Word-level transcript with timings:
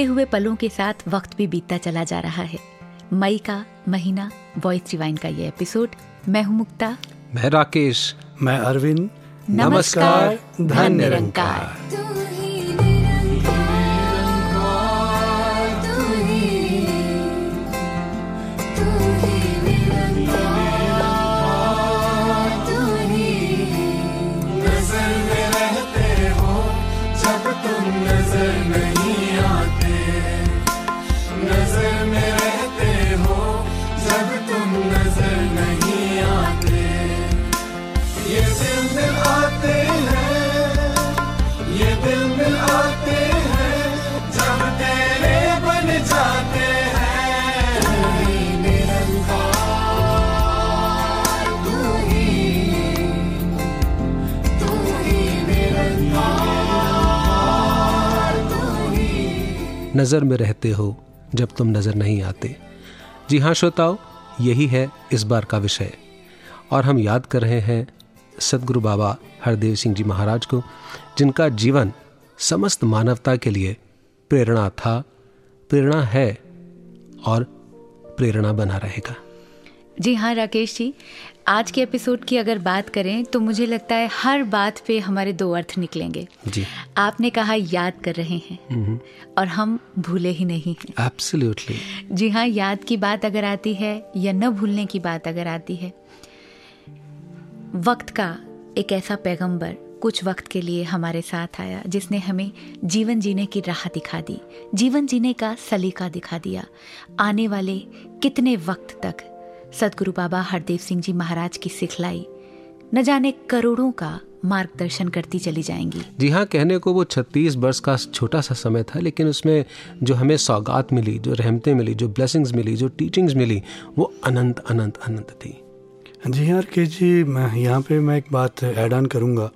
बीतते 0.00 0.12
हुए 0.12 0.24
पलों 0.24 0.56
के 0.56 0.68
साथ 0.68 0.94
वक्त 1.08 1.36
भी 1.36 1.46
बीतता 1.46 1.76
चला 1.76 2.04
जा 2.04 2.20
रहा 2.20 2.42
है। 2.42 2.58
मई 3.12 3.38
का 3.38 3.64
महीना 3.88 4.30
वॉइस 4.58 4.82
रिवाइन 4.92 5.16
का 5.16 5.28
ये 5.28 5.48
एपिसोड 5.48 5.88
मैं 6.28 6.42
हूँ 6.42 6.56
मुक्ता। 6.56 6.96
मैं 7.34 7.50
राकेश। 7.50 8.16
मैं 8.42 8.58
अरविंद। 8.58 9.10
नमस्कार, 9.50 10.38
धन 10.60 10.96
निरंकार। 10.96 11.99
नज़र 60.00 60.24
में 60.24 60.36
रहते 60.36 60.70
हो 60.70 60.96
जब 61.34 61.48
तुम 61.58 61.68
नज़र 61.68 61.94
नहीं 61.94 62.22
आते। 62.22 62.56
जी 63.30 63.38
हाँ 63.38 63.54
श्रोताओ, 63.54 63.96
यही 64.40 64.66
है 64.66 64.88
इस 65.12 65.22
बार 65.22 65.44
का 65.44 65.58
विषय। 65.58 65.92
और 66.70 66.84
हम 66.84 66.98
याद 66.98 67.26
कर 67.26 67.42
रहे 67.42 67.60
हैं 67.60 67.86
सदगुरु 68.40 68.80
बाबा 68.80 69.16
हरदेव 69.44 69.74
सिंह 69.74 69.94
जी 69.94 70.04
महाराज 70.04 70.46
को, 70.46 70.62
जिनका 71.18 71.48
जीवन 71.48 71.92
समस्त 72.38 72.84
मानवता 72.84 73.36
के 73.36 73.50
लिए 73.50 73.76
प्रेरणा 74.30 74.68
था, 74.70 75.02
प्रेरणा 75.70 76.02
है 76.02 76.38
और 77.26 77.44
प्रेरणा 78.16 78.52
बना 78.52 78.76
रहेगा। 78.76 79.14
जी 80.00 80.14
हाँ 80.14 80.34
राकेश 80.34 80.76
जी 80.76 80.94
आज 81.50 81.70
के 81.70 81.82
एपिसोड 81.82 82.24
की 82.24 82.36
अगर 82.36 82.58
बात 82.58 82.88
करें 82.88 83.24
तो 83.24 83.40
मुझे 83.40 83.66
लगता 83.66 83.94
है 83.94 84.08
हर 84.12 84.42
बात 84.42 84.82
पे 84.86 84.98
हमारे 84.98 85.32
दो 85.32 85.52
अर्थ 85.52 85.78
निकलेंगे। 85.78 86.28
जी। 86.48 86.64
आपने 86.96 87.30
कहा 87.30 87.54
याद 87.54 87.92
कर 88.04 88.14
रहे 88.14 88.36
हैं 88.36 89.00
और 89.38 89.46
हम 89.46 89.78
भूले 89.98 90.28
ही 90.28 90.44
नहीं 90.44 90.74
हैं। 90.74 91.06
एब्सोल्युटली 91.06 91.76
जी 92.12 92.28
हाँ 92.28 92.46
याद 92.46 92.84
की 92.84 92.96
बात 92.96 93.24
अगर 93.24 93.44
आती 93.44 93.74
है 93.74 94.12
या 94.16 94.32
न 94.32 94.50
भूलने 94.50 94.86
की 94.86 94.98
बात 94.98 95.28
अगर 95.28 95.46
आती 95.46 95.76
है 95.76 95.92
वक्त 97.74 98.10
का 98.10 98.38
एक 98.78 98.92
ऐसा 98.92 99.16
पैगंबर 99.16 99.72
कुछ 100.02 100.24
वक्त 100.24 100.48
के 100.48 100.60
लिए 100.60 100.82
हमारे 100.82 101.22
साथ 101.22 101.60
आया 101.60 101.82
जिसने 101.86 102.18
हमें 102.18 102.50
जीवन 102.84 103.20
जीने 103.20 103.46
की 103.46 103.60
राह 103.60 103.88
दिखा 103.88 104.20
दी 104.20 104.40
जीवन 104.74 105.06
जीने 105.06 105.32
का 105.32 105.54
सलीका 105.70 106.08
दिखा 106.08 106.38
दिया 106.38 106.66
आने 107.20 107.48
वाले 107.48 107.78
कितने 108.22 108.56
वक्त 108.56 109.00
तक 109.02 109.39
सदगुरु 109.72 110.12
बाबा 110.12 110.40
हरदेव 110.42 110.78
सिंह 110.78 111.00
जी 111.00 111.12
महाराज 111.12 111.56
की 111.56 111.70
सिखलाई 111.70 112.26
न 112.94 113.02
जाने 113.02 113.30
करोड़ों 113.50 113.90
का 113.92 114.20
मार्गदर्शन 114.44 115.08
करती 115.08 115.38
चली 115.38 115.62
जाएँगी। 115.62 116.02
जी 116.18 116.28
हाँ 116.28 116.44
कहने 116.46 116.78
को 116.78 116.92
वो 116.92 117.04
छत्तीस 117.04 117.56
वर्ष 117.56 117.80
का 117.80 117.96
छोटा 117.96 118.40
सा 118.40 118.54
समय 118.54 118.82
था 118.82 119.00
लेकिन 119.00 119.28
उसमें 119.28 119.64
जो 120.02 120.14
हमें 120.14 120.36
सौगात 120.36 120.92
मिली 120.92 121.18
जो 121.18 121.32
रहमतें 121.32 121.74
मिली 121.74 121.94
जो 121.94 122.08
ब्लेसिंग्स 122.08 122.52
मिली 122.52 122.76
जो 122.76 122.88
टीचिंग्स 122.88 123.34
मिली 123.34 123.62
वो 123.98 124.12
अनंत 124.24 124.58
अनंत 124.58 124.96
अनंत 124.96 125.36
थी। 125.44 125.56
जी 126.28 126.48
हाँ 126.48 126.62
के 126.62 126.86
जी 126.86 127.24
मैं 127.24 127.54
यहाँ 127.56 127.80
पे 127.80 128.00
मैं 128.00 128.16
एक 128.18 128.24
बात 128.32 128.64
ऐड 128.64 128.92
ऑन 128.92 129.06
करूँगा 129.06 129.50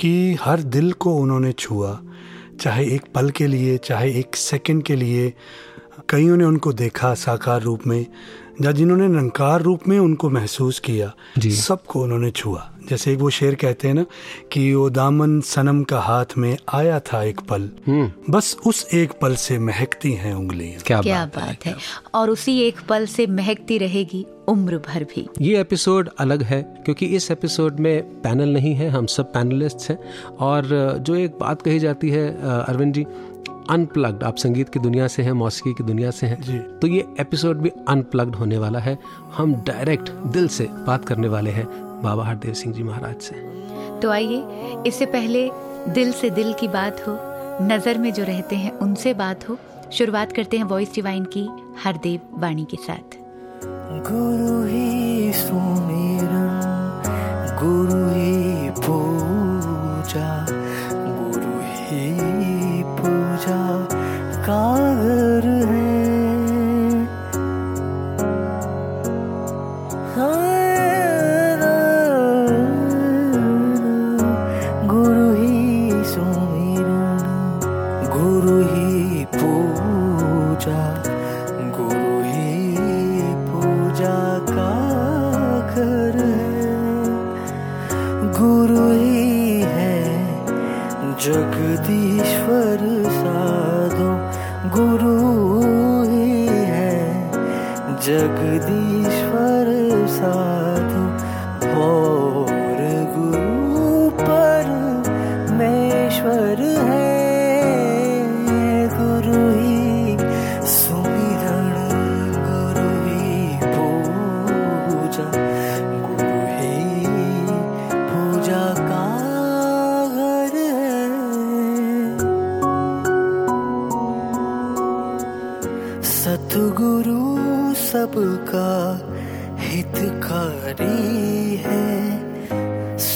कि 0.00 0.36
हर 0.40 0.62
दिल 0.62 0.92
को 0.92 1.16
उन्होंने 1.16 1.52
छुआ 1.52 2.00
चाहे 2.60 2.86
एक 2.94 3.02
पल 3.14 3.30
के 3.30 3.46
लिए 3.46 3.76
चाहे 3.78 4.12
एक 4.12 4.36
सेकंड 4.36 4.82
के 4.82 4.96
लिए। 4.96 5.32
कईयों 6.08 6.36
ने 6.36 6.44
उनको 6.44 6.72
देखा 6.72 7.14
साकार 7.14 7.62
रूप 7.62 7.86
में 7.86 8.06
या 8.62 8.72
जिन्होंने 8.72 9.08
निरंकार 9.08 9.62
रूप 9.62 9.88
में 9.88 9.98
उनको 9.98 10.30
महसूस 10.30 10.78
किया 10.78 11.12
सबको 11.50 12.02
उन्होंने 12.02 12.30
छुआ। 12.30 12.70
जैसे 12.88 13.12
एक 13.12 13.18
वो 13.18 13.30
शेर 13.30 13.54
कहते 13.54 13.88
हैं 13.88 13.94
ना 13.94 14.04
कि 14.52 14.74
वो 14.74 14.88
दामन 14.90 15.40
सनम 15.40 15.82
का 15.82 16.00
हाथ 16.00 16.36
में 16.38 16.56
आया 16.74 16.98
था 17.00 17.22
एक 17.22 17.40
पल। 17.40 17.68
बस 18.30 18.56
उस 18.66 18.86
एक 18.94 19.12
पल 19.12 19.34
से 19.34 19.58
महकती 19.58 20.12
हैं 20.12 20.34
उंगलियाँ। 20.34 20.80
क्या, 20.86 21.00
क्या 21.02 21.24
बात, 21.24 21.36
बात 21.36 21.66
है। 21.66 21.74
और 22.14 22.30
उसी 22.30 22.60
एक 22.60 22.80
पल 22.88 23.06
से 23.06 23.26
महकती 23.26 23.78
रहेगी 23.78 24.26
उम्र 24.48 24.78
भर 24.78 25.04
भी। 25.04 25.26
ये 25.40 25.60
एपिसोड 25.60 26.08
अलग 26.18 26.42
है 26.42 26.62
क्योंकि 26.84 27.06
इस 27.06 27.30
एपिसोड 27.30 27.80
में 27.80 28.02
पैनल 28.22 28.48
नहीं 28.48 28.74
है 28.74 28.88
हम 28.88 29.06
सब 29.06 29.32
पैनलिस्ट 29.32 29.90
हैं। 29.90 29.98
और 30.40 30.96
जो 31.00 31.14
एक 31.14 31.38
बात 31.40 31.62
कही 31.62 31.78
जाती 31.78 32.10
है 32.10 32.28
अरविंद 32.64 32.94
जी 32.94 33.06
अनप्लग्ड 33.70 34.22
आप 34.24 34.36
संगीत 34.36 34.68
की 34.68 34.78
दुनिया 34.80 35.06
से 35.06 35.22
हैं 35.22 35.32
मौसीकी 35.32 35.72
की 35.74 35.84
दुनिया 35.84 36.10
से 36.10 36.26
हैं 36.26 36.38
तो 36.78 36.86
ये 36.86 37.04
एपिसोड 37.20 37.56
भी 37.56 37.70
अनप्लग्ड 37.88 38.34
होने 38.36 38.58
वाला 38.58 38.78
है। 38.78 38.96
हम 39.36 39.54
डायरेक्ट 39.66 40.10
दिल 40.34 40.48
से 40.48 40.66
बात 40.86 41.04
करने 41.04 41.28
वाले 41.28 41.50
हैं 41.50 41.66
बाबा 42.02 42.24
हरदेव 42.24 42.54
सिंह 42.54 42.74
जी 42.74 42.82
महाराज 42.82 43.20
से। 43.20 43.34
तो 44.00 44.10
आइए 44.10 44.82
इससे 44.86 45.06
पहले 45.06 45.48
दिल 45.88 46.12
से 46.12 46.30
दिल 46.30 46.52
की 46.52 46.68
बात 46.68 47.06
हो 47.08 47.16
नज़र 47.66 47.98
में 47.98 48.12
जो 48.12 48.24
रहते 48.24 48.56
हैं 48.56 48.72
उनसे 48.78 49.14
बात 49.14 49.48
हो 49.48 49.58
शुरुआत 49.92 50.32
करते 50.32 50.56
हैं 50.56 50.64
वॉइस 50.64 50.94
डिवाइन 50.94 51.24
की 51.36 51.48
हरदेव 51.84 52.20
वाणी 52.40 52.64
के 52.70 52.76
साथ। 52.76 53.16
गुरु 54.10 54.62
ही 54.66 55.32
सुमिरन 55.32 56.50
गुरु 57.62 58.04
ही 58.08 58.70
पूजा। 58.80 60.39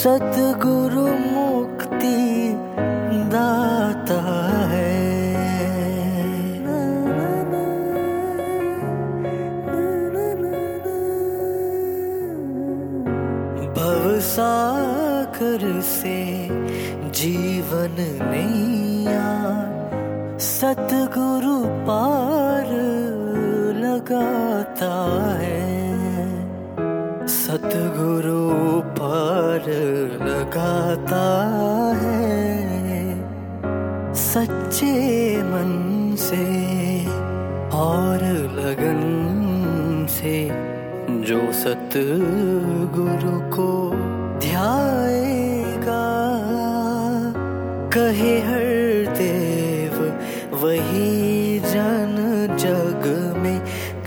सतगुरु 0.05 1.03
मुक्ति 1.03 2.19
दाता 3.35 4.19
है। 4.71 4.91
भवसागर 13.77 15.65
से 15.81 16.19
जीवन 17.21 17.97
नैया 18.23 19.31
सतगुरु 20.51 21.57
पार 21.89 22.69
लगाता 23.85 24.95
है। 25.41 25.65
सतगुरु 27.41 28.34
जो 41.35 41.53
सत 41.53 41.95
गुरु 42.95 43.39
को 43.55 43.71
ध्याएगा 44.41 46.03
कहे 47.95 48.35
हर 48.41 48.69
देव 49.19 49.97
वही 50.63 51.59
जन 51.65 52.15
जग 52.61 53.09
में 53.43 53.59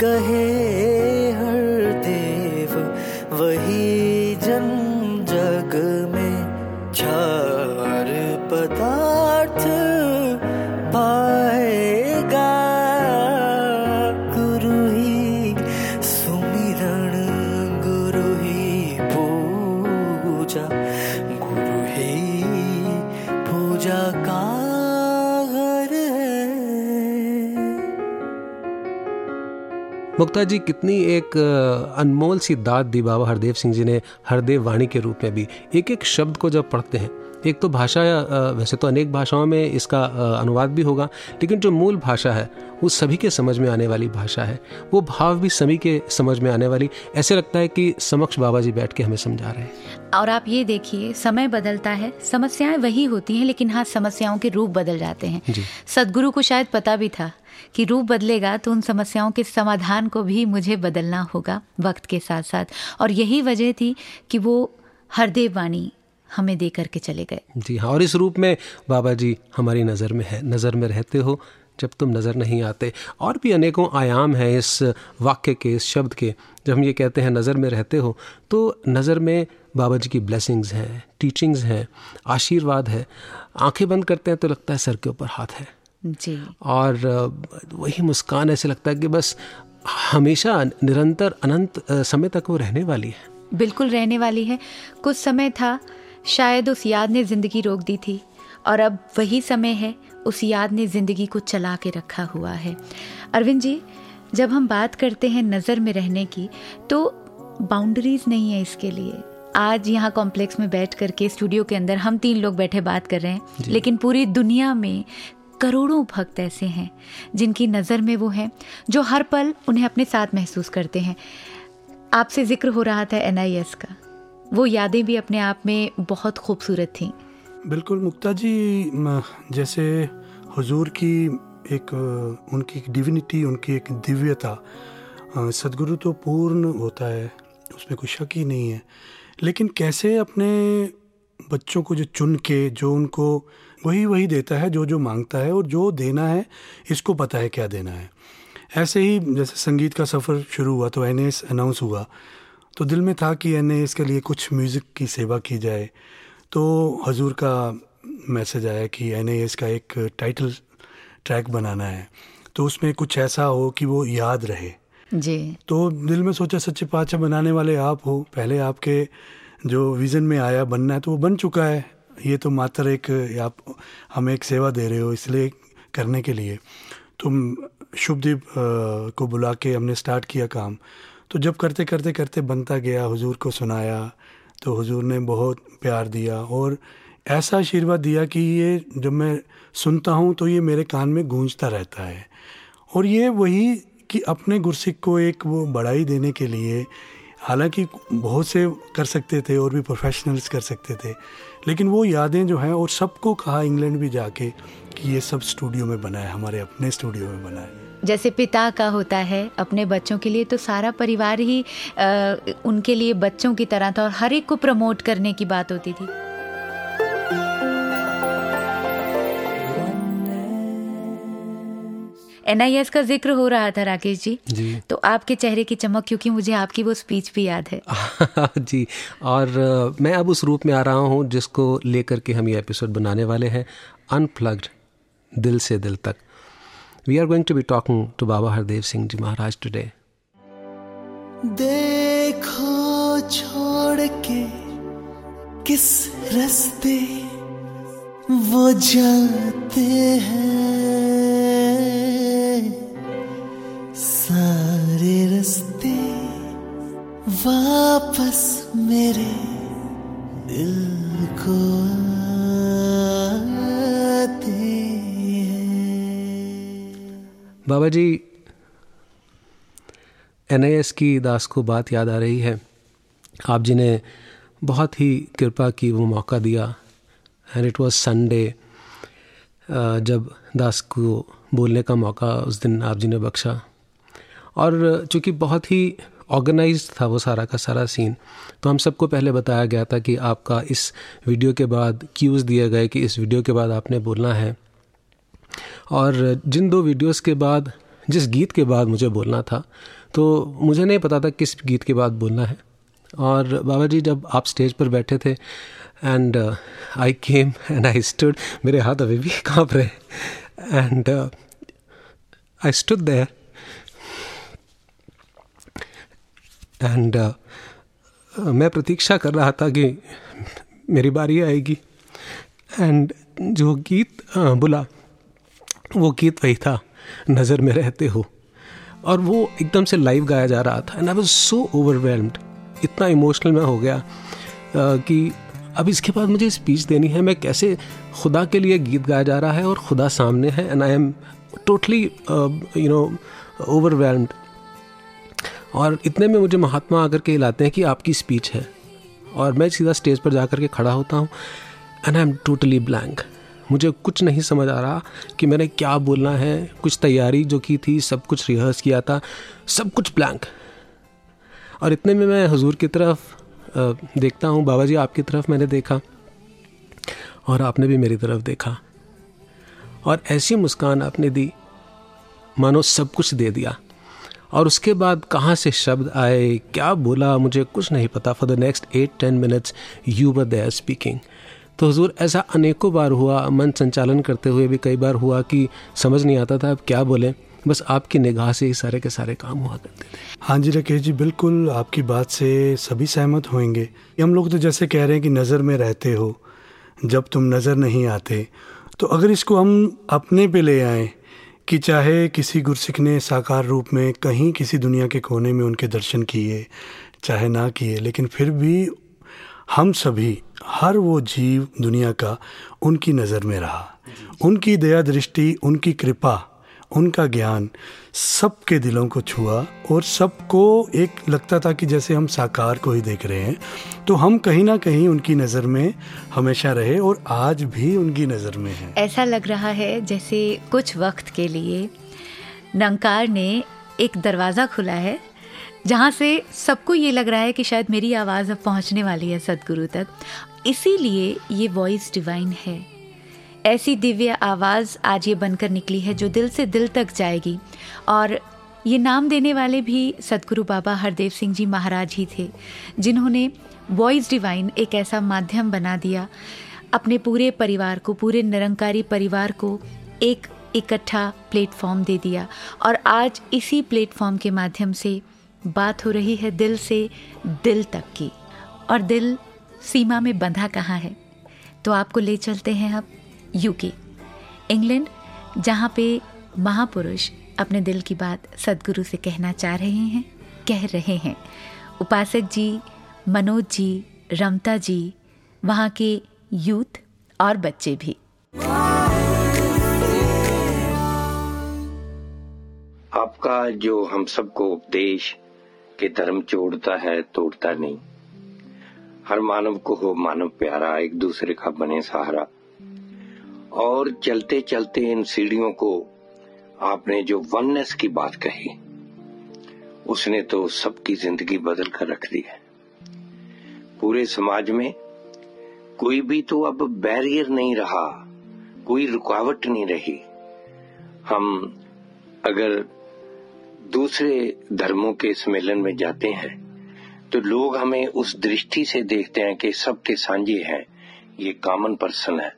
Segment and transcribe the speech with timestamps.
[0.04, 0.57] कहे
[30.20, 31.38] मुक्ता जी कितनी एक
[31.98, 35.48] अनमोल सी दात दी बाबा हरदेव सिंह जी ने हरदेव वाणी के रूप में भी
[35.76, 37.10] एक एक शब्द को जब पढ़ते हैं
[37.46, 38.02] एक तो भाषा
[38.58, 40.04] वैसे तो अनेक भाषाओं में इसका
[40.40, 41.08] अनुवाद भी होगा
[41.42, 42.50] लेकिन जो मूल भाषा है
[42.84, 44.60] वो सभी के समझ में आने वाली भाषा है
[44.94, 48.62] वो भाव भी सभी के समझ में आने वाली ऐसे लगता है कि समक्ष बाबा
[48.62, 52.78] जी बैठ के हमें समझा रहे हैं और आप ये देखिए समय बदलता है समस्याएँ
[52.78, 56.68] वही होती हैं लेकिन हाँ समस्याओं के रूप बदल जाते हैं जी। सदगुरु को शायद
[56.74, 57.32] पता भी था
[57.78, 62.20] कि रूप बदलेगा तो उन समस्याओं के समाधान को भी मुझे बदलना होगा वक्त के
[62.22, 63.96] साथ साथ और यही वजह थी
[64.32, 64.56] कि वो
[65.12, 65.92] हरदेव वाणी
[66.30, 68.56] हमें दे करके चले गए। जी हाँ और इस रूप में
[68.90, 71.40] बाबा जी हमारी नज़र में है, नज़र में रहते हो
[71.80, 72.92] जब तुम नज़र नहीं आते।
[73.22, 74.82] और भी अनेकों आयाम हैं इस
[75.22, 76.34] वाक्य के, इस शब्द के।
[76.66, 78.18] जब हम ये कहते हैं नज़र में रहते हो
[78.52, 79.46] तो नज़र में
[79.78, 81.88] बाबा जी की ब्लेसिंग्स हैं टीचिंग्स हैं,
[82.28, 83.06] आशीर्वाद है।
[83.60, 85.68] आँखें बंद करते हैं तो लगता है सर के ऊपर हाथ है।
[86.04, 86.98] जी। और
[87.74, 89.36] वही मुस्कान ऐसे लगता है कि बस
[90.12, 94.60] हमेशा निरंतर अनंत समय तक वो रहने वाली है। बिल्कुल रहने वाली है।
[95.04, 95.80] कुछ समय था
[96.28, 98.20] शायद उस याद ने ज़िंदगी रोक दी थी
[98.68, 99.94] और अब वही समय है
[100.26, 102.76] उस याद ने ज़िंदगी को चला के रखा हुआ है।
[103.34, 103.80] अरविंद जी
[104.36, 106.50] जब हम बात करते हैं नज़र में रहने की
[106.90, 107.06] तो
[107.62, 109.24] बाउंड्रीज नहीं है इसके लिए।
[109.56, 113.22] आज यहाँ कॉम्प्लेक्स में बैठ करके स्टूडियो के अंदर हम तीन लोग बैठे बात कर
[113.22, 115.04] रहे हैं लेकिन पूरी दुनिया में
[115.62, 116.90] करोड़ों भक्त ऐसे हैं,
[117.36, 118.52] जिनकी नज़र में वो हैं,
[118.90, 121.16] जो हर पल उन्हें अपने साथ महसूस करते हैं।
[122.14, 123.96] आपसे ज़िक्र हो रहा था एनआईएस का।
[124.54, 127.12] वो यादें भी अपने आप में बहुत खूबसूरत थीं।
[127.68, 128.92] बिल्कुल, मुक्ता जी
[129.52, 129.84] जैसे
[130.58, 131.26] हुजूर की
[131.72, 131.94] एक,
[132.54, 134.56] उनकी एक डिविनिटी उनकी एक दिव्यता
[135.38, 137.32] सदगुरु तो पूर्ण होता है,
[137.76, 138.82] उसमें कोई शक ही नहीं है।
[139.44, 140.50] लेकिन कैसे अपने
[141.52, 143.48] बच्चों को जो चुन के, जो उनको
[143.86, 146.46] वही वही देता है जो जो माँगता है और जो देना है
[146.92, 148.10] इसको पता है क्या देना है।
[148.78, 151.20] ऐसे ही जैसे संगीत का सफ़र शुरू हुआ तो एन
[151.50, 152.06] अनाउंस हुआ।
[152.78, 155.90] तो दिल में था कि एन के लिए कुछ म्यूज़िक की सेवा की जाए।
[156.52, 157.80] तो हजूर का
[158.30, 160.54] मैसेज आया कि एन का एक टाइटल
[161.26, 162.08] ट्रैक बनाना है।
[162.56, 164.72] तो उसमें कुछ ऐसा हो कि वो याद रहे।
[165.14, 169.08] जी। तो दिल में सोचा सच्चे पाचा बनाने वाले आप हो। पहले आपके
[169.66, 173.10] जो विज़न में आया बनना है तो वो बन चुका है। ये तो मात्र एक
[173.42, 173.56] आप,
[174.16, 175.52] हमें एक सेवा दे रहे हो इसलिए
[175.94, 176.58] करने के लिए।
[177.20, 177.56] तुम
[177.98, 178.42] शुभदीप
[179.18, 180.78] को बुला के हमने स्टार्ट किया काम।
[181.32, 184.12] तो जब करते करते करते बनता गया, हुजूर को सुनाया
[184.64, 186.78] तो हुजूर ने बहुत प्यार दिया और
[187.28, 189.40] ऐसा आशीर्वाद दिया कि ये जब मैं
[189.76, 192.26] सुनता हूँ तो ये मेरे कान में गूंजता रहता है।
[192.96, 193.76] और ये वही
[194.10, 196.86] कि अपने गुरसिक को एक वो बढ़ाई देने के लिए,
[197.40, 201.14] हालाँकि बहुत से कर सकते थे और भी प्रोफेशनल्स कर सकते थे
[201.68, 204.50] लेकिन वो यादें जो हैं और सबको कहा इंग्लैंड भी जाके
[204.98, 208.70] कि ये सब स्टूडियो में बना है हमारे अपने स्टूडियो में बना है जैसे पिता
[208.70, 211.66] का होता है अपने बच्चों के लिए तो सारा परिवार ही
[212.00, 215.72] आ, उनके लिए बच्चों की तरह था और हर एक को प्रमोट करने की बात
[215.72, 216.27] होती थी।
[222.48, 226.30] एनआईएस का ज़िक्र हो रहा था राकेश जी। जी। तो आपके चेहरे की चमक क्योंकि
[226.30, 227.82] मुझे आपकी वो स्पीच भी याद है।
[228.60, 228.86] जी
[229.24, 232.90] और मैं अब उस रूप में आ रहा हूँ जिसको लेकर के हम ये एपिसोड
[232.90, 233.66] बनाने वाले हैं
[234.12, 234.68] अनप्लग्ड
[235.34, 236.16] दिल से दिल तक।
[237.08, 239.90] We are going to be talking to Baba Hardev Singh ji Maharaj today
[241.46, 244.42] देखो छोड़ के
[245.64, 245.86] किस
[246.34, 246.98] रस्ते
[248.50, 249.82] वो जाते
[250.22, 251.07] हैं।
[255.48, 255.92] रास्ते
[257.44, 258.40] वापस
[258.76, 259.26] मेरे
[260.48, 261.60] दिल को
[267.68, 268.08] बाबा जी
[270.50, 272.60] एन की दास को बात याद आ रही है।
[273.50, 274.02] आप जी ने
[274.64, 276.74] बहुत ही कृपा की वो मौका दिया।
[277.56, 278.44] एंड इट वाज संडे
[279.72, 283.60] जब दास को बोलने का मौका उस दिन आप जी ने बख्शा।
[284.58, 285.98] और चूँकि बहुत ही
[286.30, 288.16] ऑर्गेनाइज था वो सारा का सारा सीन
[288.64, 290.92] तो हम सबको पहले बताया गया था कि आपका इस
[291.28, 294.56] वीडियो के बाद क्यूज़ दिए गए कि इस वीडियो के बाद आपने बोलना है।
[295.92, 297.72] और जिन दो वीडियोस के बाद,
[298.10, 299.64] जिस गीत के बाद मुझे बोलना था
[300.14, 300.24] तो
[300.62, 302.58] मुझे नहीं पता था किस गीत के बाद बोलना है।
[303.14, 306.38] और बाबा जी जब आप स्टेज पर बैठे थे and
[306.98, 309.90] I came and I stood मेरे हाथ अभी भी काँप रहे
[310.74, 313.28] and I stood there
[316.84, 317.34] and uh,
[318.40, 319.86] मैं प्रतीक्षा कर रहा था कि
[320.90, 321.78] मेरी बारी आएगी।
[322.80, 324.86] एंड जो गीत uh, बुला
[325.96, 326.80] वो गीत वही था
[327.30, 328.26] नज़र में रहते हो।
[329.06, 332.38] और वो एकदम से लाइव गाया जा रहा था। And I was so overwhelmed
[332.84, 334.04] इतना इमोशनल मैं हो गया
[334.76, 335.32] कि
[335.78, 337.78] अब इसके बाद मुझे स्पीच देनी है मैं कैसे
[338.22, 341.14] खुदा के लिए गीत गाया जा रहा है और खुदा सामने है। And I am
[341.66, 343.18] totally you know
[343.68, 344.30] overwhelmed
[345.78, 348.68] और इतने में मुझे महात्मा आकर के हिलाते हैं कि आपकी स्पीच है।
[349.36, 351.28] और मैं सीधा स्टेज पर जा कर के खड़ा होता हूँ
[352.08, 353.22] and I am totally blank
[353.72, 355.02] मुझे कुछ नहीं समझ आ रहा
[355.40, 359.20] कि मैंने क्या बोलना है, कुछ तैयारी जो की थी, सब कुछ रिहर्स किया था,
[359.68, 360.46] सब कुछ ब्लैंक
[361.82, 363.36] और इतने में मैं हजूर की तरफ़
[364.20, 366.00] देखता हूँ, बाबा जी आपकी तरफ़ मैंने देखा,
[367.48, 368.78] और आपने भी मेरी तरफ़ देखा।
[370.06, 371.52] और ऐसी मुस्कान आपने दी,
[372.60, 373.76] मानो सब कुछ दे दिया।
[374.52, 378.60] और उसके बाद कहाँ से शब्द आए, क्या बोला, मुझे कुछ नहीं पता। For the
[378.60, 379.74] next eight ten minutes
[380.10, 381.20] you were there speaking
[381.80, 385.68] तो हजूर, ऐसा अनेकों बार हुआ, मन संचालन करते हुए भी कई बार हुआ कि
[385.96, 387.34] समझ नहीं आता था अब क्या बोलें।
[387.68, 391.02] बस आपकी निगाह से ही सारे के सारे काम हुआ करते थे। हाँ जी राकेश
[391.02, 393.88] जी, बिल्कुल आपकी बात से सभी सहमत होंगे
[394.20, 396.36] हम लोग तो जैसे कह रहे हैं कि नज़र में रहते हो,
[396.98, 398.48] जब तुम नज़र नहीं आते
[399.00, 401.10] तो अगर इसको हम अपने पे ले आए
[401.70, 405.88] कि चाहे किसी गुरसिख ने साकार रूप में कहीं किसी दुनिया के कोने में उनके
[405.88, 406.68] दर्शन किए
[407.24, 408.90] चाहे ना किए लेकिन फिर भी
[409.76, 412.38] हम सभी हर वो जीव दुनिया का
[412.82, 414.00] उनकी नज़र में रहा।
[414.42, 416.64] उनकी दया दृष्टि उनकी कृपा
[416.96, 417.70] उनका ज्ञान
[418.18, 420.62] सबके दिलों को छुआ और सबको
[420.96, 423.56] एक लगता था कि जैसे हम साकार को ही देख रहे हैं
[424.08, 425.94] तो हम कहीं ना कहीं उनकी नज़र में
[426.34, 430.40] हमेशा रहे और आज भी उनकी नज़र में है। ऐसा लग रहा है जैसे
[430.72, 431.90] कुछ वक्त के लिए
[432.76, 433.64] नंकार ने
[434.00, 435.20] एक दरवाज़ा खुला है,
[435.88, 439.40] जहाँ से सबको ये लग रहा है कि शायद मेरी आवाज़ अब पहुँचने वाली है
[439.40, 440.08] सदगुरु तक।
[440.68, 442.97] इसीलिए ये वॉइस डिवाइन है।
[443.68, 447.58] ऐसी दिव्य आवाज़ आज ये बनकर निकली है जो दिल से दिल तक जाएगी।
[448.08, 448.40] और
[448.88, 452.50] ये नाम देने वाले भी सदगुरु बाबा हरदेव सिंह जी महाराज ही थे,
[453.00, 453.52] जिन्होंने
[453.92, 456.28] वॉइस डिवाइन एक ऐसा माध्यम बना दिया।
[456.94, 459.80] अपने पूरे परिवार को, पूरे निरंकारी परिवार को
[460.24, 462.48] एक इकट्ठा प्लेटफॉर्म दे दिया।
[462.86, 465.22] और आज इसी प्लेटफॉर्म के माध्यम से
[465.68, 467.10] बात हो रही है दिल से
[467.48, 468.32] दिल तक की।
[468.90, 469.38] और दिल
[469.82, 471.16] सीमा में बंधा कहाँ है?
[471.86, 473.04] तो आपको ले चलते हैं अब।
[473.58, 473.92] यूके।
[474.72, 475.08] इंग्लैंड,
[475.58, 476.22] जहाँ पे
[476.60, 480.24] महापुरुष अपने दिल की बात सदगुरु से कहना चाह रहे हैं,
[480.68, 481.36] कह रहे हैं।
[482.02, 482.80] उपासक जी,
[483.30, 485.14] मनोज जी, रमता जी,
[485.66, 486.22] वहाँ के
[486.54, 487.00] यूथ
[487.42, 488.18] और बच्चे भी।
[493.14, 495.38] आपका जो हम सबको उपदेश
[496.00, 497.98] के धर्म जोड़ता है, तोड़ता नहीं।
[499.28, 502.48] हर मानव को हो मानव प्यारा, एक दूसरे का बने सहारा।
[503.78, 505.90] और चलते चलते इन सीढ़ियों को
[506.84, 508.70] आपने जो वननेस की बात कही,
[510.08, 512.60] उसने तो सबकी ज़िंदगी बदल कर रख दी है।
[514.02, 514.94] पूरे समाज में
[516.00, 518.06] कोई भी तो अब बैरियर नहीं रहा,
[518.88, 520.20] कोई रुकावट नहीं रही।
[521.26, 521.74] हम
[522.46, 522.84] अगर
[523.92, 526.56] दूसरे धर्मों के सम्मेलन में जाते हैं
[527.32, 530.86] तो लोग हमें उस दृष्टि से देखते हैं कि सबके सांझे हैं,
[531.40, 532.56] ये कॉमन पर्सन है।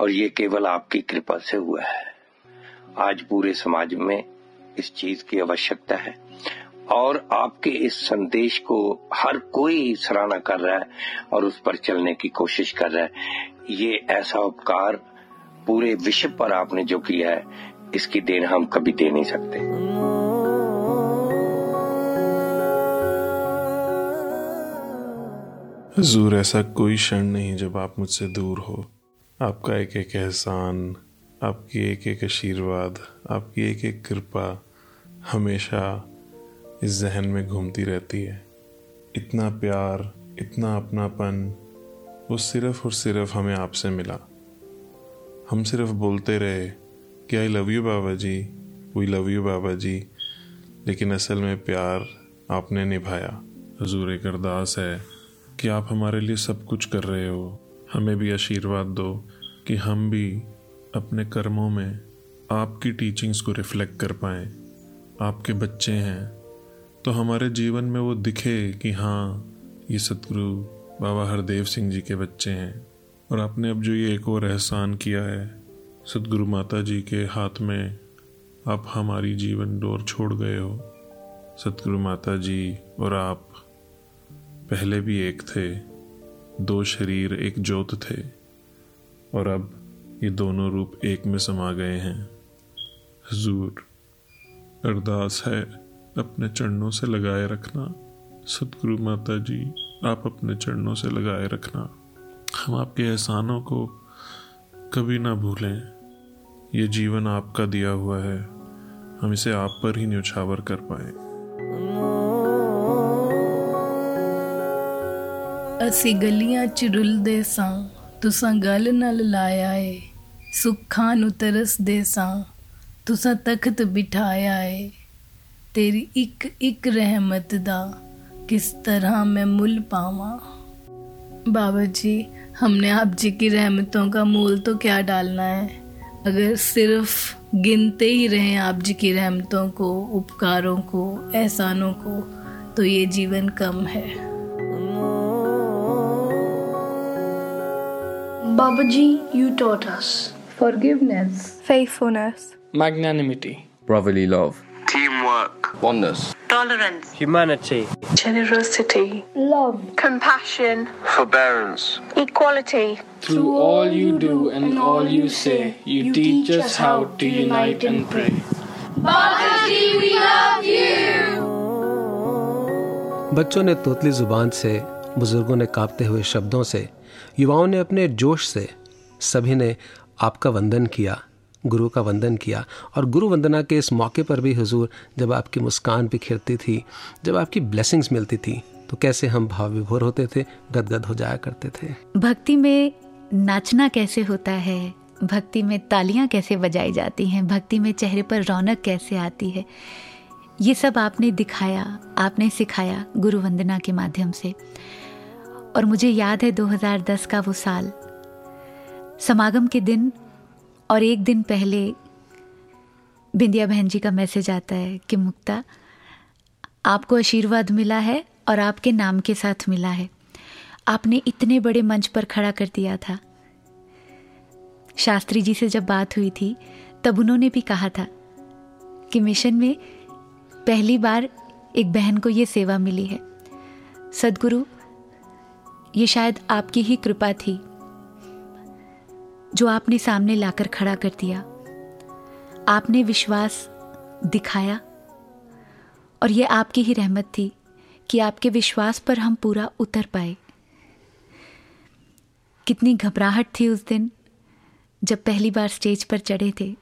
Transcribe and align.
और 0.00 0.10
ये 0.10 0.28
केवल 0.28 0.66
आपकी 0.66 1.00
कृपा 1.00 1.38
से 1.38 1.56
हुआ 1.56 1.82
है। 1.82 2.04
आज 2.98 3.22
पूरे 3.22 3.54
समाज 3.54 3.94
में 3.94 4.24
इस 4.78 4.94
चीज़ 4.94 5.24
की 5.24 5.40
आवश्यकता 5.40 5.96
है। 5.96 6.14
और 6.92 7.28
आपके 7.32 7.70
इस 7.70 7.94
संदेश 7.94 8.58
को 8.58 9.08
हर 9.14 9.36
कोई 9.36 9.94
सराहना 9.94 10.38
कर 10.38 10.60
रहा 10.60 10.78
है 10.78 10.86
और 11.32 11.44
उस 11.44 11.58
पर 11.58 11.76
चलने 11.76 12.14
की 12.14 12.28
कोशिश 12.28 12.72
कर 12.72 12.90
रहा 12.90 13.04
है। 13.04 13.10
ये 13.70 14.06
ऐसा 14.10 14.38
उपकार 14.38 14.96
पूरे 15.66 15.94
विश्व 15.94 16.28
पर 16.28 16.52
आपने 16.52 16.84
जो 16.84 16.98
किया 16.98 17.30
है, 17.30 17.44
इसकी 17.94 18.20
देन 18.20 18.44
हम 18.44 18.64
कभी 18.64 18.92
दे 18.92 19.10
नहीं 19.10 19.24
सकते। 19.24 19.58
हजूर, 25.98 26.36
ऐसा 26.36 26.62
कोई 26.62 26.96
क्षण 26.96 27.22
नहीं 27.22 27.56
जब 27.56 27.76
आप 27.76 27.94
मुझसे 27.98 28.26
दूर 28.26 28.58
हो। 28.58 28.90
आपका 29.42 29.76
एक 29.76 29.96
एक 29.96 30.16
एहसान, 30.16 30.96
आपकी 31.42 31.92
एक 31.92 32.06
एक 32.06 32.24
आशीर्वाद, 32.24 32.98
आपकी 33.30 33.62
एक 33.62 33.84
एक 33.84 34.06
कृपा 34.06 34.64
हमेशा 35.32 36.10
इस 36.82 37.00
जहन 37.00 37.28
में 37.28 37.46
घूमती 37.46 37.84
रहती 37.84 38.22
है। 38.22 38.46
इतना 39.16 39.50
प्यार, 39.50 40.12
इतना 40.38 40.76
अपनापन, 40.76 41.54
वो 42.30 42.36
सिर्फ़ 42.36 42.84
और 42.84 42.92
सिर्फ़ 42.92 43.34
हमें 43.34 43.54
आपसे 43.54 43.90
मिला। 43.90 44.28
हम 45.50 45.62
सिर्फ़ 45.62 45.90
बोलते 45.90 46.38
रहे 46.38 46.68
कि 47.30 47.36
I 47.36 47.48
love 47.48 47.70
you 47.70 47.82
Baba 47.82 48.14
ji 48.14 48.42
we 48.96 49.06
love 49.06 49.28
you 49.28 49.42
Baba 49.42 49.74
ji, 49.74 50.06
लेकिन 50.86 51.12
असल 51.12 51.38
में 51.38 51.64
प्यार 51.64 52.06
आपने 52.50 52.84
निभाया। 52.84 53.42
हजूर 53.82 54.12
एक 54.12 54.26
अरदास 54.26 54.74
है 54.78 55.02
कि 55.60 55.68
आप 55.68 55.86
हमारे 55.90 56.20
लिए 56.20 56.36
सब 56.36 56.64
कुछ 56.64 56.84
कर 56.84 57.02
रहे 57.02 57.28
हो। 57.28 57.62
हमें 57.96 58.16
भी 58.16 58.32
आशीर्वाद 58.32 58.86
दो 58.86 59.24
कि 59.66 59.76
हम 59.76 60.10
भी 60.10 60.42
अपने 60.94 61.24
कर्मों 61.24 61.70
में 61.70 62.00
आपकी 62.50 62.92
टीचिंग्स 62.92 63.40
को 63.40 63.52
रिफ्लेक्ट 63.52 64.00
कर 64.00 64.12
पाए। 64.12 64.46
आपके 65.20 65.52
बच्चे 65.52 65.92
हैं 65.92 66.26
तो 67.04 67.10
हमारे 67.10 67.50
जीवन 67.50 67.84
में 67.84 68.00
वो 68.00 68.14
दिखे 68.14 68.72
कि 68.72 68.90
हाँ 68.90 69.52
ये 69.90 69.98
सतगुरु 69.98 70.56
बाबा 71.00 71.30
हरदेव 71.30 71.64
सिंह 71.64 71.90
जी 71.90 72.00
के 72.00 72.16
बच्चे 72.16 72.50
हैं। 72.50 72.86
और 73.30 73.40
आपने 73.40 73.70
अब 73.70 73.82
जो 73.82 73.94
ये 73.94 74.14
एक 74.14 74.28
और 74.28 74.50
एहसान 74.50 74.94
किया 74.94 75.22
है, 75.22 75.62
सतगुरु 76.06 76.46
माता 76.46 76.82
जी 76.82 77.02
के 77.02 77.16
हाथ 77.16 77.60
में 77.60 77.98
आप 78.68 78.84
हमारी 78.88 79.34
जीवन 79.34 79.78
डोर 79.80 80.02
छोड़ 80.02 80.34
गए 80.34 80.58
हो। 80.58 80.78
सतगुरु 81.58 81.98
माता 81.98 82.36
जी 82.36 82.78
और 82.98 83.14
आप 83.14 83.48
पहले 84.70 85.00
भी 85.00 85.20
एक 85.20 85.42
थे। 85.42 85.85
दो 86.60 86.84
शरीर, 86.84 87.34
एक 87.34 87.54
ज्योत 87.58 88.10
थे। 88.10 88.22
और 89.34 89.48
अब 89.48 89.74
ये 90.24 90.30
दोनों 90.30 90.70
रूप 90.70 91.04
एक 91.04 91.26
में 91.26 91.38
समा 91.38 91.72
गए 91.72 91.96
हैं। 91.96 92.30
हजूर, 93.32 93.74
अरदास 94.84 95.42
है 95.46 95.62
अपने 96.18 96.48
चरणों 96.48 96.90
से 96.90 97.06
लगाए 97.06 97.46
रखना। 97.46 97.94
सतगुरु 98.46 98.98
माता 98.98 99.38
जी, 99.38 99.64
आप 100.04 100.22
अपने 100.26 100.56
चरणों 100.56 100.94
से 100.94 101.08
लगाए 101.08 101.46
रखना। 101.46 101.98
हम 102.66 102.74
आपके 102.74 103.02
एहसानों 103.02 103.60
को 103.60 103.86
कभी 104.74 105.18
ना 105.18 105.34
भूलें। 105.34 105.82
ये 106.74 106.88
जीवन 106.88 107.26
आपका 107.26 107.66
दिया 107.66 107.90
हुआ 107.90 108.18
है। 108.18 108.42
हम 109.22 109.32
इसे 109.32 109.52
आप 109.52 109.80
पर 109.82 109.98
ही 109.98 110.06
न्यौछावर 110.06 110.60
कर 110.60 110.76
पाए। 110.76 111.12
ਅਸੀਂ 115.87 116.15
ਗਲੀਆਂ 116.15 116.65
ਚ 116.67 116.85
ਰੁਲਦੇ 116.93 117.41
ਸਾਂ 117.43 117.71
ਤੁਸਾਂ 118.21 118.53
ਗੱਲ 118.55 118.93
ਨਾਲ 118.95 119.29
ਲਾਇਆ 119.29 119.73
ਏ 119.75 119.99
ਸੁੱਖਾਂ 120.53 121.15
ਨੂੰ 121.15 121.31
ਤਰਸਦੇ 121.31 122.03
ਸਾਂ 122.03 122.43
ਤੁਸਾਂ 123.05 123.35
ਤਖਤ 123.35 123.81
ਬਿਠਾਇਆ 123.81 124.63
ਏ 124.63 124.89
तेरी 125.75 125.99
एक 126.17 126.45
एक 126.61 126.87
रहमत 126.87 127.53
दा 127.65 127.75
किस 128.49 128.65
तरह 128.85 129.23
मैं 129.25 129.45
मुल 129.47 129.77
पावा 129.91 130.27
बाबा 131.49 131.83
जी 131.91 132.11
हमने 132.59 132.89
आप 132.91 133.13
जी 133.15 133.31
की 133.33 133.49
रहमतों 133.49 134.09
का 134.09 134.23
मूल 134.23 134.57
तो 134.59 134.75
क्या 134.77 134.99
डालना 135.01 135.43
है 135.43 135.69
अगर 136.25 136.55
सिर्फ 136.55 137.55
गिनते 137.59 138.05
ही 138.07 138.27
रहें 138.27 138.57
आप 138.59 138.81
जी 138.81 138.93
की 138.95 139.11
रहमतों 139.11 139.67
को 139.71 139.93
उपकारों 140.13 140.77
को 140.91 141.05
एहसानों 141.35 141.93
को 142.03 142.19
तो 142.73 142.83
ये 142.85 143.05
जीवन 143.11 143.49
कम 143.57 143.85
है 143.87 144.05
Babaji, 148.59 149.33
you 149.33 149.55
taught 149.55 149.85
us 149.87 150.33
forgiveness, 150.57 151.59
faithfulness, 151.63 152.55
magnanimity, 152.73 153.65
brotherly 153.85 154.25
love, 154.27 154.61
teamwork, 154.87 155.81
oneness, 155.81 156.33
tolerance, 156.49 157.11
humanity, 157.11 157.87
generosity, 158.15 159.23
love, 159.35 159.79
compassion, 159.95 160.87
forbearance, 161.15 161.99
equality. 162.17 162.99
Through 163.21 163.55
all 163.57 163.87
you 163.89 164.17
do 164.19 164.49
and 164.49 164.77
all 164.79 165.07
you 165.07 165.29
say, 165.29 165.75
you 165.85 166.13
teach 166.13 166.49
us 166.49 166.75
how 166.75 167.05
to 167.19 167.27
unite 167.27 167.83
and 167.83 168.09
pray. 168.09 168.33
Babaji, 168.97 169.83
we 170.01 170.09
love 170.19 170.65
you! 170.65 171.49
बच्चों 173.33 173.61
ने 173.63 173.73
तोतली 173.83 174.11
जुबान 174.11 174.49
से 174.49 174.79
बुजुर्गों 175.17 175.55
ने 175.55 175.65
कांपते 175.75 176.05
हुए 176.05 176.23
शब्दों 176.31 176.63
से 176.71 176.87
युवाओं 177.38 177.66
ने 177.66 177.78
अपने 177.78 178.08
जोश 178.08 178.48
से 178.48 178.68
सभी 179.20 179.54
ने 179.54 179.76
आपका 180.20 180.50
वंदन 180.50 180.86
किया, 180.86 181.20
गुरु 181.66 181.88
का 181.88 182.00
वंदन 182.00 182.36
किया। 182.36 182.64
और 182.96 183.06
गुरु 183.06 183.28
वंदना 183.28 183.62
के 183.62 183.78
इस 183.78 183.92
मौके 183.92 184.22
पर 184.22 184.40
भी 184.40 184.54
हुजूर, 184.54 184.90
जब 185.18 185.32
आपकी 185.32 185.60
मुस्कान 185.60 186.08
बिखरती 186.08 186.56
थी, 186.56 186.82
जब 187.24 187.36
आपकी 187.36 187.60
ब्लेसिंग्स 187.60 188.12
मिलती 188.12 188.36
थी 188.36 188.62
तो 188.90 188.96
कैसे 188.96 189.26
हम 189.26 189.48
भाव 189.48 189.70
विभोर 189.70 190.02
होते 190.02 190.26
थे, 190.26 190.44
गदगद 190.72 191.06
हो 191.06 191.14
जाया 191.14 191.36
करते 191.36 191.68
थे। 191.68 191.94
भक्ति 192.16 192.56
में 192.56 192.92
नाचना 193.34 193.88
कैसे 193.88 194.22
होता 194.22 194.52
है? 194.52 194.94
भक्ति 195.24 195.62
में 195.62 195.78
तालियाँ 195.88 196.26
कैसे 196.28 196.56
बजाई 196.56 196.92
जाती 196.92 197.26
हैं? 197.26 197.46
भक्ति 197.46 197.78
में 197.78 197.92
चेहरे 197.92 198.22
पर 198.22 198.42
रौनक 198.42 198.80
कैसे 198.80 199.16
आती 199.16 199.50
है? 199.50 199.64
ये 200.60 200.74
सब 200.74 200.98
आपने 200.98 201.30
दिखाया, 201.30 201.98
आपने 202.18 202.48
सिखाया 202.50 203.04
गुरु 203.16 203.40
वंदना 203.40 203.78
के 203.78 203.92
माध्यम 203.92 204.30
से। 204.30 204.54
और 205.76 205.84
मुझे 205.84 206.08
याद 206.08 206.42
है 206.42 206.52
2010 206.52 207.26
का 207.26 207.40
वो 207.40 207.52
साल। 207.52 207.92
समागम 209.20 209.66
के 209.66 209.80
दिन 209.80 210.12
और 210.90 211.02
एक 211.02 211.24
दिन 211.24 211.42
पहले 211.42 211.94
बिंदिया 213.36 213.66
बहन 213.66 213.88
जी 213.88 213.98
का 213.98 214.10
मैसेज 214.10 214.50
आता 214.50 214.74
है 214.74 214.98
कि 214.98 215.16
मुक्ता, 215.16 215.64
आपको 216.86 217.18
आशीर्वाद 217.18 217.70
मिला 217.70 217.98
है 217.98 218.24
और 218.48 218.60
आपके 218.60 218.92
नाम 218.92 219.20
के 219.20 219.34
साथ 219.34 219.68
मिला 219.68 219.88
है। 219.88 220.08
आपने 220.88 221.22
इतने 221.26 221.60
बड़े 221.60 221.82
मंच 221.82 222.06
पर 222.06 222.24
खड़ा 222.24 222.50
कर 222.50 222.68
दिया 222.74 222.96
था। 222.96 223.18
शास्त्री 224.96 225.42
जी 225.42 225.54
से 225.54 225.68
जब 225.68 225.86
बात 225.86 226.16
हुई 226.16 226.30
थी, 226.30 226.56
तब 227.04 227.18
उन्होंने 227.18 227.48
भी 227.48 227.60
कहा 227.60 227.88
था 227.88 228.06
कि 229.12 229.20
मिशन 229.20 229.54
में 229.54 229.76
पहली 230.54 230.98
बार 230.98 231.28
एक 231.76 231.92
बहन 231.92 232.18
को 232.18 232.28
ये 232.28 232.46
सेवा 232.46 232.78
मिली 232.78 233.06
है। 233.06 233.20
सदगुरु 234.12 234.64
ये 235.96 236.06
शायद 236.06 236.38
आपकी 236.50 236.82
ही 236.82 236.96
कृपा 236.96 237.32
थी, 237.32 237.52
जो 239.54 239.66
आपने 239.66 239.98
सामने 239.98 240.34
लाकर 240.34 240.68
खड़ा 240.68 240.94
कर 240.94 241.12
दिया। 241.20 241.38
आपने 242.68 243.02
विश्वास 243.02 243.66
दिखाया 244.26 244.80
और 246.22 246.30
ये 246.30 246.44
आपकी 246.44 246.82
ही 246.82 246.92
रहमत 246.92 247.32
थी 247.38 247.50
कि 248.10 248.18
आपके 248.18 248.50
विश्वास 248.50 248.98
पर 248.98 249.18
हम 249.18 249.34
पूरा 249.34 249.70
उतर 249.78 250.06
पाए। 250.12 250.36
कितनी 252.66 252.94
घबराहट 252.94 253.46
थी 253.60 253.68
उस 253.68 253.86
दिन, 253.86 254.10
जब 255.02 255.22
पहली 255.22 255.50
बार 255.50 255.68
स्टेज 255.68 256.04
पर 256.04 256.18
चढ़े 256.18 256.52
थे 256.60 256.74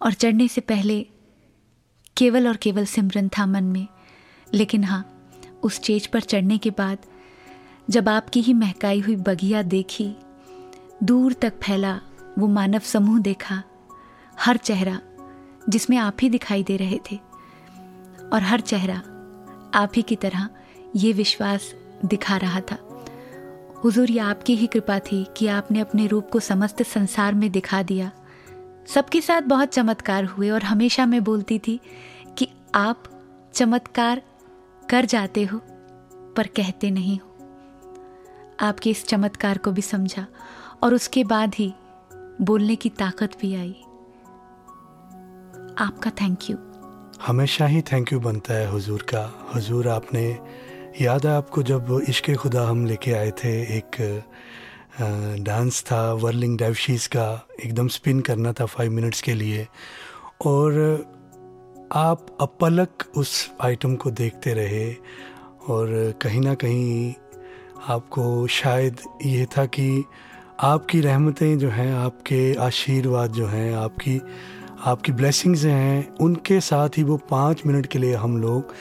और 0.00 0.12
चढ़ने 0.12 0.48
से 0.48 0.60
पहले 0.60 1.06
केवल 2.16 2.48
और 2.48 2.56
केवल 2.56 2.84
सिमरन 2.84 3.28
था 3.28 3.46
मन 3.46 3.64
में, 3.64 3.86
लेकिन 4.54 4.84
हाँ 4.84 5.04
उस 5.62 5.74
स्टेज 5.74 6.06
पर 6.06 6.20
चढ़ने 6.22 6.58
के 6.58 6.70
बाद 6.70 6.98
जब 7.90 8.08
आपकी 8.08 8.40
ही 8.40 8.54
महकाई 8.54 9.00
हुई 9.00 9.16
बगिया 9.16 9.62
देखी, 9.62 10.16
दूर 11.02 11.32
तक 11.32 11.52
फैला 11.62 12.00
वो 12.38 12.46
मानव 12.46 12.78
समूह 12.78 13.18
देखा, 13.18 13.62
हर 14.40 14.56
चेहरा 14.56 15.00
जिसमें 15.68 15.96
आप 15.96 16.16
ही 16.22 16.28
दिखाई 16.30 16.62
दे 16.62 16.76
रहे 16.76 16.98
थे, 17.10 17.16
और 18.32 18.42
हर 18.42 18.60
चेहरा 18.60 18.96
आप 19.74 19.92
ही 19.96 20.02
की 20.02 20.16
तरह 20.16 20.48
ये 20.96 21.12
विश्वास 21.12 21.74
दिखा 22.04 22.36
रहा 22.36 22.60
था। 22.60 22.78
हुजूर, 23.84 24.10
ये 24.10 24.18
आपकी 24.18 24.54
ही 24.54 24.66
कृपा 24.66 24.98
थी 24.98 25.26
कि 25.36 25.46
आपने 25.46 25.80
अपने 25.80 26.06
रूप 26.06 26.30
को 26.30 26.40
समस्त 26.40 26.82
संसार 26.82 27.34
में 27.34 27.50
दिखा 27.52 27.82
दिया। 27.82 28.10
सबके 28.86 29.20
साथ 29.20 29.42
बहुत 29.42 29.68
चमत्कार 29.68 30.24
हुए, 30.24 30.50
और 30.50 30.62
हमेशा 30.62 31.06
मैं 31.06 31.24
बोलती 31.24 31.58
थी 31.58 31.80
कि 32.38 32.48
आप 32.74 33.04
चमत्कार 33.54 34.22
कर 34.90 35.04
जाते 35.04 35.44
हो, 35.44 35.60
पर 36.36 36.46
कहते 36.46 36.90
नहीं 36.90 37.18
हो। 37.18 37.27
आपके 38.60 38.90
इस 38.90 39.04
चमत्कार 39.06 39.58
को 39.58 39.72
भी 39.72 39.82
समझा 39.82 40.26
और 40.82 40.94
उसके 40.94 41.24
बाद 41.24 41.54
ही 41.54 41.72
बोलने 42.40 42.76
की 42.76 42.88
ताकत 42.88 43.36
भी 43.40 43.54
आई। 43.54 43.76
आपका 45.78 46.10
थैंक 46.20 46.50
यू 46.50 46.56
हमेशा 47.26 47.66
ही 47.66 47.80
थैंक 47.82 48.12
यू 48.12 48.20
बनता 48.20 48.54
है 48.54 48.70
हुजूर 48.70 49.02
का। 49.02 49.22
हुजूर, 49.54 49.88
आपने 49.88 50.38
याद 51.00 51.26
है 51.26 51.32
आपको 51.32 51.62
जब 51.62 52.00
इश्क 52.08 52.34
खुदा 52.34 52.62
हम 52.68 52.84
लेके 52.86 53.12
आए 53.12 53.30
थे, 53.30 53.52
एक 53.78 54.24
डांस 55.42 55.82
था 55.82 56.12
वर्लिंग 56.12 56.56
डेवशीज 56.58 57.06
का, 57.06 57.46
एकदम 57.64 57.88
स्पिन 57.88 58.20
करना 58.20 58.52
था 58.52 58.66
फाइव 58.66 58.92
मिनट्स 58.92 59.22
के 59.22 59.34
लिए। 59.34 59.66
और 60.46 60.72
आप 61.92 62.26
अपलक 62.40 63.04
उस 63.16 63.50
आइटम 63.60 63.94
को 63.96 64.10
देखते 64.10 64.54
रहे 64.54 64.92
और 65.68 66.14
कहीं 66.22 66.40
ना 66.40 66.54
कहीं 66.54 67.14
आपको 67.86 68.46
शायद 68.46 69.00
ये 69.26 69.46
था 69.46 69.64
कि 69.66 70.04
आपकी 70.60 71.00
रहमतें 71.00 71.58
जो 71.58 71.68
हैं, 71.70 71.92
आपके 71.94 72.54
आशीर्वाद 72.54 73.32
जो 73.32 73.46
हैं, 73.46 73.74
आपकी 73.74 74.20
आपकी 74.86 75.12
ब्लेसिंग्स 75.12 75.64
हैं, 75.64 76.16
उनके 76.16 76.60
साथ 76.60 76.98
ही 76.98 77.02
वो 77.02 77.16
पाँच 77.30 77.62
मिनट 77.66 77.86
के 77.86 77.98
लिए 77.98 78.14
हम 78.14 78.36
लोग 78.36 78.74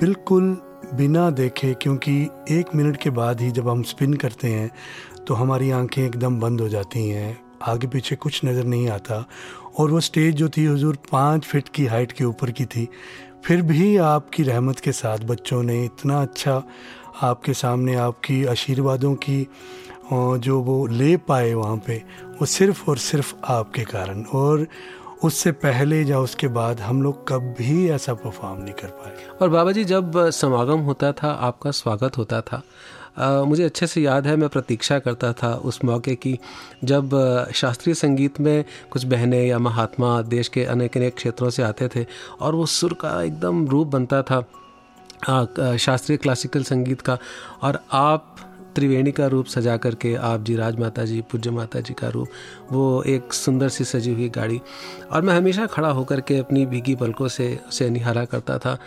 बिल्कुल 0.00 0.56
बिना 0.94 1.30
देखे, 1.30 1.72
क्योंकि 1.74 2.22
एक 2.50 2.74
मिनट 2.74 2.96
के 2.96 3.10
बाद 3.10 3.40
ही 3.40 3.50
जब 3.50 3.68
हम 3.68 3.82
स्पिन 3.82 4.14
करते 4.14 4.48
हैं 4.48 4.70
तो 5.26 5.34
हमारी 5.34 5.70
आँखें 5.70 6.02
एकदम 6.02 6.40
बंद 6.40 6.60
हो 6.60 6.68
जाती 6.68 7.08
हैं। 7.08 7.38
आगे 7.62 7.86
पीछे 7.86 8.16
कुछ 8.16 8.40
नज़र 8.44 8.64
नहीं 8.64 8.88
आता। 8.88 9.24
और 9.78 9.90
वो 9.90 10.00
स्टेज 10.00 10.34
जो 10.34 10.48
थी 10.48 10.66
हजूर 10.66 10.96
पाँच 11.12 11.44
फिट 11.44 11.68
की 11.68 11.86
हाइट 11.86 12.12
के 12.12 12.24
ऊपर 12.24 12.50
की 12.50 12.64
थी। 12.64 12.88
फिर 13.44 13.62
भी 13.62 13.96
आपकी 13.96 14.42
रहमत 14.42 14.80
के 14.80 14.92
साथ 14.92 15.18
बच्चों 15.18 15.62
ने 15.62 15.84
इतना 15.84 16.22
अच्छा 16.22 16.62
आपके 17.22 17.54
सामने 17.54 17.94
आपकी 17.94 18.44
आशीर्वादों 18.44 19.14
की 19.14 19.46
जो 20.12 20.60
वो 20.60 20.86
ले 20.86 21.16
पाए 21.16 21.52
वहाँ 21.54 21.76
पे 21.86 21.96
वो 22.40 22.46
सिर्फ़ 22.46 22.90
और 22.90 22.98
सिर्फ़ 22.98 23.34
आपके 23.44 23.84
कारण। 23.84 24.22
और 24.34 24.66
उससे 25.24 25.52
पहले 25.52 26.02
या 26.02 26.18
उसके 26.18 26.48
बाद 26.48 26.80
हम 26.80 27.02
लोग 27.02 27.26
कभी 27.28 27.88
ऐसा 27.90 28.14
परफॉर्म 28.14 28.62
नहीं 28.62 28.74
कर 28.74 28.88
पाए। 28.88 29.12
और 29.42 29.48
बाबा 29.48 29.72
जी 29.72 29.84
जब 29.84 30.30
समागम 30.30 30.80
होता 30.80 31.12
था 31.12 31.30
आपका 31.40 31.70
स्वागत 31.70 32.18
होता 32.18 32.40
था 32.40 32.62
आ, 33.18 33.42
मुझे 33.44 33.64
अच्छे 33.64 33.86
से 33.86 34.00
याद 34.00 34.26
है 34.26 34.36
मैं 34.36 34.48
प्रतीक्षा 34.48 34.98
करता 34.98 35.32
था 35.32 35.54
उस 35.54 35.78
मौके 35.84 36.14
की 36.14 36.38
जब 36.84 37.10
शास्त्रीय 37.54 37.94
संगीत 37.94 38.40
में 38.40 38.64
कुछ 38.90 39.04
बहनें 39.04 39.44
या 39.46 39.58
महात्मा 39.58 40.22
देश 40.22 40.48
के 40.48 40.64
अनेक 40.64 40.96
अनेक 40.96 41.14
क्षेत्रों 41.14 41.50
से 41.50 41.62
आते 41.62 41.88
थे 41.96 42.06
और 42.40 42.54
वो 42.54 42.66
सुर 42.66 42.94
का 42.94 43.22
एकदम 43.22 43.66
रूप 43.68 43.88
बनता 43.88 44.22
था। 44.22 44.42
शास्त्रीय 45.24 46.16
क्लासिकल 46.16 46.62
संगीत 46.62 47.00
का 47.00 47.18
और 47.62 47.78
आप 47.92 48.36
त्रिवेणी 48.74 49.12
का 49.12 49.26
रूप 49.26 49.46
सजा 49.46 49.76
करके 49.76 50.14
आप 50.16 50.42
जी 50.42 50.56
राज 50.56 50.78
माता 50.78 51.04
जी, 51.04 51.20
पूज्य 51.20 51.50
माता 51.50 51.80
जी 51.80 51.94
का 51.94 52.08
रूप, 52.08 52.28
वो 52.72 53.02
एक 53.02 53.32
सुंदर 53.32 53.68
सी 53.68 53.84
सजी 53.84 54.12
हुई 54.12 54.28
गाड़ी। 54.28 54.60
और 55.12 55.22
मैं 55.22 55.34
हमेशा 55.34 55.66
खड़ा 55.66 55.88
होकर 55.88 56.20
के 56.20 56.38
अपनी 56.38 56.64
भीगी 56.66 56.94
पलकों 56.94 57.28
से 57.28 57.58
उसे 57.68 57.90
निहारा 57.90 58.24
करता 58.24 58.58
था। 58.58 58.78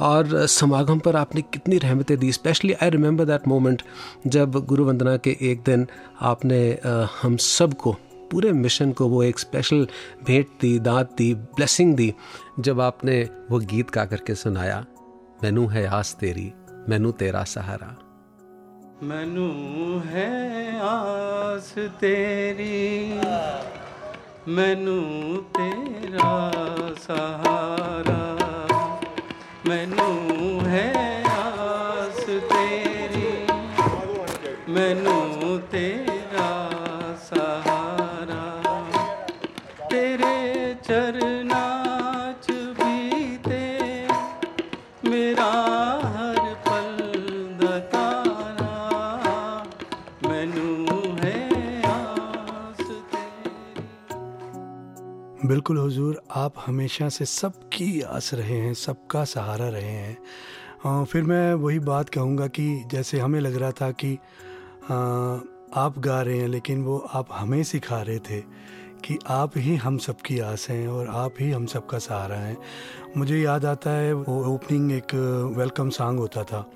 और 0.00 0.46
समागम 0.46 0.98
पर 0.98 1.16
आपने 1.16 1.42
कितनी 1.42 1.78
रहमतें 1.78 2.16
दी। 2.18 2.32
Specially 2.32 2.72
I 2.72 2.90
remember 2.90 3.24
that 3.24 3.48
moment 3.48 3.82
जब 4.26 4.64
गुरु 4.66 4.84
वंदना 4.84 5.16
के 5.16 5.36
एक 5.40 5.62
दिन 5.62 5.86
आपने 6.20 6.78
हम 7.22 7.36
सबको 7.36 7.92
पूरे 8.30 8.52
मिशन 8.52 8.92
को 8.92 9.08
वो 9.08 9.22
एक 9.22 9.38
स्पेशल 9.38 9.86
भेंट 10.26 10.46
दी, 10.60 10.78
दांत 10.78 11.10
दी 11.18 11.34
ब्लेसिंग 11.34 11.94
दी, 11.94 12.12
जब 12.60 12.80
आपने 12.80 13.22
वो 13.50 13.58
गीत 13.60 13.90
गा 13.90 14.04
करके 14.04 14.34
सुनाया। 14.34 14.84
मैनू 15.42 15.66
है 15.68 15.80
आस 15.94 16.14
तेरी 16.18 16.52
मैनू 16.88 17.10
तेरा 17.20 17.42
सहारा 17.52 17.86
मैनू 19.08 19.46
है 20.10 20.26
आस 20.88 21.72
तेरी 22.02 22.76
मैनू 24.56 24.96
तेरा 25.56 26.30
सहारा 27.06 28.20
मैनू 29.68 30.08
है 30.68 30.86
आस 31.32 32.22
तेरी 32.52 33.32
मैनू 34.74 35.18
तेरा 35.74 36.48
सहारा 37.30 38.42
तेरे 39.90 40.34
चरना 40.84 41.21
बिल्कुल 55.46 55.78
हुजूर 55.78 56.22
आप 56.30 56.54
हमेशा 56.66 57.08
से 57.08 57.24
सबकी 57.24 58.00
आस 58.00 58.34
रहे 58.34 58.56
हैं 58.56 58.74
सबका 58.74 59.24
सहारा 59.24 59.68
रहे 59.68 59.90
हैं। 59.90 60.16
आ, 60.86 61.04
फिर 61.04 61.22
मैं 61.22 61.54
वही 61.54 61.78
बात 61.78 62.08
कहूँगा 62.08 62.46
कि 62.46 62.84
जैसे 62.90 63.18
हमें 63.18 63.40
लग 63.40 63.56
रहा 63.56 63.70
था 63.70 63.90
कि 63.90 64.14
आ, 64.90 64.94
आप 65.74 65.94
गा 65.98 66.22
रहे 66.22 66.38
हैं 66.38 66.48
लेकिन 66.48 66.82
वो 66.82 66.98
आप 66.98 67.28
हमें 67.32 67.62
सिखा 67.62 68.00
रहे 68.02 68.18
थे 68.18 68.40
कि 69.04 69.18
आप 69.26 69.58
ही 69.58 69.76
हम 69.76 69.98
सबकी 69.98 70.38
आस 70.38 70.66
हैं 70.70 70.88
और 70.88 71.08
आप 71.08 71.34
ही 71.40 71.50
हम 71.50 71.66
सबका 71.66 71.98
सहारा 71.98 72.36
हैं। 72.36 72.56
मुझे 73.16 73.38
याद 73.38 73.64
आता 73.64 73.90
है 73.90 74.12
वो 74.12 74.44
ओपनिंग 74.54 74.92
एक 74.92 75.14
वेलकम 75.58 75.90
सॉन्ग 75.90 76.20
होता 76.20 76.44
था। 76.44 76.70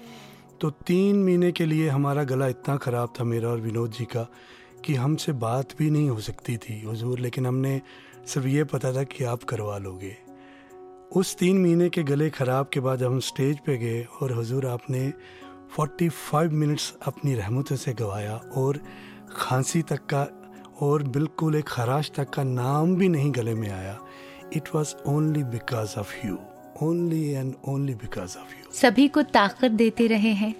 तो 0.61 0.71
तीन 0.71 1.25
महीने 1.25 1.53
के 1.53 1.67
लिए 1.67 1.89
हमारा 1.89 2.25
गला 2.25 2.47
इतना 2.47 2.77
ख़राब 2.77 3.13
था 3.21 3.25
मेरा 3.25 3.49
और 3.49 3.61
विनोद 3.61 3.91
जी 3.91 4.05
का 4.05 4.27
कि 4.85 4.95
हमसे 4.95 5.33
बात 5.33 5.79
भी 5.79 5.91
नहीं 5.91 6.09
हो 6.11 6.21
सकती 6.21 6.57
थी 6.57 6.83
हजूर 6.87 7.19
लेकिन 7.19 7.47
हमने 7.47 7.81
सिर्फ़ 8.27 8.49
ये 8.49 8.65
पता 8.65 8.93
था 8.93 9.03
कि 9.03 9.25
आप 9.25 9.43
करवा 9.43 9.79
लोगे। 9.79 10.17
उस 11.13 11.37
तीन 11.37 11.59
महीने 11.63 11.89
के 11.89 12.03
गले 12.03 12.31
ख़राब 12.31 12.71
के 12.73 12.81
बाद 12.81 13.03
हम 13.03 13.19
स्टेज 13.21 13.59
पे 13.59 13.77
गए 13.79 14.07
और 14.23 14.33
हुजूर 14.33 14.67
आपने 14.67 15.13
45 15.77 16.53
मिनट्स 16.53 16.95
अपनी 17.03 17.35
रहमतों 17.35 17.77
से 17.77 17.93
गवाया 17.93 18.37
और 18.37 18.81
खांसी 19.37 19.83
तक 19.83 20.01
का 20.15 20.27
और 20.81 21.03
बिल्कुल 21.03 21.55
एक 21.55 21.69
खराश 21.69 22.11
तक 22.17 22.31
का 22.31 22.43
नाम 22.43 22.95
भी 22.97 23.09
नहीं 23.09 23.33
गले 23.35 23.55
में 23.55 23.71
आया। 23.71 23.99
It 24.53 24.69
was 24.75 24.95
only 25.07 25.45
because 25.45 25.97
of 25.99 26.27
you 26.27 26.39
only 26.83 27.29
and 27.31 27.55
only 27.69 27.95
because 27.95 28.37
of 28.39 28.55
you 28.59 28.73
सभी 28.73 29.09
को 29.09 29.23
ताकत 29.23 29.71
देते 29.71 30.07
रहे 30.07 30.33
हैं। 30.33 30.55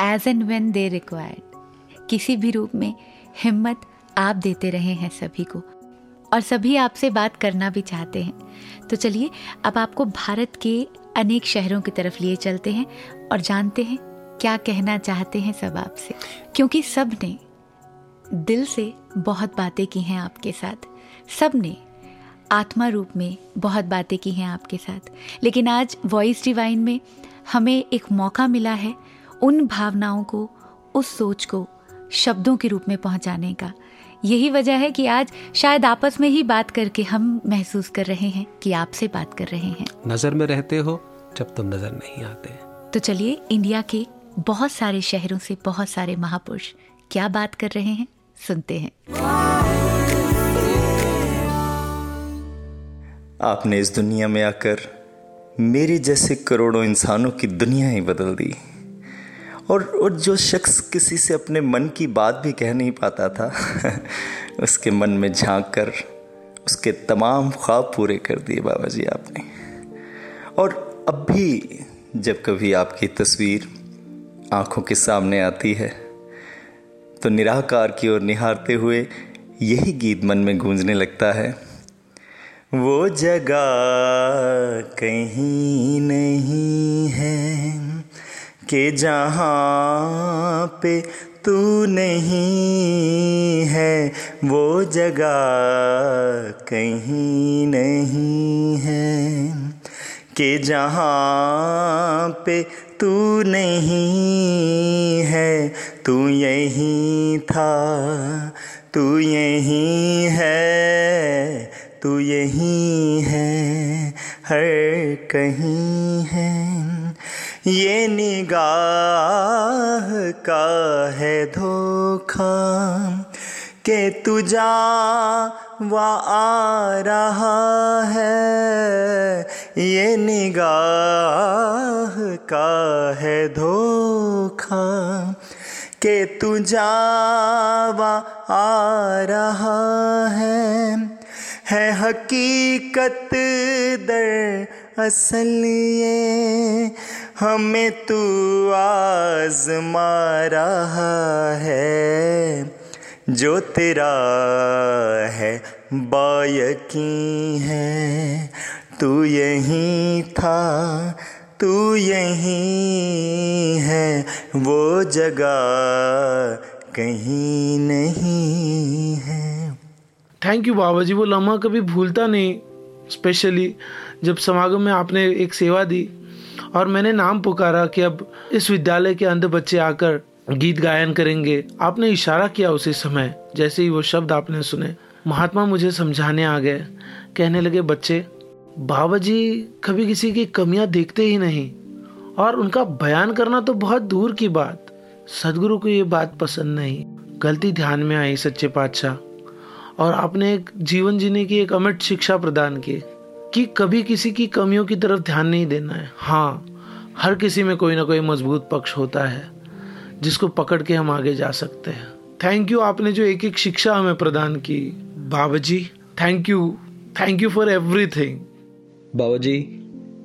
As 0.00 0.28
and 0.28 0.42
when 0.42 0.70
they 0.72 0.88
required 0.88 2.06
किसी 2.10 2.36
भी 2.36 2.50
रूप 2.50 2.74
में 2.74 2.94
हिम्मत 3.42 3.80
आप 4.18 4.36
देते 4.36 4.70
रहे 4.70 4.92
हैं 4.94 5.10
सभी 5.10 5.44
को। 5.44 5.62
और 6.36 6.42
सभी 6.42 6.76
आपसे 6.76 7.10
बात 7.10 7.36
करना 7.36 7.70
भी 7.70 7.80
चाहते 7.80 8.22
हैं। 8.22 8.32
तो 8.90 8.96
चलिए, 8.96 9.30
अब 9.64 9.78
आपको 9.78 10.04
भारत 10.04 10.52
के 10.62 10.88
अनेक 11.16 11.46
शहरों 11.46 11.80
की 11.80 11.90
तरफ़ 11.90 12.22
लिए 12.22 12.36
चलते 12.36 12.72
हैं 12.72 12.86
और 13.28 13.40
जानते 13.40 13.82
हैं 13.82 13.98
क्या 14.40 14.56
कहना 14.56 14.98
चाहते 14.98 15.40
हैं 15.40 15.52
सब 15.52 15.76
आपसे। 15.76 16.14
क्योंकि 16.54 16.82
सबने 16.82 17.38
दिल 18.34 18.64
से 18.64 18.94
बहुत 19.18 19.56
बातें 19.56 19.86
की 19.86 20.00
हैं 20.00 20.20
आपके 20.20 20.52
साथ। 20.52 20.86
सबने 21.40 21.76
आत्मा 22.52 22.88
रूप 22.88 23.08
में 23.16 23.36
बहुत 23.58 23.84
बातें 23.84 24.18
की 24.18 24.30
हैं 24.30 24.48
आपके 24.48 24.76
साथ। 24.76 25.10
लेकिन 25.42 25.68
आज 25.68 25.96
वॉइस 26.06 26.44
डिवाइन 26.44 26.78
में 26.78 27.00
हमें 27.52 27.84
एक 27.92 28.12
मौका 28.12 28.46
मिला 28.46 28.72
है 28.72 28.94
उन 29.42 29.66
भावनाओं 29.66 30.24
को, 30.24 30.50
उस 30.94 31.18
सोच 31.18 31.44
को, 31.44 31.68
शब्दों 32.10 32.56
के 32.56 32.68
रूप 32.68 32.84
में 32.88 32.98
पहुँचाने 32.98 33.54
का। 33.54 33.72
यही 34.26 34.48
वजह 34.50 34.76
है 34.76 34.90
कि 34.90 35.06
आज 35.06 35.32
शायद 35.54 35.84
आपस 35.84 36.18
में 36.20 36.28
ही 36.28 36.42
बात 36.42 36.70
करके 36.70 37.02
हम 37.02 37.40
महसूस 37.46 37.88
कर 37.88 38.04
रहे 38.04 38.28
हैं 38.28 38.46
कि 38.62 38.72
आपसे 38.72 39.08
बात 39.08 39.34
कर 39.34 39.44
रहे 39.44 39.68
हैं। 39.70 39.86
नज़र 40.06 40.34
में 40.34 40.46
रहते 40.46 40.78
हो 40.78 41.00
जब 41.36 41.54
तुम 41.54 41.66
नज़र 41.66 41.92
नहीं 41.92 42.24
आते। 42.24 42.50
तो 42.90 42.98
चलिए 42.98 43.38
इंडिया 43.50 43.82
के 43.82 44.04
बहुत 44.38 44.72
सारे 44.72 45.00
शहरों 45.00 45.38
से 45.38 45.56
बहुत 45.64 45.88
सारे 45.88 46.16
महापुरुष 46.16 46.72
क्या 47.10 47.28
बात 47.28 47.54
कर 47.54 47.70
रहे 47.74 47.92
हैं 47.92 48.06
सुनते 48.46 48.78
हैं। 48.78 48.90
आपने 53.42 53.78
इस 53.78 53.94
दुनिया 53.94 54.28
में 54.28 54.42
आकर 54.42 54.80
मेरे 55.60 55.98
जैसे 55.98 56.34
करोड़ों 56.34 56.84
इंसानों 56.84 57.30
की 57.30 57.46
दुनिया 57.46 57.88
ही 57.88 58.00
बदल 58.00 58.34
दी। 58.34 58.54
और 59.70 59.82
और 60.02 60.12
जो 60.12 60.36
शख्स 60.36 60.80
किसी 60.80 61.16
से 61.16 61.34
अपने 61.34 61.60
मन 61.60 61.88
की 61.88 62.06
बात 62.06 62.34
भी 62.34 62.52
कह 62.52 62.74
नहीं 62.74 62.90
पाता 62.90 63.28
था, 63.28 63.52
उसके 64.62 64.90
मन 64.90 65.10
में 65.10 65.32
झाँक 65.32 65.72
कर 65.74 65.92
उसके 66.66 66.92
तमाम 66.92 67.50
ख्वाब 67.50 67.92
पूरे 67.96 68.16
कर 68.16 68.38
दिए 68.38 68.60
बाबा 68.60 68.88
जी 68.88 69.04
आपने। 69.04 69.42
और 70.58 71.04
अब 71.08 71.26
भी 71.30 71.80
जब 72.16 72.42
कभी 72.42 72.72
आपकी 72.72 73.06
तस्वीर 73.06 73.68
आँखों 74.52 74.82
के 74.82 74.94
सामने 74.94 75.40
आती 75.40 75.74
है 75.74 75.88
तो 77.22 77.28
निराकार 77.28 77.88
की 77.90 78.08
ओर 78.08 78.20
निहारते 78.20 78.74
हुए 78.74 79.06
यही 79.62 79.92
गीत 79.92 80.24
मन 80.24 80.38
में 80.38 80.58
गूंजने 80.58 80.94
लगता 80.94 81.32
है, 81.32 81.50
वो 82.74 83.08
जगह 83.08 83.56
कहीं 84.98 86.00
नहीं 86.00 87.08
है 87.08 87.95
कि 88.68 88.90
जहाँ 88.92 90.66
पे 90.82 91.00
तू 91.44 91.84
नहीं 91.84 93.64
है, 93.64 94.12
वो 94.44 94.84
जगह 94.84 95.44
कहीं 96.68 97.66
नहीं 97.66 98.76
है। 98.76 99.48
कि 100.36 100.58
जहाँ 100.58 102.28
पे 102.28 102.62
तू 103.00 103.42
नहीं 103.42 105.20
है, 105.20 105.72
तू 106.06 106.28
यहीं 106.28 107.38
था, 107.38 107.72
तू 108.94 109.18
यहीं 109.18 110.24
है, 110.24 111.70
तू 112.02 112.18
यहीं 112.18 113.22
है, 113.22 114.08
हर 114.46 114.62
कहीं 115.30 116.24
है। 116.24 116.75
ये 117.66 118.08
निगाह 118.08 120.30
का 120.30 121.10
है 121.10 121.46
धोखा 121.46 122.76
के 123.84 124.10
तू 124.10 124.40
जा 124.40 124.96
वा 125.82 126.14
आ 126.14 127.00
रहा 127.00 128.04
है। 128.04 129.46
ये 129.78 130.16
निगाह 130.16 132.34
का 132.34 133.16
है 133.18 133.48
धोखा 133.48 135.32
के 136.02 136.24
तू 136.24 136.58
जावा 136.58 138.46
आ 138.50 139.24
रहा 139.24 140.28
है। 140.28 141.10
है 141.70 141.92
हकीकत 141.92 143.28
दर 144.06 144.66
असल 144.98 145.64
ये 145.64 146.90
हमें 147.40 147.90
तू 147.90 148.16
आजमा 148.70 150.46
रहा 150.46 151.54
है, 151.54 152.76
जो 153.30 153.60
तेरा 153.60 154.12
है, 155.26 155.62
बायकी 155.92 157.58
है। 157.58 158.50
तू 159.00 159.24
यहीं 159.24 160.22
था, 160.22 161.10
तू 161.60 161.94
यहीं 161.94 163.78
है, 163.78 164.26
वो 164.56 165.04
जगह 165.04 165.66
कहीं 166.94 167.78
नहीं 167.78 169.14
है। 169.14 169.72
Thank 170.44 170.68
you 170.68 170.74
Baba 170.74 171.02
ji. 171.02 171.12
वो 171.12 171.24
लम्हा 171.24 171.56
कभी 171.56 171.80
भूलता 171.80 172.26
नहीं 172.26 172.60
स्पेशली 173.10 173.76
जब 174.24 174.36
समागम 174.36 174.80
में 174.80 174.92
आपने 174.92 175.30
एक 175.30 175.54
सेवा 175.54 175.84
दी 175.84 176.08
और 176.76 176.88
मैंने 176.88 177.12
नाम 177.12 177.40
पुकारा 177.40 177.86
कि 177.86 178.00
अब 178.00 178.32
इस 178.52 178.70
विद्यालय 178.70 179.14
के 179.14 179.24
अंध 179.24 179.44
बच्चे 179.44 179.78
आकर 179.78 180.20
गीत 180.50 180.80
गायन 180.80 181.12
करेंगे। 181.12 181.64
आपने 181.80 182.08
इशारा 182.08 182.48
किया 182.48 182.70
उसी 182.70 182.92
समय, 182.92 183.34
जैसे 183.56 183.82
ही 183.82 183.90
वो 183.90 184.02
शब्द 184.02 184.32
आपने 184.32 184.62
सुने। 184.62 184.94
महात्मा 185.26 185.64
मुझे 185.64 185.90
समझाने 185.90 186.44
आ 186.44 186.58
गए। 186.58 186.86
कहने 187.36 187.60
लगे, 187.60 187.80
बच्चे 187.80 188.26
बाबा 188.78 189.18
जी 189.18 189.68
कभी 189.84 190.06
किसी 190.06 190.32
की 190.32 190.46
कमियाँ 190.46 190.86
देखते 190.86 191.22
ही 191.22 191.38
नहीं। 191.38 191.72
और 192.38 192.56
उनका 192.56 192.84
बयान 192.84 193.32
करना 193.32 193.60
तो 193.60 193.74
बहुत 193.74 194.02
दूर 194.02 194.32
की 194.32 194.48
बात। 194.48 194.86
सदगुरु 195.28 195.78
को 195.78 195.88
ये 195.88 196.02
बात 196.02 196.34
पसंद 196.40 196.78
नहीं। 196.78 197.04
गलती 197.38 197.72
ध्यान 197.72 198.00
में 198.00 198.16
आई 198.16 198.36
सच्चे 198.36 198.68
पातशाह। 198.68 199.14
और 200.02 200.12
आपने 200.12 200.54
एक 200.54 200.70
जीवन 200.76 201.18
जीने 201.18 201.44
की 201.44 201.58
एक 201.58 201.72
अमिट 201.72 202.02
शिक्षा 202.02 202.36
प्रदान 202.36 202.76
की। 202.76 203.02
कि 203.56 203.64
कभी 203.66 204.02
किसी 204.02 204.30
की 204.30 204.46
कमियों 204.46 204.84
की 204.84 204.96
तरफ़ 204.96 205.20
ध्यान 205.20 205.46
नहीं 205.46 205.66
देना 205.66 205.94
है। 205.94 206.10
हाँ 206.16 206.66
हर 207.18 207.34
किसी 207.34 207.62
में 207.62 207.76
कोई 207.76 207.96
ना 207.96 208.02
कोई 208.04 208.20
मज़बूत 208.20 208.68
पक्ष 208.72 208.96
होता 208.96 209.24
है, 209.24 209.48
जिसको 210.22 210.48
पकड़ 210.48 210.82
के 210.82 210.94
हम 210.94 211.10
आगे 211.10 211.34
जा 211.34 211.50
सकते 211.50 211.90
हैं। 211.90 212.08
थैंक 212.44 212.70
यू 212.70 212.80
आपने 212.80 213.12
जो 213.12 213.22
एक 213.22 213.44
एक 213.44 213.58
शिक्षा 213.58 213.94
हमें 213.94 214.14
प्रदान 214.14 214.56
की। 214.56 214.78
Baba 215.30 215.58
ji 215.58 215.78
thank 216.22 216.48
you 216.48 216.78
thank 217.20 217.42
you 217.42 217.50
for 217.50 217.70
everything 218.06 218.38
Baba 219.16 219.36
ji 219.36 219.56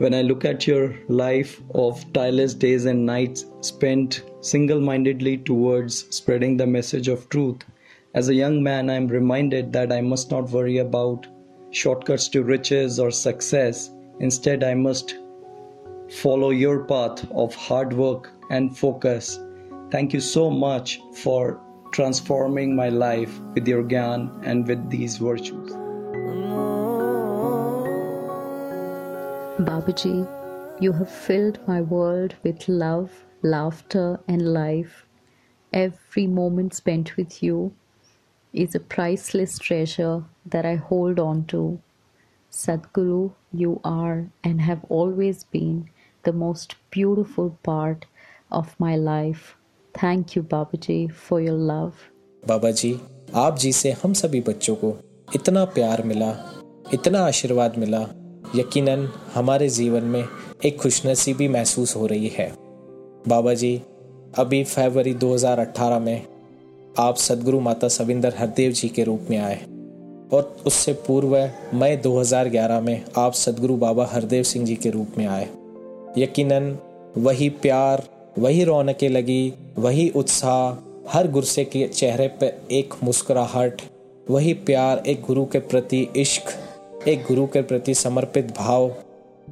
when 0.02 0.16
I 0.16 0.24
look 0.24 0.46
at 0.46 0.70
your 0.70 0.94
life 1.12 1.58
of 1.76 2.06
tireless 2.14 2.58
days 2.62 2.90
and 2.90 3.06
night 3.06 3.38
spend 3.64 4.14
single 4.44 4.82
mindedly 4.82 5.38
towards 5.38 6.06
spreading 6.12 6.60
the 6.60 6.62
message 6.62 7.10
of 7.10 7.28
truth 7.32 7.66
as 8.18 8.42
a 8.42 8.50
man 8.50 8.90
I 8.90 8.98
am 8.98 9.10
reminded 9.12 9.66
that 9.66 9.92
I 9.92 10.02
must 10.02 10.34
not 10.34 10.50
worry 10.52 10.78
about 10.78 11.26
shortcuts 11.72 12.28
to 12.30 12.44
riches 12.44 13.00
or 13.00 13.12
success. 13.12 13.92
Instead, 14.20 14.64
I 14.64 14.74
must 14.74 15.16
follow 16.10 16.50
your 16.50 16.84
path 16.86 17.26
of 17.32 17.56
hard 17.56 17.94
work 17.94 18.32
and 18.50 18.78
focus. 18.78 19.40
Thank 19.90 20.14
you 20.14 20.20
so 20.20 20.50
much 20.50 21.02
for 21.16 21.60
transforming 21.92 22.76
my 22.76 22.90
life 22.90 23.40
with 23.54 23.68
your 23.68 23.84
gyan 23.84 24.30
and 24.46 24.68
with 24.68 24.90
these 24.90 25.18
virtues. 25.18 25.72
Babaji, 29.60 30.28
you 30.82 30.92
have 30.94 31.12
filled 31.12 31.60
my 31.68 31.82
world 31.82 32.36
with 32.44 32.68
love, 32.68 33.12
laughter, 33.44 34.20
and 34.28 34.54
life. 34.54 35.06
Every 35.74 36.28
moment 36.28 36.74
spent 36.74 37.16
with 37.16 37.44
you 37.44 37.74
is 38.54 38.76
a 38.76 38.80
priceless 38.80 39.58
treasure 39.58 40.24
that 40.46 40.66
I 40.66 40.76
hold 40.76 41.20
on 41.20 41.46
to. 41.46 41.80
Sadhguru, 42.54 43.32
you 43.54 43.80
are 43.84 44.28
and 44.44 44.62
have 44.62 44.84
always 44.90 45.44
been 45.46 45.90
the 46.24 46.34
most 46.34 46.76
beautiful 46.92 47.58
part 47.64 48.06
of 48.52 48.76
my 48.80 48.96
life. 48.96 49.56
Thank 49.96 50.36
you, 50.36 50.44
Babaji, 50.44 51.12
for 51.12 51.40
your 51.42 51.60
love. 51.74 51.94
Baba 52.48 52.72
ji 52.72 53.00
आप 53.36 53.58
जी 53.60 53.72
से 53.74 53.92
हम 54.04 54.14
सभी 54.14 54.42
बच्चों 54.42 54.76
को 54.76 54.94
इतना 55.36 55.64
प्यार 55.76 56.04
मिला 56.04 56.30
इतना 56.94 57.20
आशीर्वाद 57.26 57.78
मिला 57.78 58.00
यकीनन 58.56 59.08
हमारे 59.34 59.68
जीवन 59.70 60.04
में 60.14 60.24
एक 60.66 60.80
खुशनसीबी 60.82 61.48
महसूस 61.48 61.96
हो 61.96 62.06
रही 62.08 62.28
है 62.38 62.52
बाबा 63.28 63.54
जी 63.62 63.76
अभी 64.40 64.64
फरवरी 64.64 65.14
2018 65.24 66.00
में 66.02 66.26
आप 67.00 67.18
सदगुरु 67.18 67.60
माता 67.60 67.88
सविंदर 67.88 68.34
हरदेव 68.38 68.72
जी 68.72 68.90
के 68.90 69.04
रूप 69.04 69.22
में 69.30 69.38
आए। 69.38 69.60
और 70.34 70.58
उससे 70.66 70.94
पूर्व 70.94 71.50
मई 71.74 71.96
2011 71.96 72.80
में 72.80 73.06
आप 73.18 73.34
सदगुरु 73.34 73.76
बाबा 73.76 74.06
हरदेव 74.06 74.44
सिंह 74.44 74.66
जी 74.66 74.76
के 74.76 74.90
रूप 74.90 75.08
में 75.18 75.26
आए। 75.28 75.48
यकीनन, 76.18 76.78
वही 77.18 77.50
प्यार, 77.50 78.04
वही 78.40 78.64
रौनकें 78.64 79.10
लगी, 79.10 79.54
वही 79.80 80.10
उत्साह, 80.10 80.92
हर 81.10 81.32
गुस्से 81.32 81.66
के 81.66 81.88
चेहरे 81.88 82.28
पर 82.28 82.62
एक 82.72 82.94
मुस्कुराहट, 83.04 83.82
वही 84.30 84.54
प्यार 84.54 85.04
एक 85.08 85.22
गुरु 85.22 85.46
के 85.46 85.60
प्रति 85.60 86.08
इश्क, 86.18 86.44
एक 87.08 87.20
गुरु 87.22 87.46
के 87.46 87.62
प्रति 87.62 87.94
समर्पित 87.94 88.58
भाव 88.58 88.96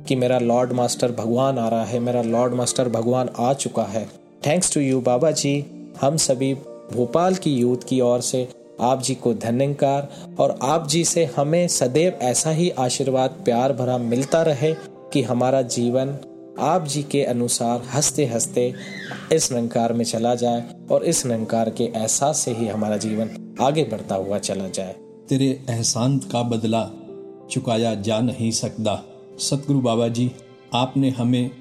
कि 0.07 0.15
मेरा 0.15 0.39
लॉर्ड 0.39 0.71
मास्टर 0.71 1.11
भगवान 1.11 1.57
आ 1.57 1.69
रहा 1.69 1.85
है, 1.85 1.99
मेरा 1.99 2.21
लॉर्ड 2.21 2.53
मास्टर 2.53 2.89
भगवान 2.89 3.29
आ 3.39 3.53
चुका 3.53 3.83
है। 3.83 4.09
Thanks 4.47 4.73
to 4.73 4.81
you 4.81 5.01
Baba 5.01 5.31
ji, 5.31 5.65
हम 6.01 6.17
सभी 6.17 6.55
भोपाल 6.93 7.35
की 7.35 7.53
यूथ 7.53 7.77
की 7.87 8.01
ओर 8.01 8.21
से 8.21 8.49
आप 8.81 9.01
जी 9.01 9.15
को 9.15 9.33
धन्यकार 9.33 10.09
और 10.39 10.59
आप 10.61 10.87
जी 10.87 11.05
से 11.05 11.25
हमें 11.25 11.67
सदैव 11.67 12.13
ऐसा 12.21 12.49
ही 12.49 12.69
आशीर्वाद, 12.69 13.29
प्यार 13.29 13.73
भरा 13.73 13.97
मिलता 13.97 14.41
रहे 14.41 14.75
कि 15.13 15.21
हमारा 15.21 15.61
जीवन 15.61 16.17
आप 16.59 16.85
जी 16.85 17.03
के 17.03 17.23
अनुसार 17.23 17.81
हँसते 17.95 18.25
हँसते 18.25 18.73
इस 19.33 19.51
निरंकार 19.51 19.93
में 19.93 20.05
चला 20.05 20.35
जाए 20.35 20.63
और 20.91 21.03
इस 21.03 21.25
निरंकार 21.25 21.69
के 21.69 21.83
एहसास 21.83 22.39
से 22.39 22.53
ही 22.53 22.67
हमारा 22.67 22.97
जीवन 22.97 23.55
आगे 23.61 23.83
बढ़ता 23.83 24.15
हुआ 24.15 24.39
चला 24.39 24.67
जाए। 24.67 24.95
तेरे 25.29 25.63
एहसान 25.69 26.17
का 26.17 26.43
बदला 26.43 26.89
चुकाया 27.51 27.95
जा 27.95 28.19
नहीं 28.19 28.51
सकता। 28.51 29.05
सतगुरु 29.39 29.79
बाबा 29.79 30.07
जी, 30.07 30.31
आपने 30.73 31.09
हमें 31.09 31.51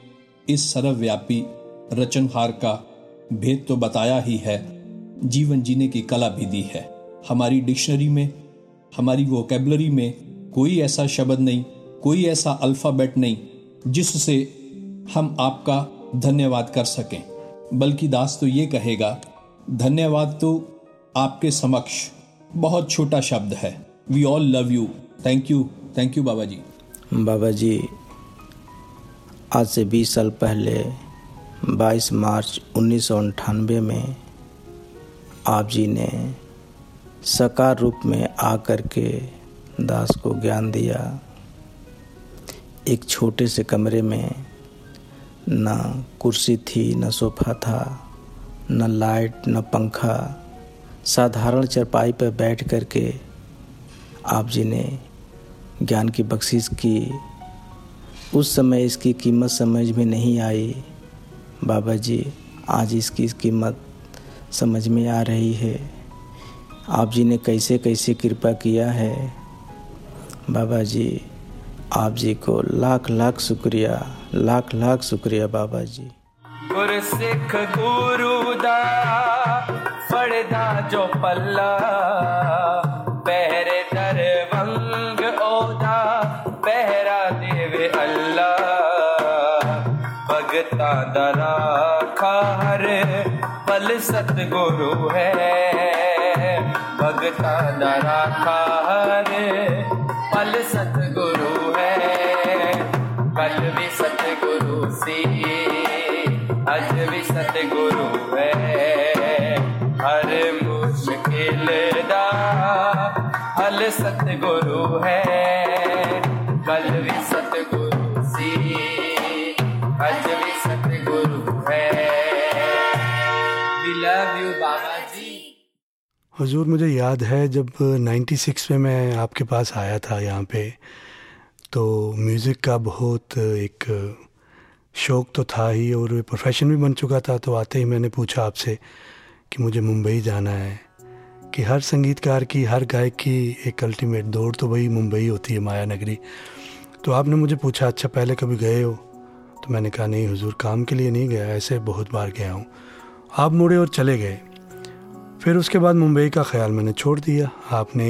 इस 0.48 0.72
सर्वव्यापी 0.74 1.46
रचनहार 1.92 2.50
का 2.50 2.86
भेद 3.32 3.64
तो 3.68 3.76
बताया 3.76 4.20
ही 4.20 4.36
है। 4.36 4.77
जीवन 5.24 5.62
जीने 5.62 5.88
की 5.88 6.00
कला 6.00 6.28
भी 6.28 6.46
दी 6.46 6.62
है। 6.62 6.88
हमारी 7.28 7.60
डिक्शनरी 7.60 8.08
में, 8.08 8.32
हमारी 8.96 9.24
वोकेबलरी 9.24 9.88
में 9.90 10.14
कोई 10.54 10.80
ऐसा 10.80 11.06
शब्द 11.06 11.40
नहीं, 11.40 11.64
कोई 12.02 12.24
ऐसा 12.24 12.50
अल्फ़ाबेट 12.50 13.18
नहीं, 13.18 13.36
जिससे 13.86 14.36
हम 15.14 15.36
आपका 15.40 15.86
धन्यवाद 16.16 16.70
कर 16.74 16.84
सकें। 16.84 17.22
बल्कि 17.74 18.08
दास 18.08 18.38
तो 18.40 18.46
ये 18.46 18.66
कहेगा, 18.66 19.20
धन्यवाद 19.70 20.38
तो 20.40 20.78
आपके 21.16 21.50
समक्ष 21.50 22.10
बहुत 22.54 22.90
छोटा 22.90 23.20
शब्द 23.20 23.54
है। 23.54 23.86
We 24.10 24.24
all 24.24 24.42
love 24.42 24.72
you 24.72 24.88
thank 25.26 25.50
you 25.50 25.68
thank 25.98 26.16
you 26.16 26.22
Baba 26.22 26.44
ji. 26.44 26.58
Baba 27.14 27.50
ji, 27.50 27.80
आज 29.52 29.66
से 29.66 29.84
20 29.84 30.14
साल 30.14 30.30
पहले 30.30 30.84
22 31.64 32.12
मार्च 32.12 32.60
उन्नीस 32.76 33.10
में 33.12 34.16
आप 35.48 35.68
जी 35.68 35.86
ने 35.86 36.34
सकार 37.24 37.78
रूप 37.78 38.00
में 38.06 38.28
आकर 38.40 38.80
के 38.80 39.22
दास 39.80 40.10
को 40.10 40.34
ज्ञान 40.34 40.70
दिया। 40.70 41.20
एक 42.88 43.04
छोटे 43.04 43.46
से 43.46 43.64
कमरे 43.64 44.02
में 44.02 44.46
न 45.48 46.04
कुर्सी 46.20 46.56
थी, 46.56 46.94
न 46.94 47.10
सोफा 47.10 47.54
था, 47.54 48.10
न 48.70 48.86
लाइट, 48.86 49.34
न 49.48 49.60
पंखा। 49.60 50.46
साधारण 51.04 51.66
चरपाई 51.66 52.12
पर 52.12 52.30
बैठ 52.30 52.68
कर 52.68 52.84
के 52.84 53.14
आप 54.26 54.48
जी 54.48 54.64
ने 54.64 54.98
ज्ञान 55.82 56.08
की 56.08 56.22
बख्शिश 56.22 56.68
की। 56.68 57.12
उस 58.34 58.56
समय 58.56 58.84
इसकी 58.84 59.12
कीमत 59.12 59.50
समझ 59.50 59.90
में 59.90 60.04
नहीं 60.04 60.40
आई। 60.40 60.84
बाबा 61.64 61.94
जी, 61.94 62.32
आज 62.68 62.94
इसकी 62.94 63.28
कीमत 63.28 63.80
समझ 64.52 64.88
में 64.88 65.08
आ 65.08 65.22
रही 65.22 65.52
है। 65.52 65.90
आप 66.88 67.10
जी 67.10 67.24
ने 67.24 67.36
कैसे 67.36 67.78
कैसे 67.78 68.14
कृपा 68.14 68.52
किया 68.52 68.90
है? 68.90 69.32
बाबा 70.50 70.82
जी, 70.82 71.20
आप 71.92 72.12
जी 72.12 72.34
को 72.34 72.62
लाख 72.62 73.10
लाख 73.10 73.38
शुक्रिया, 73.38 74.16
लाख 74.34 74.74
लाख 74.74 75.02
शुक्रिया 75.02 75.46
बाबा 75.46 75.80
जी। 75.80 76.10
गुर 76.46 77.00
सिख 77.00 77.78
गुरु 77.78 78.54
दा 78.54 78.98
जो 80.88 81.06
पल्ला, 81.06 81.78
पैर 83.08 83.67
पल 94.38 94.44
सतगुरु 94.44 95.08
है। 95.08 95.32
भगता 96.98 97.60
राखा 97.78 98.58
हरे 98.86 99.84
पल 100.34 100.62
सतगुरु 100.62 101.74
है। 101.78 101.98
कल 103.12 103.58
भी 103.58 103.88
सतगुरु 103.90 104.90
सी। 104.90 105.24
अज 106.68 107.10
भी 107.10 107.22
सतगुरु 107.22 108.36
है। 108.36 108.52
हर 109.94 110.58
मुश्किल 110.62 111.66
दा 112.08 112.26
हल 113.58 113.90
सतगुरु 113.90 115.00
है। 115.04 115.24
कल 116.66 116.90
भी 116.90 117.24
सतगुरु 117.24 118.22
सी। 118.28 118.52
अज 120.00 120.26
भी 120.26 120.47
हुजूर, 126.38 126.66
मुझे 126.66 126.86
याद 126.86 127.22
है 127.22 127.46
जब 127.48 127.70
96 128.00 128.70
में 128.70 128.78
मैं 128.78 129.16
आपके 129.16 129.44
पास 129.44 129.72
आया 129.76 129.98
था 129.98 130.18
यहाँ 130.20 130.42
पे 130.42 130.62
तो 131.72 131.82
म्यूज़िक 132.18 132.60
का 132.64 132.76
बहुत 132.78 133.36
एक 133.38 133.84
शौक़ 134.94 135.28
तो 135.34 135.44
था 135.44 135.68
ही 135.68 135.92
और 135.92 136.20
प्रोफेशन 136.22 136.70
भी 136.70 136.76
बन 136.76 136.92
चुका 136.92 137.20
था 137.20 137.36
तो 137.38 137.54
आते 137.54 137.78
ही 137.78 137.84
मैंने 137.84 138.08
पूछा 138.08 138.42
आपसे 138.42 138.78
कि 139.52 139.62
मुझे 139.62 139.80
मुंबई 139.80 140.20
जाना 140.20 140.50
है, 140.50 140.80
कि 141.54 141.62
हर 141.62 141.80
संगीतकार 141.80 142.44
की, 142.44 142.64
हर 142.64 142.84
गायक 142.84 143.16
की 143.16 143.56
एक 143.66 143.84
अल्टीमेट 143.84 144.24
दौड़ 144.26 144.54
तो 144.56 144.66
वही 144.66 144.88
मुंबई 144.88 145.26
होती 145.26 145.54
है 145.54 145.60
माया 145.60 145.84
नगरी 145.86 146.18
तो 147.04 147.12
आपने 147.12 147.36
मुझे 147.36 147.56
पूछा 147.56 147.86
अच्छा 147.86 148.08
पहले 148.08 148.34
कभी 148.34 148.56
गए 148.56 148.82
हो? 148.82 148.92
तो 148.92 149.72
मैंने 149.72 149.90
कहा, 149.90 150.06
नहीं 150.06 150.26
हुजूर, 150.28 150.56
काम 150.60 150.84
के 150.84 150.94
लिए 150.94 151.10
नहीं 151.10 151.28
गया, 151.28 151.46
ऐसे 151.46 151.78
बहुत 151.80 152.12
बार 152.12 152.30
गया 152.30 152.52
हूँ। 152.52 152.64
आप 153.36 153.52
मुड़े 153.52 153.76
और 153.76 153.88
चले 153.88 154.16
गए। 154.18 154.40
फिर 155.48 155.56
उसके 155.56 155.78
बाद 155.78 155.96
मुंबई 155.96 156.30
का 156.30 156.42
ख्याल 156.42 156.72
मैंने 156.72 156.92
छोड़ 156.92 157.20
दिया। 157.20 157.48
आपने 157.72 158.08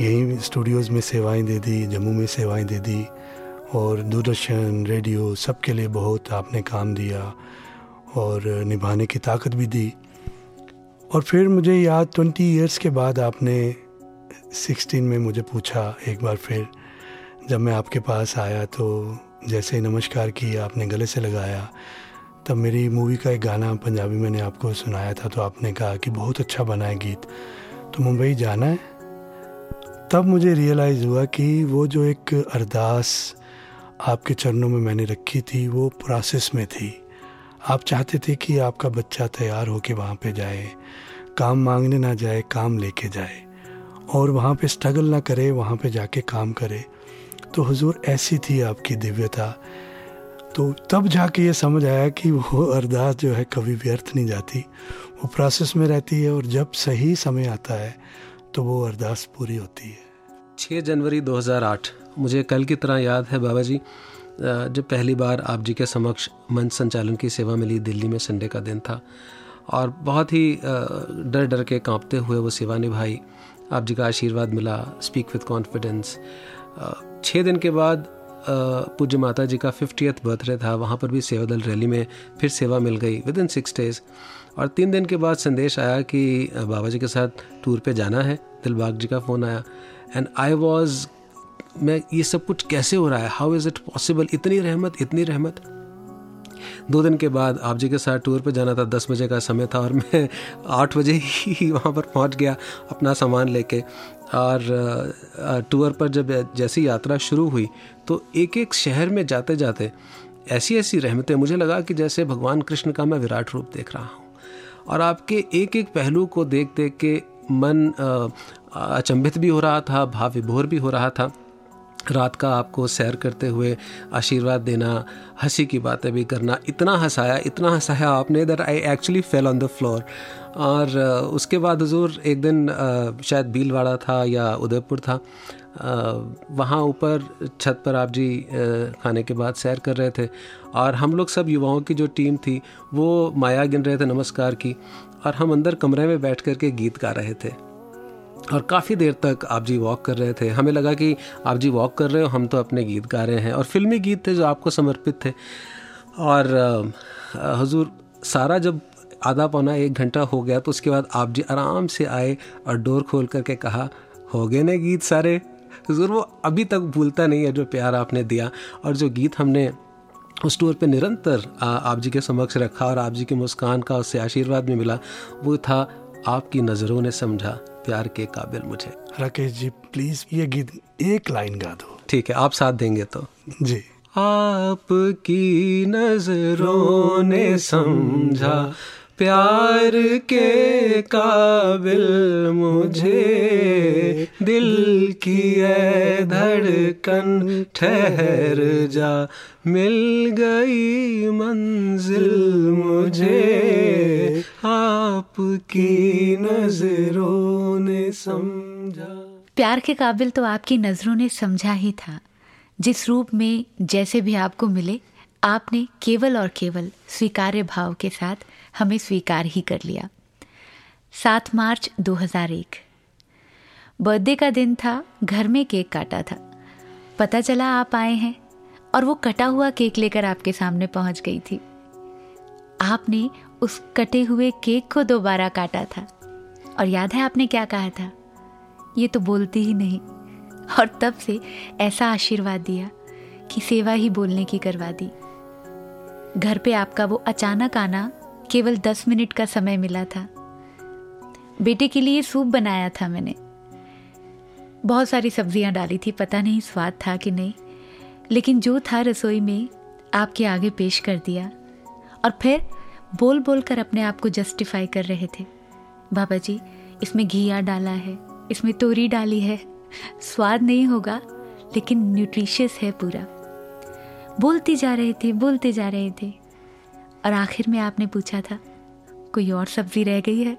यहीं 0.00 0.38
स्टूडियोज़ 0.38 0.90
में 0.90 1.00
सेवाएँ 1.00 1.42
दे 1.42 1.58
दी, 1.58 1.86
जम्मू 1.86 2.12
में 2.12 2.26
सेवाएँ 2.26 2.64
दे 2.64 2.78
दी 2.78 3.04
और 3.74 4.00
दूरदर्शन 4.02 4.86
रेडियो 4.86 5.34
सब 5.34 5.60
के 5.60 5.72
लिए 5.72 5.88
बहुत 5.88 6.32
आपने 6.32 6.62
काम 6.62 6.94
दिया 6.94 7.22
और 8.16 8.48
निभाने 8.64 9.06
की 9.06 9.18
ताकत 9.18 9.54
भी 9.54 9.66
दी। 9.66 9.92
और 11.14 11.22
फिर 11.22 11.48
मुझे 11.48 11.74
याद 11.74 12.08
ट्वेंटी 12.14 12.52
ईयर्स 12.56 12.78
के 12.78 12.90
बाद 12.90 13.18
आपने 13.18 13.74
सिक्सटीन 14.52 15.04
में 15.04 15.18
मुझे 15.18 15.42
पूछा 15.42 15.96
एक 16.08 16.24
बार 16.24 16.36
फिर, 16.36 16.66
जब 17.48 17.60
मैं 17.60 17.74
आपके 17.74 18.00
पास 18.00 18.38
आया 18.38 18.64
तो 18.64 19.18
जैसे 19.48 19.80
नमस्कार 19.80 20.30
किया, 20.30 20.64
आपने 20.64 20.86
गले 20.86 21.06
से 21.06 21.20
लगाया 21.20 21.68
तब 22.46 22.54
मेरी 22.54 22.88
मूवी 22.88 23.16
का 23.16 23.30
एक 23.30 23.40
गाना 23.40 23.74
पंजाबी 23.74 24.16
मैंने 24.16 24.40
आपको 24.40 24.72
सुनाया 24.72 25.12
था 25.12 25.28
तो 25.28 25.42
आपने 25.42 25.72
कहा 25.72 25.96
कि 25.96 26.10
बहुत 26.10 26.40
अच्छा 26.40 26.64
बना 26.64 26.84
है 26.84 26.98
गीत। 26.98 27.18
तो 27.94 28.02
मुंबई 28.02 28.34
जाना 28.34 28.66
है। 28.66 28.76
तब 30.12 30.22
मुझे 30.26 30.54
रियलाइज़ 30.54 31.04
हुआ 31.06 31.24
कि 31.24 31.64
वो 31.64 31.86
जो 31.86 32.04
एक 32.04 32.50
अरदास 32.54 33.34
आपके 34.06 34.34
चरणों 34.34 34.68
में 34.68 34.78
मैंने 34.78 35.04
रखी 35.04 35.40
थी, 35.40 35.68
वो 35.68 35.88
प्रोसेस 35.88 36.50
में 36.54 36.66
थी। 36.66 37.04
आप 37.68 37.84
चाहते 37.84 38.18
थे 38.18 38.34
कि 38.34 38.58
आपका 38.58 38.88
बच्चा 38.88 39.26
तैयार 39.26 39.68
होके 39.68 39.94
वहाँ 39.94 40.14
पे 40.14 40.32
जाए, 40.32 40.70
काम 41.38 41.58
मांगने 41.58 41.98
ना 41.98 42.14
जाए, 42.14 42.42
काम 42.52 42.78
लेके 42.78 43.08
जाए, 43.08 43.42
और 44.14 44.30
वहाँ 44.30 44.54
पे 44.54 44.68
स्ट्रगल 44.68 45.04
ना 45.04 45.20
करे, 45.20 45.50
वहाँ 45.50 45.76
पे 45.76 45.90
जाके 45.90 46.20
काम 46.20 46.52
करे। 46.52 46.84
तो 47.54 47.62
हुजूर, 47.62 48.02
ऐसी 48.08 48.38
थी 48.38 48.60
आपकी 48.60 48.96
दिव्यता। 48.96 49.62
तो 50.56 50.72
तब 50.90 51.06
जाके 51.08 51.42
ये 51.42 51.52
समझ 51.52 51.84
आया 51.84 52.08
कि 52.10 52.30
वो 52.30 52.64
अरदास 52.66 53.14
जो 53.16 53.32
है 53.32 53.44
कभी 53.52 53.74
व्यर्थ 53.74 54.10
नहीं 54.16 54.26
जाती। 54.26 54.58
वो 55.12 55.28
प्रोसेस 55.34 55.74
में 55.76 55.86
रहती 55.86 56.20
है 56.22 56.32
और 56.32 56.46
जब 56.46 56.72
सही 56.76 57.14
समय 57.16 57.46
आता 57.46 57.74
है 57.74 57.94
तो 58.54 58.62
वो 58.64 58.80
अरदास 58.86 59.24
पूरी 59.38 59.56
होती 59.56 59.88
है। 59.88 59.98
6 60.58 60.80
जनवरी 60.80 61.20
2008 61.20 61.92
मुझे 62.18 62.42
कल 62.42 62.64
की 62.64 62.76
तरह 62.76 62.98
याद 62.98 63.26
है 63.26 63.38
बाबा 63.38 63.62
जी 63.62 63.80
जब 64.40 64.82
पहली 64.82 65.14
बार 65.14 65.40
आप 65.40 65.62
जी 65.62 65.74
के 65.74 65.86
समक्ष 65.86 66.28
मंच 66.52 66.72
संचालन 66.72 67.16
की 67.16 67.30
सेवा 67.30 67.56
मिली 67.56 67.78
दिल्ली 67.80 68.08
में 68.08 68.18
संडे 68.18 68.48
का 68.48 68.60
दिन 68.60 68.80
था, 68.80 69.00
और 69.70 69.90
बहुत 70.00 70.32
ही 70.32 70.54
डर 70.62 71.46
डर 71.46 71.64
के 71.64 71.78
कांपते 71.78 72.16
हुए 72.16 72.38
वो 72.38 72.50
सेवा 72.50 72.76
निभाई। 72.78 73.20
आप 73.72 73.84
जी 73.84 73.94
का 73.94 74.06
आशीर्वाद 74.06 74.54
मिला 74.54 74.84
स्पीक 75.02 75.26
विद 75.26 75.42
कॉन्फिडेंस 75.42 76.18
छः 77.24 77.42
दिन 77.42 77.56
के 77.56 77.70
बाद 77.70 78.08
पूज्य 78.48 79.18
माता 79.18 79.44
जी 79.44 79.56
का 79.56 79.70
फिफ्टियथ 79.70 80.24
बर्थडे 80.24 80.56
था, 80.56 80.74
वहाँ 80.74 80.96
पर 80.96 81.10
भी 81.10 81.20
सेवा 81.20 81.44
दल 81.44 81.60
रैली 81.60 81.86
में 81.86 82.06
फिर 82.40 82.50
सेवा 82.50 82.78
मिल 82.78 82.96
गई 82.96 83.18
विद 83.26 83.38
इन 83.38 83.46
सिक्स 83.46 83.74
डेज़ 83.76 84.00
और 84.58 84.68
तीन 84.68 84.90
दिन 84.90 85.06
के 85.06 85.16
बाद 85.16 85.36
संदेश 85.36 85.78
आया 85.78 86.00
कि 86.02 86.50
बाबा 86.56 86.88
जी 86.88 86.98
के 86.98 87.08
साथ 87.08 87.44
टूर 87.64 87.78
पे 87.78 87.94
जाना 87.94 88.22
है, 88.22 88.34
दिलबाग 88.64 88.98
जी 88.98 89.06
का 89.06 89.18
फ़ोन 89.18 89.44
आया। 89.44 89.62
एंड 90.16 90.26
आई 90.38 90.52
वॉज़ 90.54 91.06
मैं, 91.82 92.00
ये 92.14 92.22
सब 92.22 92.44
कुछ 92.46 92.62
कैसे 92.62 92.96
हो 92.96 93.08
रहा 93.08 93.18
है? 93.18 93.28
हाउ 93.28 93.54
इज़ 93.54 93.68
इट 93.68 93.78
पॉसिबल 93.78 94.26
इतनी 94.34 94.58
रहमत 94.60 95.02
इतनी 95.02 95.24
रहमत। 95.24 95.62
दो 96.90 97.02
दिन 97.02 97.16
के 97.16 97.28
बाद 97.28 97.58
आप 97.62 97.78
जी 97.78 97.88
के 97.88 97.98
साथ 97.98 98.18
टूर 98.18 98.40
पे 98.40 98.52
जाना 98.52 98.74
था, 98.74 98.84
दस 98.84 99.06
बजे 99.10 99.28
का 99.28 99.38
समय 99.38 99.66
था 99.74 99.80
और 99.80 99.92
मैं 99.92 100.28
आठ 100.68 100.96
बजे 100.96 101.12
ही 101.14 101.70
वहाँ 101.72 101.92
पर 101.92 102.02
पहुँच 102.14 102.36
गया 102.36 102.56
अपना 102.90 103.12
सामान 103.14 103.48
लेके। 103.48 103.82
और 104.34 105.64
टूर 105.70 105.92
पर 105.92 106.08
जब 106.08 106.30
जैसी 106.56 106.86
यात्रा 106.86 107.16
शुरू 107.18 107.48
हुई 107.48 107.68
तो 108.08 108.22
एक 108.36 108.56
एक 108.56 108.74
शहर 108.74 109.08
में 109.08 109.24
जाते 109.26 109.56
जाते 109.56 109.90
ऐसी 110.50 110.76
ऐसी 110.76 110.98
रहमतें, 110.98 111.34
मुझे 111.34 111.56
लगा 111.56 111.80
कि 111.80 111.94
जैसे 111.94 112.24
भगवान 112.24 112.62
कृष्ण 112.62 112.92
का 112.92 113.04
मैं 113.04 113.18
विराट 113.18 113.54
रूप 113.54 113.70
देख 113.74 113.94
रहा 113.94 114.04
हूँ। 114.04 114.24
और 114.88 115.00
आपके 115.00 115.44
एक 115.54 115.76
एक 115.76 115.92
पहलू 115.94 116.24
को 116.26 116.44
देख 116.44 116.70
देख 116.76 116.96
के 116.96 117.16
मन 117.50 117.86
अचंभित 118.74 119.38
भी 119.38 119.48
हो 119.48 119.60
रहा 119.60 119.80
था 119.80 120.04
भाव 120.06 120.32
विभोर 120.32 120.66
भी 120.66 120.76
हो 120.76 120.90
रहा 120.90 121.10
था। 121.10 121.30
रात 122.10 122.36
का 122.36 122.48
आपको 122.50 122.86
सैर 122.86 123.16
करते 123.16 123.46
हुए 123.46 123.76
आशीर्वाद 124.12 124.60
देना, 124.60 125.04
हँसी 125.42 125.66
की 125.66 125.78
बातें 125.78 126.12
भी 126.12 126.24
करना, 126.24 126.58
इतना 126.68 126.96
हंसाया 126.96 127.38
इतना 127.46 127.70
हंसाया 127.70 128.10
आपने 128.10 128.44
that 128.44 128.60
I 128.60 128.78
actually 128.92 129.20
fell 129.20 129.48
on 129.48 129.58
the 129.58 129.66
floor 129.66 130.04
और 130.56 130.98
उसके 131.34 131.58
बाद 131.58 131.82
हजूर 131.82 132.20
एक 132.26 132.40
दिन 132.40 132.68
शायद 133.24 133.46
भीलवाड़ा 133.46 133.96
था 133.96 134.22
या 134.24 134.54
उदयपुर 134.56 135.00
था 135.00 135.18
वहाँ 136.50 136.80
ऊपर 136.82 137.22
छत 137.60 137.82
पर 137.86 137.94
आप 137.94 138.10
जी 138.10 138.46
खाने 139.02 139.22
के 139.22 139.34
बाद 139.34 139.54
सैर 139.54 139.78
कर 139.78 139.96
रहे 139.96 140.10
थे 140.10 140.28
और 140.74 140.94
हम 140.94 141.14
लोग 141.14 141.28
सब 141.28 141.48
युवाओं 141.48 141.80
की 141.80 141.94
जो 141.94 142.06
टीम 142.06 142.36
थी, 142.36 142.60
वो 142.94 143.32
माया 143.36 143.64
गिन 143.64 143.84
रहे 143.84 143.96
थे 143.96 144.04
नमस्कार 144.04 144.54
की 144.54 144.76
और 145.26 145.34
हम 145.34 145.52
अंदर 145.52 145.74
कमरे 145.74 146.06
में 146.06 146.20
बैठ 146.20 146.40
कर 146.40 146.54
के 146.54 146.70
गीत 146.70 146.98
गा 146.98 147.10
रहे 147.10 147.34
थे। 147.34 147.71
और 148.52 148.60
काफ़ी 148.60 148.96
देर 148.96 149.12
तक 149.24 149.44
आप 149.50 149.64
जी 149.64 149.76
वॉक 149.78 150.04
कर 150.04 150.16
रहे 150.16 150.32
थे। 150.32 150.48
हमें 150.48 150.70
लगा 150.72 150.92
कि 150.94 151.16
आप 151.46 151.56
जी 151.56 151.68
वॉक 151.70 151.96
कर 151.98 152.10
रहे 152.10 152.22
हो, 152.22 152.28
हम 152.28 152.46
तो 152.46 152.58
अपने 152.58 152.84
गीत 152.84 153.06
गा 153.06 153.24
रहे 153.24 153.38
हैं। 153.38 153.52
और 153.52 153.64
फिल्मी 153.64 153.98
गीत 153.98 154.26
थे 154.26 154.34
जो 154.34 154.44
आपको 154.44 154.70
समर्पित 154.70 155.24
थे। 155.24 155.32
और 156.18 156.92
हजूर, 157.36 157.90
सारा 158.24 158.58
जब 158.58 158.80
आधा 159.26 159.46
पौना 159.46 159.74
एक 159.74 159.92
घंटा 159.92 160.20
हो 160.22 160.40
गया 160.42 160.58
तो 160.60 160.70
उसके 160.70 160.90
बाद 160.90 161.06
आप 161.14 161.30
जी 161.30 161.42
आराम 161.50 161.86
से 161.86 162.04
आए 162.04 162.36
और 162.66 162.76
डोर 162.78 163.02
खोल 163.02 163.26
करके 163.26 163.54
कहा 163.56 163.88
हो 164.34 164.46
गए 164.48 164.62
ना 164.62 164.74
गीत 164.74 165.02
सारे? 165.02 165.40
हजूर, 165.90 166.10
वो 166.10 166.20
अभी 166.44 166.64
तक 166.64 166.78
भूलता 166.78 167.26
नहीं 167.26 167.44
है 167.44 167.52
जो 167.52 167.64
प्यार 167.64 167.94
आपने 167.94 168.22
दिया। 168.24 168.50
और 168.84 168.96
जो 168.96 169.08
गीत 169.10 169.38
हमने 169.38 169.70
उस 170.44 170.58
टूर 170.58 170.74
पे 170.74 170.86
निरंतर 170.86 171.42
आप 171.62 171.98
जी 172.00 172.10
के 172.10 172.20
समक्ष 172.20 172.56
रखा 172.56 172.86
और 172.86 172.98
आप 172.98 173.12
जी 173.12 173.24
की 173.24 173.34
मुस्कान 173.34 173.82
का 173.82 173.96
उससे 173.96 174.18
आशीर्वाद 174.18 174.64
भी 174.64 174.74
मिला, 174.74 174.98
वो 175.42 175.56
था, 175.56 175.88
आपकी 176.26 176.62
नज़रों 176.62 177.00
ने 177.02 177.10
समझा। 177.10 177.58
प्यार 177.86 178.08
के 178.08 178.26
काबिल 178.26 178.62
मुझे। 178.62 178.92
राकेश 179.20 179.52
जी 179.52 179.70
प्लीज़ 179.70 180.24
ये 180.32 180.46
गीत 180.46 180.70
एक 181.00 181.30
लाइन 181.30 181.58
गा 181.58 181.70
दो। 181.70 181.98
ठीक 182.08 182.28
है 182.28 182.34
आप 182.34 182.52
साथ 182.52 182.72
देंगे 182.72 183.04
तो। 183.04 183.26
जी। 183.62 183.82
आपकी 184.16 185.84
नज़रों 185.86 187.22
ने 187.22 187.58
समझा 187.58 188.74
प्यार 189.18 190.18
के 190.18 191.02
काबिल 191.02 192.06
मुझे 192.54 194.28
दिल 194.42 195.14
की 195.22 195.52
है 195.52 196.28
धड़कन 196.28 197.64
ठहर 197.74 198.86
जा। 198.86 199.28
मिल 199.66 200.30
गई 200.38 201.28
मंजिल 201.30 202.30
मुझे 202.70 204.42
आपकी 204.64 206.36
नज़रों 206.36 207.80
ने 207.80 208.12
समझा। 208.12 209.42
प्यार 209.56 209.80
के 209.80 209.94
काबिल 209.94 210.30
तो 210.30 210.44
आपकी 210.44 210.78
नज़रों 210.78 211.14
ने 211.14 211.28
समझा 211.28 211.72
ही 211.72 211.92
था। 211.92 212.20
जिस 212.80 213.08
रूप 213.08 213.34
में 213.34 213.64
जैसे 213.80 214.20
भी 214.20 214.34
आपको 214.34 214.68
मिले, 214.68 215.00
आपने 215.44 215.86
केवल 216.02 216.36
और 216.36 216.48
केवल 216.48 216.90
स्वीकार्य 217.08 217.62
भाव 217.62 217.94
के 217.94 218.08
साथ 218.08 218.36
हमें 218.78 218.98
स्वीकार 218.98 219.46
ही 219.46 219.60
कर 219.60 219.80
लिया। 219.84 220.08
सात 221.12 221.54
मार्च 221.54 221.90
2001 222.00 222.66
बर्थडे 224.00 224.34
का 224.34 224.50
दिन 224.50 224.74
था, 224.74 225.04
घर 225.24 225.48
में 225.48 225.66
केक 225.66 225.88
काटा 225.88 226.22
था। 226.22 226.64
पता 227.18 227.40
चला 227.40 227.66
आप 227.66 227.94
आए 227.94 228.12
हैं 228.12 228.34
और 228.94 229.04
वो 229.04 229.14
कटा 229.14 229.46
हुआ 229.46 229.70
केक 229.70 229.98
लेकर 229.98 230.24
आपके 230.24 230.52
सामने 230.52 230.86
पहुँच 230.86 231.20
गई 231.20 231.40
थी। 231.40 231.60
आपने 232.80 233.30
उस 233.60 233.82
कटे 233.96 234.22
हुए 234.22 234.50
केक 234.64 234.92
को 234.92 235.02
दोबारा 235.02 235.48
काटा 235.48 235.84
था। 235.84 236.06
और 236.78 236.88
याद 236.88 237.12
है 237.12 237.20
आपने 237.20 237.46
क्या 237.46 237.64
कहा 237.64 237.88
था? 237.88 238.12
ये 238.98 239.08
तो 239.08 239.20
बोलती 239.20 239.64
ही 239.64 239.74
नहीं। 239.74 240.00
और 240.78 240.98
तब 241.00 241.14
से 241.14 241.40
ऐसा 241.80 242.06
आशीर्वाद 242.06 242.60
दिया 242.60 242.90
कि 243.50 243.60
सेवा 243.60 243.92
ही 243.92 244.10
बोलने 244.10 244.44
की 244.44 244.58
करवा 244.58 244.92
दी। 244.92 245.10
घर 246.40 246.58
पे 246.58 246.72
आपका 246.72 247.04
वो 247.04 247.16
अचानक 247.16 247.76
आना 247.76 248.12
केवल 248.52 248.76
दस 248.76 249.08
मिनट 249.08 249.32
का 249.32 249.44
समय 249.44 249.76
मिला 249.76 250.04
था। 250.04 250.28
बेटे 251.62 251.88
के 251.88 252.00
लिए 252.00 252.22
सूप 252.22 252.46
बनाया 252.46 252.88
था 252.88 253.08
मैंने। 253.08 253.34
बहुत 254.86 255.08
सारी 255.08 255.30
सब्ज़ियाँ 255.30 255.72
डाली 255.72 255.98
थी, 255.98 256.12
पता 256.12 256.42
नहीं 256.42 256.60
स्वाद 256.60 256.92
था 257.06 257.16
कि 257.16 257.30
नहीं, 257.30 257.52
लेकिन 258.30 258.60
जो 258.60 258.80
था 258.80 259.00
रसोई 259.00 259.40
में 259.40 259.68
आपके 260.14 260.44
आगे 260.44 260.70
पेश 260.70 260.98
कर 260.98 261.16
दिया। 261.16 261.50
और 262.24 262.32
फिर 262.42 262.60
बोल 263.18 263.40
बोल 263.40 263.60
कर 263.60 263.78
अपने 263.78 264.02
आप 264.02 264.20
को 264.20 264.28
जस्टिफाई 264.28 264.86
कर 264.86 265.04
रहे 265.04 265.26
थे। 265.26 265.44
बाबा 266.12 266.36
जी, 266.36 266.60
इसमें 267.02 267.26
घिया 267.28 267.60
डाला 267.60 267.90
है, 267.90 268.18
इसमें 268.50 268.74
तोरी 268.74 269.08
डाली 269.08 269.40
है। 269.40 269.60
स्वाद 270.20 270.62
नहीं 270.62 270.86
होगा, 270.86 271.20
लेकिन 271.74 272.12
न्यूट्रिशियस 272.12 272.78
है 272.82 272.90
पूरा। 272.90 273.26
बोलते 274.40 274.76
जा 274.76 274.94
रहे 274.94 275.12
थे, 275.12 275.32
बोलते 275.32 275.72
जा 275.72 275.88
रहे 275.88 276.10
थे। 276.10 276.41
और 277.24 277.32
आखिर 277.32 277.66
में 277.68 277.78
आपने 277.80 278.06
पूछा 278.06 278.40
था, 278.40 278.58
कोई 279.34 279.50
और 279.50 279.66
सब्ज़ी 279.68 280.02
रह 280.04 280.20
गई 280.20 280.42
है? 280.42 280.56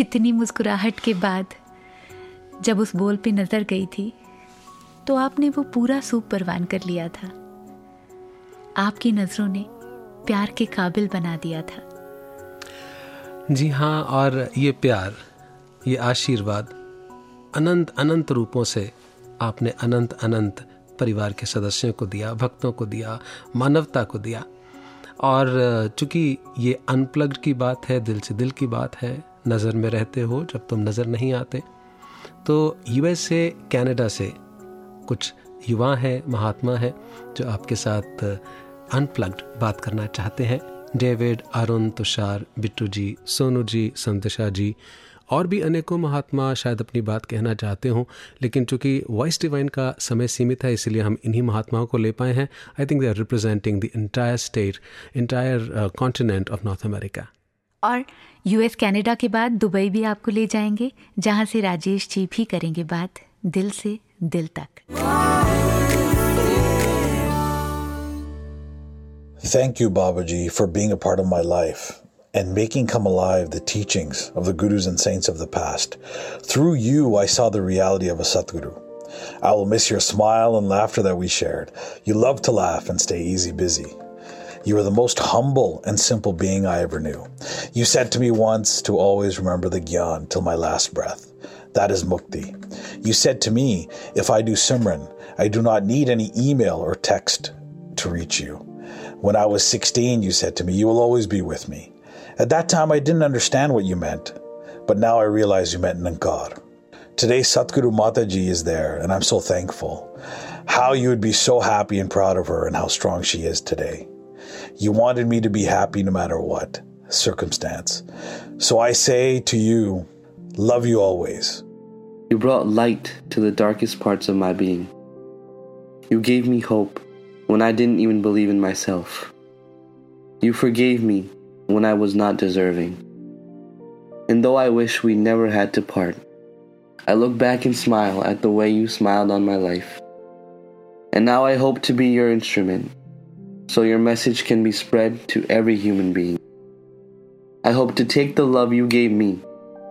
इतनी 0.00 0.32
मुस्कुराहट 0.32 1.00
के 1.00 1.14
बाद 1.16 1.46
जब 2.62 2.78
उस 2.80 2.94
बोल 2.96 3.16
पे 3.16 3.32
नज़र 3.32 3.62
गई 3.64 3.86
थी 3.88 4.12
तो 5.06 5.16
आपने 5.16 5.48
वो 5.48 5.62
पूरा 5.74 6.00
सूप 6.00 6.28
परवान 6.30 6.64
कर 6.64 6.80
लिया 6.86 7.08
था। 7.10 7.28
आपकी 8.78 9.12
नज़रों 9.12 9.46
ने 9.48 9.64
प्यार 10.26 10.52
के 10.58 10.64
काबिल 10.68 11.08
बना 11.12 11.36
दिया 11.36 11.62
था। 11.62 11.88
जी 13.50 13.68
हाँ 13.68 14.02
और 14.04 14.48
ये 14.58 14.72
प्यार, 14.72 15.14
ये 15.86 15.96
आशीर्वाद 15.96 16.68
अनंत 17.56 17.90
अनंत 17.98 18.32
रूपों 18.32 18.64
से 18.64 18.90
आपने 19.42 19.70
अनंत 19.82 20.12
अनंत 20.14 20.66
परिवार 21.00 21.32
के 21.32 21.46
सदस्यों 21.46 21.92
को 21.92 22.06
दिया, 22.06 22.32
भक्तों 22.34 22.72
को 22.72 22.86
दिया, 22.86 23.18
मानवता 23.56 24.04
को 24.04 24.18
दिया। 24.18 24.44
और 25.20 25.90
चूँकि 25.98 26.38
ये 26.58 26.78
अनप्लग्ड 26.88 27.36
की 27.36 27.54
बात 27.54 27.88
है, 27.88 28.00
दिल 28.00 28.20
से 28.20 28.34
दिल 28.34 28.50
की 28.50 28.66
बात 28.66 28.96
है, 28.96 29.12
नज़र 29.48 29.76
में 29.76 29.88
रहते 29.90 30.20
हो 30.20 30.42
जब 30.44 30.66
तुम 30.66 30.80
नज़र 30.80 31.06
नहीं 31.06 31.32
आते 31.32 31.62
तो 32.46 32.76
यूएस 32.88 33.20
से 33.20 33.48
कनाडा 33.72 34.08
से 34.08 34.32
कुछ 35.08 35.32
युवा 35.68 35.94
हैं, 35.96 36.22
महात्मा 36.28 36.76
हैं, 36.76 36.94
जो 37.36 37.48
आपके 37.50 37.74
साथ 37.74 38.24
अनप्लग्ड 38.92 39.42
बात 39.60 39.80
करना 39.80 40.06
चाहते 40.06 40.44
हैं। 40.44 40.60
डेविड, 40.96 41.42
अरुण, 41.54 41.88
तुषार, 41.90 42.44
बिट्टू 42.58 42.86
जी, 42.86 43.16
सोनू 43.26 43.62
जी 43.62 43.92
संतशा 43.96 44.48
जी 44.48 44.74
और 45.30 45.46
भी 45.46 45.60
अनेकों 45.60 45.98
महात्मा 45.98 46.54
शायद 46.54 46.80
अपनी 46.80 47.00
बात 47.00 47.24
कहना 47.24 47.54
चाहते 47.54 47.88
हों 47.88 48.04
लेकिन 48.42 48.64
चूँकि 48.64 49.04
वॉइस 49.10 49.40
डिवाइन 49.40 49.68
का 49.68 49.94
समय 49.98 50.28
सीमित 50.28 50.64
है 50.64 50.72
इसलिए 50.72 51.02
हम 51.02 51.16
इन्हीं 51.24 51.42
महात्माओं 51.42 51.86
को 51.86 51.98
ले 51.98 52.12
पाए 52.12 52.32
हैं। 52.32 52.48
I 52.80 52.86
think 52.86 53.00
they 53.00 53.08
are 53.08 53.16
representing 53.16 53.80
the 53.80 53.84
entire 53.96 54.36
state 54.36 54.76
entire 55.16 55.90
continent 55.98 56.50
of 56.50 56.60
North 56.64 56.86
America 56.86 57.26
और 57.82 58.04
यूएस 58.46 58.74
कनाडा 58.74 59.14
के 59.14 59.28
बाद 59.28 59.52
दुबई 59.52 59.90
भी 59.90 60.02
आपको 60.04 60.30
ले 60.30 60.46
जाएँगे 60.46 60.92
जहाँ 61.18 61.44
से 61.44 61.60
राजेश 61.60 62.08
जी 62.08 62.26
भी 62.26 62.44
करेंगे 62.44 62.84
बात 62.84 63.10
दिल 63.46 63.70
से 63.70 63.98
दिल 64.22 64.48
तक। 64.58 64.68
Thank 69.52 69.80
you, 69.80 69.90
Babaji, 69.90 70.52
for 70.52 70.66
being 70.66 70.92
a 70.92 70.96
part 70.96 71.20
of 71.20 71.26
my 71.26 71.40
life. 71.40 71.84
And 72.32 72.54
making 72.54 72.86
come 72.86 73.06
alive 73.06 73.50
the 73.50 73.60
teachings 73.60 74.30
of 74.34 74.44
the 74.44 74.52
gurus 74.52 74.86
and 74.86 75.00
saints 75.00 75.28
of 75.28 75.38
the 75.38 75.46
past. 75.46 75.96
Through 76.42 76.74
you, 76.74 77.16
I 77.16 77.26
saw 77.26 77.48
the 77.48 77.62
reality 77.62 78.08
of 78.08 78.20
a 78.20 78.24
Satguru. 78.24 78.80
I 79.42 79.52
will 79.52 79.66
miss 79.66 79.90
your 79.90 80.00
smile 80.00 80.56
and 80.56 80.68
laughter 80.68 81.02
that 81.02 81.16
we 81.16 81.26
shared. 81.26 81.72
You 82.04 82.14
love 82.14 82.42
to 82.42 82.52
laugh 82.52 82.88
and 82.88 83.00
stay 83.00 83.20
easy 83.20 83.52
busy. 83.52 83.96
You 84.64 84.76
are 84.76 84.82
the 84.82 84.90
most 84.90 85.18
humble 85.18 85.82
and 85.86 85.98
simple 85.98 86.32
being 86.32 86.66
I 86.66 86.80
ever 86.82 87.00
knew. 87.00 87.26
You 87.72 87.84
said 87.84 88.12
to 88.12 88.20
me 88.20 88.30
once 88.30 88.82
to 88.82 88.98
always 88.98 89.38
remember 89.38 89.68
the 89.68 89.80
Gyan 89.80 90.28
till 90.28 90.42
my 90.42 90.54
last 90.54 90.94
breath. 90.94 91.32
That 91.72 91.90
is 91.90 92.04
Mukti. 92.04 92.54
You 93.04 93.12
said 93.12 93.40
to 93.42 93.50
me, 93.50 93.88
if 94.14 94.28
I 94.28 94.42
do 94.42 94.52
Simran, 94.52 95.12
I 95.38 95.48
do 95.48 95.62
not 95.62 95.84
need 95.84 96.08
any 96.08 96.30
email 96.36 96.76
or 96.76 96.94
text 96.94 97.52
to 97.96 98.10
reach 98.10 98.38
you. 98.38 98.56
When 99.20 99.34
I 99.34 99.46
was 99.46 99.64
16, 99.64 100.22
you 100.22 100.32
said 100.32 100.56
to 100.56 100.64
me, 100.64 100.74
you 100.74 100.86
will 100.86 101.00
always 101.00 101.26
be 101.26 101.42
with 101.42 101.68
me. 101.68 101.92
At 102.40 102.48
that 102.48 102.70
time, 102.70 102.90
I 102.90 103.00
didn't 103.00 103.22
understand 103.22 103.74
what 103.74 103.84
you 103.84 103.96
meant, 103.96 104.32
but 104.86 104.96
now 104.96 105.20
I 105.20 105.24
realize 105.24 105.74
you 105.74 105.78
meant 105.78 106.00
Nankar. 106.00 106.58
Today, 107.16 107.40
Satguru 107.40 107.92
Mataji 107.92 108.48
is 108.48 108.64
there, 108.64 108.96
and 108.96 109.12
I'm 109.12 109.20
so 109.20 109.40
thankful. 109.40 110.18
How 110.66 110.94
you 110.94 111.10
would 111.10 111.20
be 111.20 111.32
so 111.32 111.60
happy 111.60 111.98
and 111.98 112.10
proud 112.10 112.38
of 112.38 112.46
her 112.46 112.66
and 112.66 112.74
how 112.74 112.86
strong 112.86 113.22
she 113.22 113.42
is 113.42 113.60
today. 113.60 114.08
You 114.78 114.90
wanted 114.90 115.26
me 115.26 115.42
to 115.42 115.50
be 115.50 115.64
happy 115.64 116.02
no 116.02 116.12
matter 116.12 116.40
what 116.40 116.80
circumstance. 117.10 118.04
So 118.56 118.78
I 118.78 118.92
say 118.92 119.40
to 119.40 119.58
you, 119.58 120.08
love 120.56 120.86
you 120.86 120.98
always. 121.02 121.62
You 122.30 122.38
brought 122.38 122.66
light 122.66 123.14
to 123.30 123.40
the 123.40 123.50
darkest 123.50 124.00
parts 124.00 124.30
of 124.30 124.36
my 124.36 124.54
being. 124.54 124.88
You 126.08 126.22
gave 126.22 126.48
me 126.48 126.60
hope 126.60 127.02
when 127.48 127.60
I 127.60 127.72
didn't 127.72 128.00
even 128.00 128.22
believe 128.22 128.48
in 128.48 128.62
myself. 128.62 129.30
You 130.40 130.54
forgave 130.54 131.02
me 131.02 131.28
when 131.72 131.84
I 131.84 131.94
was 131.94 132.14
not 132.14 132.36
deserving. 132.36 132.96
And 134.28 134.44
though 134.44 134.56
I 134.56 134.68
wish 134.68 135.02
we 135.02 135.14
never 135.14 135.48
had 135.48 135.72
to 135.74 135.82
part, 135.82 136.16
I 137.08 137.14
look 137.14 137.36
back 137.36 137.64
and 137.64 137.76
smile 137.76 138.22
at 138.22 138.42
the 138.42 138.50
way 138.50 138.68
you 138.68 138.86
smiled 138.86 139.30
on 139.30 139.44
my 139.44 139.56
life. 139.56 140.00
And 141.12 141.24
now 141.24 141.44
I 141.44 141.56
hope 141.56 141.82
to 141.82 141.92
be 141.92 142.08
your 142.08 142.30
instrument, 142.30 142.90
so 143.68 143.82
your 143.82 143.98
message 143.98 144.44
can 144.44 144.62
be 144.62 144.72
spread 144.72 145.26
to 145.28 145.44
every 145.48 145.76
human 145.76 146.12
being. 146.12 146.38
I 147.64 147.72
hope 147.72 147.96
to 147.96 148.04
take 148.04 148.36
the 148.36 148.46
love 148.46 148.72
you 148.72 148.86
gave 148.86 149.10
me 149.10 149.40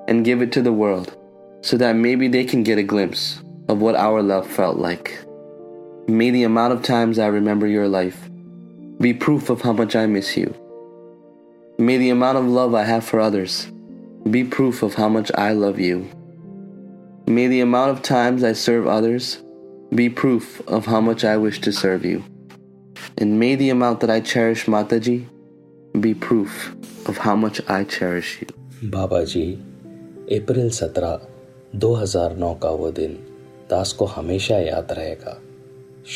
and 0.07 0.25
give 0.25 0.41
it 0.41 0.51
to 0.53 0.61
the 0.61 0.73
world, 0.73 1.15
so 1.61 1.77
that 1.77 1.95
maybe 1.95 2.27
they 2.27 2.45
can 2.45 2.63
get 2.63 2.77
a 2.77 2.83
glimpse 2.83 3.41
of 3.67 3.81
what 3.81 3.95
our 3.95 4.23
love 4.23 4.47
felt 4.47 4.77
like. 4.77 5.19
May 6.07 6.31
the 6.31 6.43
amount 6.43 6.73
of 6.73 6.81
times 6.81 7.19
I 7.19 7.27
remember 7.27 7.67
your 7.67 7.87
life 7.87 8.29
be 8.99 9.13
proof 9.13 9.49
of 9.49 9.61
how 9.61 9.73
much 9.73 9.95
I 9.95 10.07
miss 10.07 10.35
you 10.35 10.55
May 11.78 11.96
the 11.98 12.10
amount 12.10 12.38
of 12.38 12.46
love 12.46 12.74
I 12.74 12.84
have 12.84 13.04
for 13.04 13.20
others 13.20 13.70
be 14.30 14.44
proof 14.44 14.82
of 14.82 14.94
how 14.94 15.08
much 15.08 15.30
I 15.34 15.52
love 15.52 15.78
you. 15.78 16.08
May 17.26 17.46
the 17.48 17.60
amount 17.60 17.90
of 17.90 18.02
times 18.02 18.44
I 18.44 18.52
serve 18.52 18.86
others 18.86 19.42
be 19.94 20.08
proof 20.08 20.60
of 20.68 20.86
how 20.86 21.00
much 21.00 21.24
I 21.24 21.36
wish 21.36 21.60
to 21.62 21.72
serve 21.72 22.04
you. 22.04 22.22
And 23.18 23.38
may 23.38 23.54
the 23.54 23.70
amount 23.70 24.00
that 24.00 24.10
I 24.10 24.20
cherish 24.20 24.66
Mataji 24.66 25.26
be 26.00 26.14
proof 26.14 26.74
of 27.06 27.18
how 27.18 27.36
much 27.36 27.60
I 27.68 27.84
cherish 27.84 28.40
you. 28.40 28.48
बाबा 28.90 29.22
जी 29.24 29.44
अप्रैल 30.38 30.70
17 30.78 31.78
2009 31.84 32.54
का 32.62 32.70
वो 32.80 32.90
दिन 32.98 33.12
दास 33.70 33.92
को 33.98 34.04
हमेशा 34.16 34.58
याद 34.58 34.92
रहेगा 34.98 35.40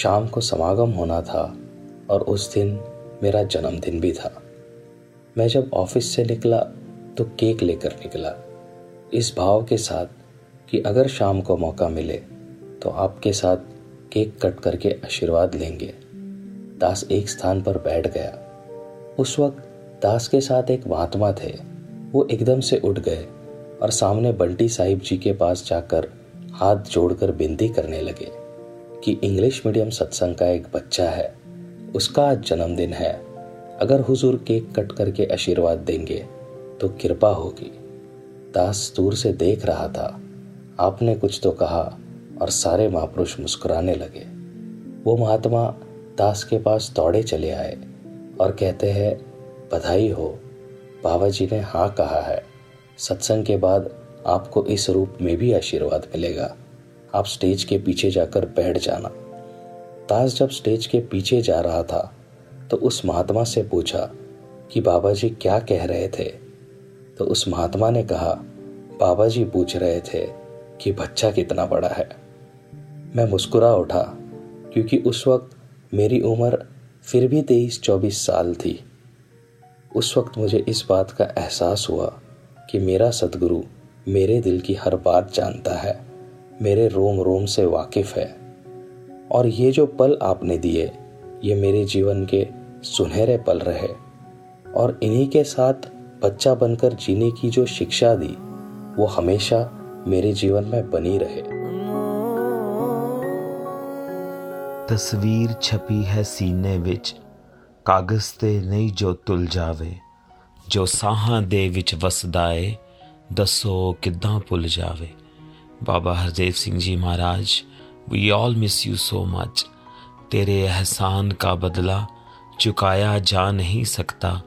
शाम 0.00 0.26
को 0.28 0.40
समागम 0.40 0.90
होना 0.98 1.20
था 1.30 1.44
और 2.10 2.22
उस 2.34 2.52
दिन 2.54 2.78
मेरा 3.22 3.42
जन्मदिन 3.54 4.00
भी 4.00 4.12
था 4.12 4.30
मैं 5.35 5.47
जब 5.47 5.69
ऑफ़िस 5.73 6.15
से 6.15 6.23
निकला 6.23 6.57
तो 7.17 7.23
केक 7.39 7.61
लेकर 7.63 7.93
निकला। 7.93 8.33
इस 9.13 9.33
भाव 9.37 9.63
के 9.63 9.77
साथ 9.77 10.05
कि 10.69 10.79
अगर 10.79 11.07
शाम 11.07 11.41
को 11.41 11.57
मौका 11.57 11.87
मिले 11.89 12.17
तो 12.81 12.89
आपके 12.89 13.33
साथ 13.33 13.57
केक 14.13 14.37
कट 14.41 14.59
करके 14.59 14.91
आशीर्वाद 15.05 15.55
लेंगे। 15.55 15.93
दास 16.79 17.05
एक 17.11 17.29
स्थान 17.29 17.61
पर 17.61 17.77
बैठ 17.77 18.07
गया। 18.07 19.15
उस 19.19 19.39
वक्त 19.39 19.99
दास 20.03 20.27
के 20.27 20.41
साथ 20.41 20.71
एक 20.71 20.87
महात्मा 20.87 21.31
थे। 21.33 21.53
वो 22.11 22.27
एकदम 22.31 22.59
से 22.59 22.77
उठ 22.77 22.99
गए 22.99 23.25
और 23.81 23.91
सामने 23.91 24.31
बल्टी 24.31 24.69
साहिब 24.69 24.99
जी 24.99 25.17
के 25.17 25.33
पास 25.33 25.65
जाकर 25.67 26.09
हाथ 26.53 26.91
जोड़कर 26.91 27.31
विनती 27.31 27.69
करने 27.69 28.01
लगे 28.01 28.31
कि 29.03 29.19
इंग्लिश 29.23 29.65
मीडियम 29.65 29.89
सत्संग 29.89 30.35
का 30.35 30.47
एक 30.47 30.67
बच्चा 30.73 31.09
है, 31.09 31.33
उसका 31.95 32.29
आज 32.29 32.43
जन्मदिन 32.43 32.93
है। 32.93 33.32
अगर 33.81 33.99
हुजूर 33.99 34.35
केक 34.47 34.71
कट 34.75 34.91
करके 34.91 35.25
आशीर्वाद 35.25 35.77
देंगे 35.77 36.17
तो 36.81 36.89
कृपा 37.01 37.29
होगी। 37.29 37.71
दास 38.53 38.93
दूर 38.95 39.15
से 39.15 39.33
देख 39.33 39.65
रहा 39.65 39.87
था। 39.87 40.21
आपने 40.79 41.15
कुछ 41.15 41.39
तो 41.43 41.51
कहा 41.51 41.97
और 42.41 42.49
सारे 42.49 42.87
महापुरुष 42.89 43.39
मुस्कुराने 43.39 43.95
लगे। 43.95 44.25
वो 45.03 45.17
महात्मा 45.17 45.65
दास 46.17 46.43
के 46.43 46.57
पास 46.57 46.91
दौड़े 46.95 47.23
चले 47.23 47.51
आए 47.51 47.77
और 48.39 48.51
कहते 48.51 48.91
हैं, 48.91 49.17
बधाई 49.73 50.09
हो। 50.09 50.27
बाबा 51.03 51.29
जी 51.29 51.49
ने 51.51 51.59
हाँ 51.59 51.89
कहा 51.93 52.21
है। 52.21 52.43
सत्संग 52.97 53.45
के 53.45 53.57
बाद 53.57 53.89
आपको 54.25 54.65
इस 54.65 54.89
रूप 54.89 55.17
में 55.21 55.37
भी 55.37 55.53
आशीर्वाद 55.53 56.07
मिलेगा। 56.15 56.55
आप 57.15 57.25
स्टेज 57.25 57.63
के 57.63 57.77
पीछे 57.77 58.11
जाकर 58.11 58.45
बैठ 58.45 58.77
जाना। 58.77 59.09
दास 60.09 60.35
जब 60.35 60.49
स्टेज 60.49 60.85
के 60.87 60.99
पीछे 60.99 61.41
जा 61.41 61.59
रहा 61.61 61.83
था 61.83 62.11
तो 62.71 62.77
उस 62.77 63.05
महात्मा 63.05 63.43
से 63.43 63.63
पूछा 63.63 64.11
कि 64.71 64.81
बाबा 64.81 65.13
जी 65.13 65.29
क्या 65.29 65.59
कह 65.59 65.85
रहे 65.85 66.07
थे? 66.07 66.33
तो 67.17 67.25
उस 67.25 67.47
महात्मा 67.47 67.89
ने 67.89 68.03
कहा 68.03 68.33
बाबा 68.99 69.27
जी 69.27 69.43
पूछ 69.45 69.75
रहे 69.75 69.99
थे 69.99 70.27
कि 70.81 70.91
बच्चा 70.91 71.31
कितना 71.31 71.65
बड़ा 71.65 71.87
है। 71.87 72.09
मैं 73.15 73.29
मुस्कुरा 73.29 73.75
उठा, 73.75 74.17
क्योंकि 74.73 74.97
उस 74.97 75.27
वक्त 75.27 75.57
मेरी 75.93 76.21
उम्र 76.21 76.65
फिर 77.03 77.27
भी 77.27 77.41
तेईस 77.41 77.81
चौबीस 77.81 78.25
साल 78.25 78.55
थी। 78.55 78.79
उस 79.95 80.17
वक्त 80.17 80.37
मुझे 80.37 80.65
इस 80.67 80.85
बात 80.89 81.11
का 81.11 81.25
एहसास 81.25 81.87
हुआ 81.89 82.19
कि 82.71 82.79
मेरा 82.79 83.11
सदगुरु 83.11 83.61
मेरे 84.07 84.41
दिल 84.41 84.59
की 84.61 84.73
हर 84.73 84.95
बात 84.95 85.33
जानता 85.33 85.75
है, 85.75 86.05
मेरे 86.61 86.87
रोम 86.87 87.21
रोम 87.21 87.45
से 87.45 87.65
वाकिफ 87.65 88.15
है। 88.15 88.35
और 89.31 89.47
ये 89.47 89.71
जो 89.71 89.85
पल 89.85 90.17
आपने 90.21 90.57
दिए 90.57 90.91
ये 91.44 91.54
मेरे 91.54 91.84
जीवन 91.84 92.24
के 92.24 92.46
सुनहरे 92.84 93.36
पल 93.38 93.58
रहे 93.58 93.88
और 94.72 94.98
इन्हीं 95.02 95.28
के 95.28 95.44
साथ 95.44 95.90
बच्चा 96.22 96.54
बनकर 96.54 96.92
जीने 96.92 97.30
की 97.30 97.50
जो 97.50 97.66
शिक्षा 97.66 98.14
दी 98.14 98.34
वो 98.98 99.06
हमेशा 99.06 99.60
मेरे 100.06 100.32
जीवन 100.32 100.64
में 100.64 100.90
बनी 100.90 101.16
रहे 101.18 101.58
ਤਸਵੀਰ 104.88 105.52
ਛਪੀ 105.60 106.04
ਹੈ 106.04 106.22
ਸੀਨੇ 106.22 106.76
ਵਿੱਚ 106.78 107.14
ਕਾਗਜ਼ 107.86 108.32
ਤੇ 108.40 108.60
ਨਹੀਂ 108.60 108.90
ਜੋ 108.92 109.12
ਤੁਲ 109.26 109.46
ਜਾਵੇ 109.46 109.94
ਜੋ 110.68 110.84
ਸਾਹਾਂ 110.84 111.40
ਦੇ 111.42 111.68
ਵਿੱਚ 111.68 111.94
ਵਸਦਾ 111.94 112.52
ਏ 112.52 112.74
ਦੱਸੋ 113.32 113.92
ਕਿੱਦਾਂ 114.02 114.40
ਭੁੱਲ 114.40 114.66
ਜਾਵੇ 114.66 115.08
Baba 115.84 116.14
Hardev 116.14 116.52
Singh 116.52 116.78
ji 116.78 116.96
Maharaj 116.96 117.62
we 118.10 118.28
all 118.28 118.56
miss 118.56 118.86
you 118.86 118.94
so 118.96 119.24
much 119.24 119.66
तेरे 120.33 120.61
एहसान 120.61 121.31
का 121.31 121.55
बदला 121.55 122.07
चुकाया 122.59 123.19
जा 123.19 123.51
नहीं 123.51 123.83
सकता। 123.83 124.41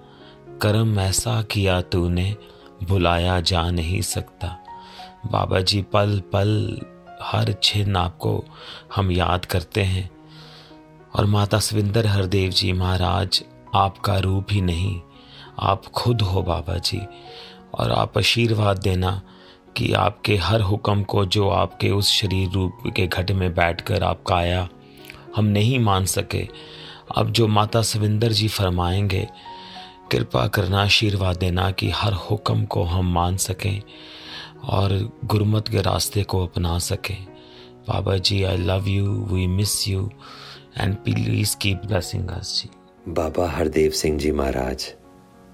कर्म 0.63 1.01
ऐसा 1.01 1.43
किया 1.43 1.81
तूने, 1.81 2.37
भुलाया 2.83 3.41
जा 3.41 3.71
नहीं 3.71 4.01
सकता। 4.01 4.59
बाबा 5.27 5.61
जी, 5.61 5.83
पल 5.83 6.23
पल 6.33 6.81
हर 7.23 7.55
छिन 7.63 7.97
आपको 7.97 8.45
हम 8.97 9.11
याद 9.11 9.45
करते 9.45 9.83
हैं। 9.83 10.11
और 11.15 11.27
माता 11.27 11.59
सविंदर 11.59 12.07
हरदेव 12.07 12.51
जी 12.51 12.73
महाराज, 12.73 13.45
आपका 13.75 14.19
रूप 14.19 14.47
ही 14.51 14.61
नहीं। 14.61 15.01
आप 15.59 15.87
खुद 15.87 16.23
हो 16.23 16.43
बाबा 16.43 16.79
जी, 16.79 17.01
और 17.75 17.93
आप 17.93 18.19
आशीर्वाद 18.19 18.79
देना 18.79 19.23
कि 19.77 19.93
आपके 19.93 20.37
हर 20.37 20.61
हुक्म 20.61 21.03
को 21.03 21.27
जो 21.27 21.49
आपके 21.49 21.91
उस 21.91 22.09
शरीर 22.09 22.51
रूप 22.51 22.79
के 22.97 23.07
घट 23.07 23.31
में 23.31 23.55
बैठकर 23.55 24.03
आपका 24.03 24.37
आया 24.37 24.69
हम 25.37 25.45
नहीं 25.45 25.79
मान 25.79 26.05
सके। 26.05 26.47
अब 27.17 27.31
जो 27.31 27.47
माता 27.49 27.83
सविंदर 27.83 28.33
जी 28.33 28.49
फरमाएँगे, 28.49 29.27
कृपा 30.13 30.47
करना, 30.47 30.83
आशीर्वाद 30.83 31.37
देना 31.37 31.71
कि 31.71 31.91
हर 31.91 32.13
हुक्म 32.13 32.65
को 32.65 32.83
हम 32.83 33.13
मान 33.15 33.37
सकें 33.37 33.81
और 34.69 34.93
गुरमत 35.25 35.69
के 35.69 35.83
रास्ते 35.83 36.23
को 36.23 36.45
अपना 36.47 36.79
सकें। 36.79 37.27
Baba 37.89 38.17
ji 38.17 38.43
I 38.43 38.57
love 38.57 38.89
you 38.89 39.13
we 39.33 39.47
miss 39.47 39.89
you 39.89 40.11
and 40.79 40.95
please 40.95 41.57
keep 41.57 41.83
blessing 41.87 42.29
us 42.29 42.63
ji. 42.63 42.69
Baba 43.13 43.49
Hardev 43.51 43.91
Singh 43.91 44.19
ji 44.19 44.33
Maharaj 44.33 44.87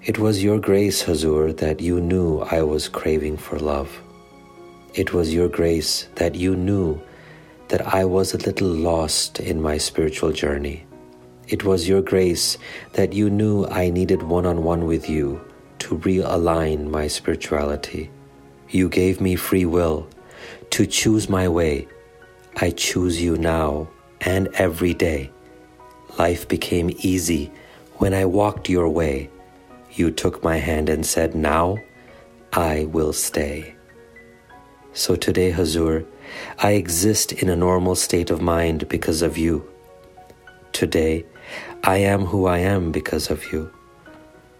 it 0.08 0.18
was 0.18 0.40
your 0.40 0.58
grace 0.58 1.04
Hazur 1.08 1.50
that 1.60 1.82
you 1.82 1.98
knew 1.98 2.40
I 2.52 2.60
was 2.60 2.88
craving 2.94 3.36
for 3.38 3.60
love 3.60 3.88
it 4.98 5.14
was 5.14 5.30
your 5.30 5.48
grace 5.48 6.08
that 6.18 6.36
you 6.36 6.54
knew 6.54 6.98
that 7.72 7.94
I 7.94 8.04
was 8.04 8.34
a 8.34 8.44
little 8.44 8.68
lost 8.68 9.40
in 9.40 9.62
my 9.62 9.78
spiritual 9.78 10.30
journey. 10.30 10.84
It 11.48 11.64
was 11.64 11.88
your 11.88 12.02
grace 12.02 12.58
that 12.92 13.14
you 13.14 13.30
knew 13.30 13.64
I 13.64 13.88
needed 13.88 14.22
one 14.22 14.44
on 14.44 14.62
one 14.62 14.84
with 14.84 15.08
you 15.08 15.40
to 15.78 15.96
realign 15.96 16.90
my 16.90 17.06
spirituality. 17.08 18.10
You 18.68 18.90
gave 18.90 19.22
me 19.22 19.36
free 19.36 19.64
will 19.64 20.06
to 20.68 20.84
choose 20.84 21.30
my 21.30 21.48
way. 21.48 21.88
I 22.56 22.72
choose 22.72 23.22
you 23.22 23.38
now 23.38 23.88
and 24.20 24.48
every 24.52 24.92
day. 24.92 25.30
Life 26.18 26.46
became 26.46 26.90
easy 26.98 27.50
when 27.94 28.12
I 28.12 28.26
walked 28.26 28.68
your 28.68 28.90
way. 28.90 29.30
You 29.92 30.10
took 30.10 30.44
my 30.44 30.58
hand 30.58 30.90
and 30.90 31.06
said, 31.06 31.34
Now 31.34 31.78
I 32.52 32.84
will 32.84 33.14
stay. 33.14 33.74
So 34.92 35.16
today, 35.16 35.52
Hazur, 35.52 36.04
I 36.58 36.72
exist 36.72 37.32
in 37.32 37.48
a 37.48 37.56
normal 37.56 37.94
state 37.94 38.30
of 38.30 38.40
mind 38.40 38.88
because 38.88 39.22
of 39.22 39.36
you. 39.36 39.68
Today, 40.72 41.24
I 41.84 41.98
am 41.98 42.24
who 42.26 42.46
I 42.46 42.58
am 42.58 42.92
because 42.92 43.30
of 43.30 43.52
you. 43.52 43.72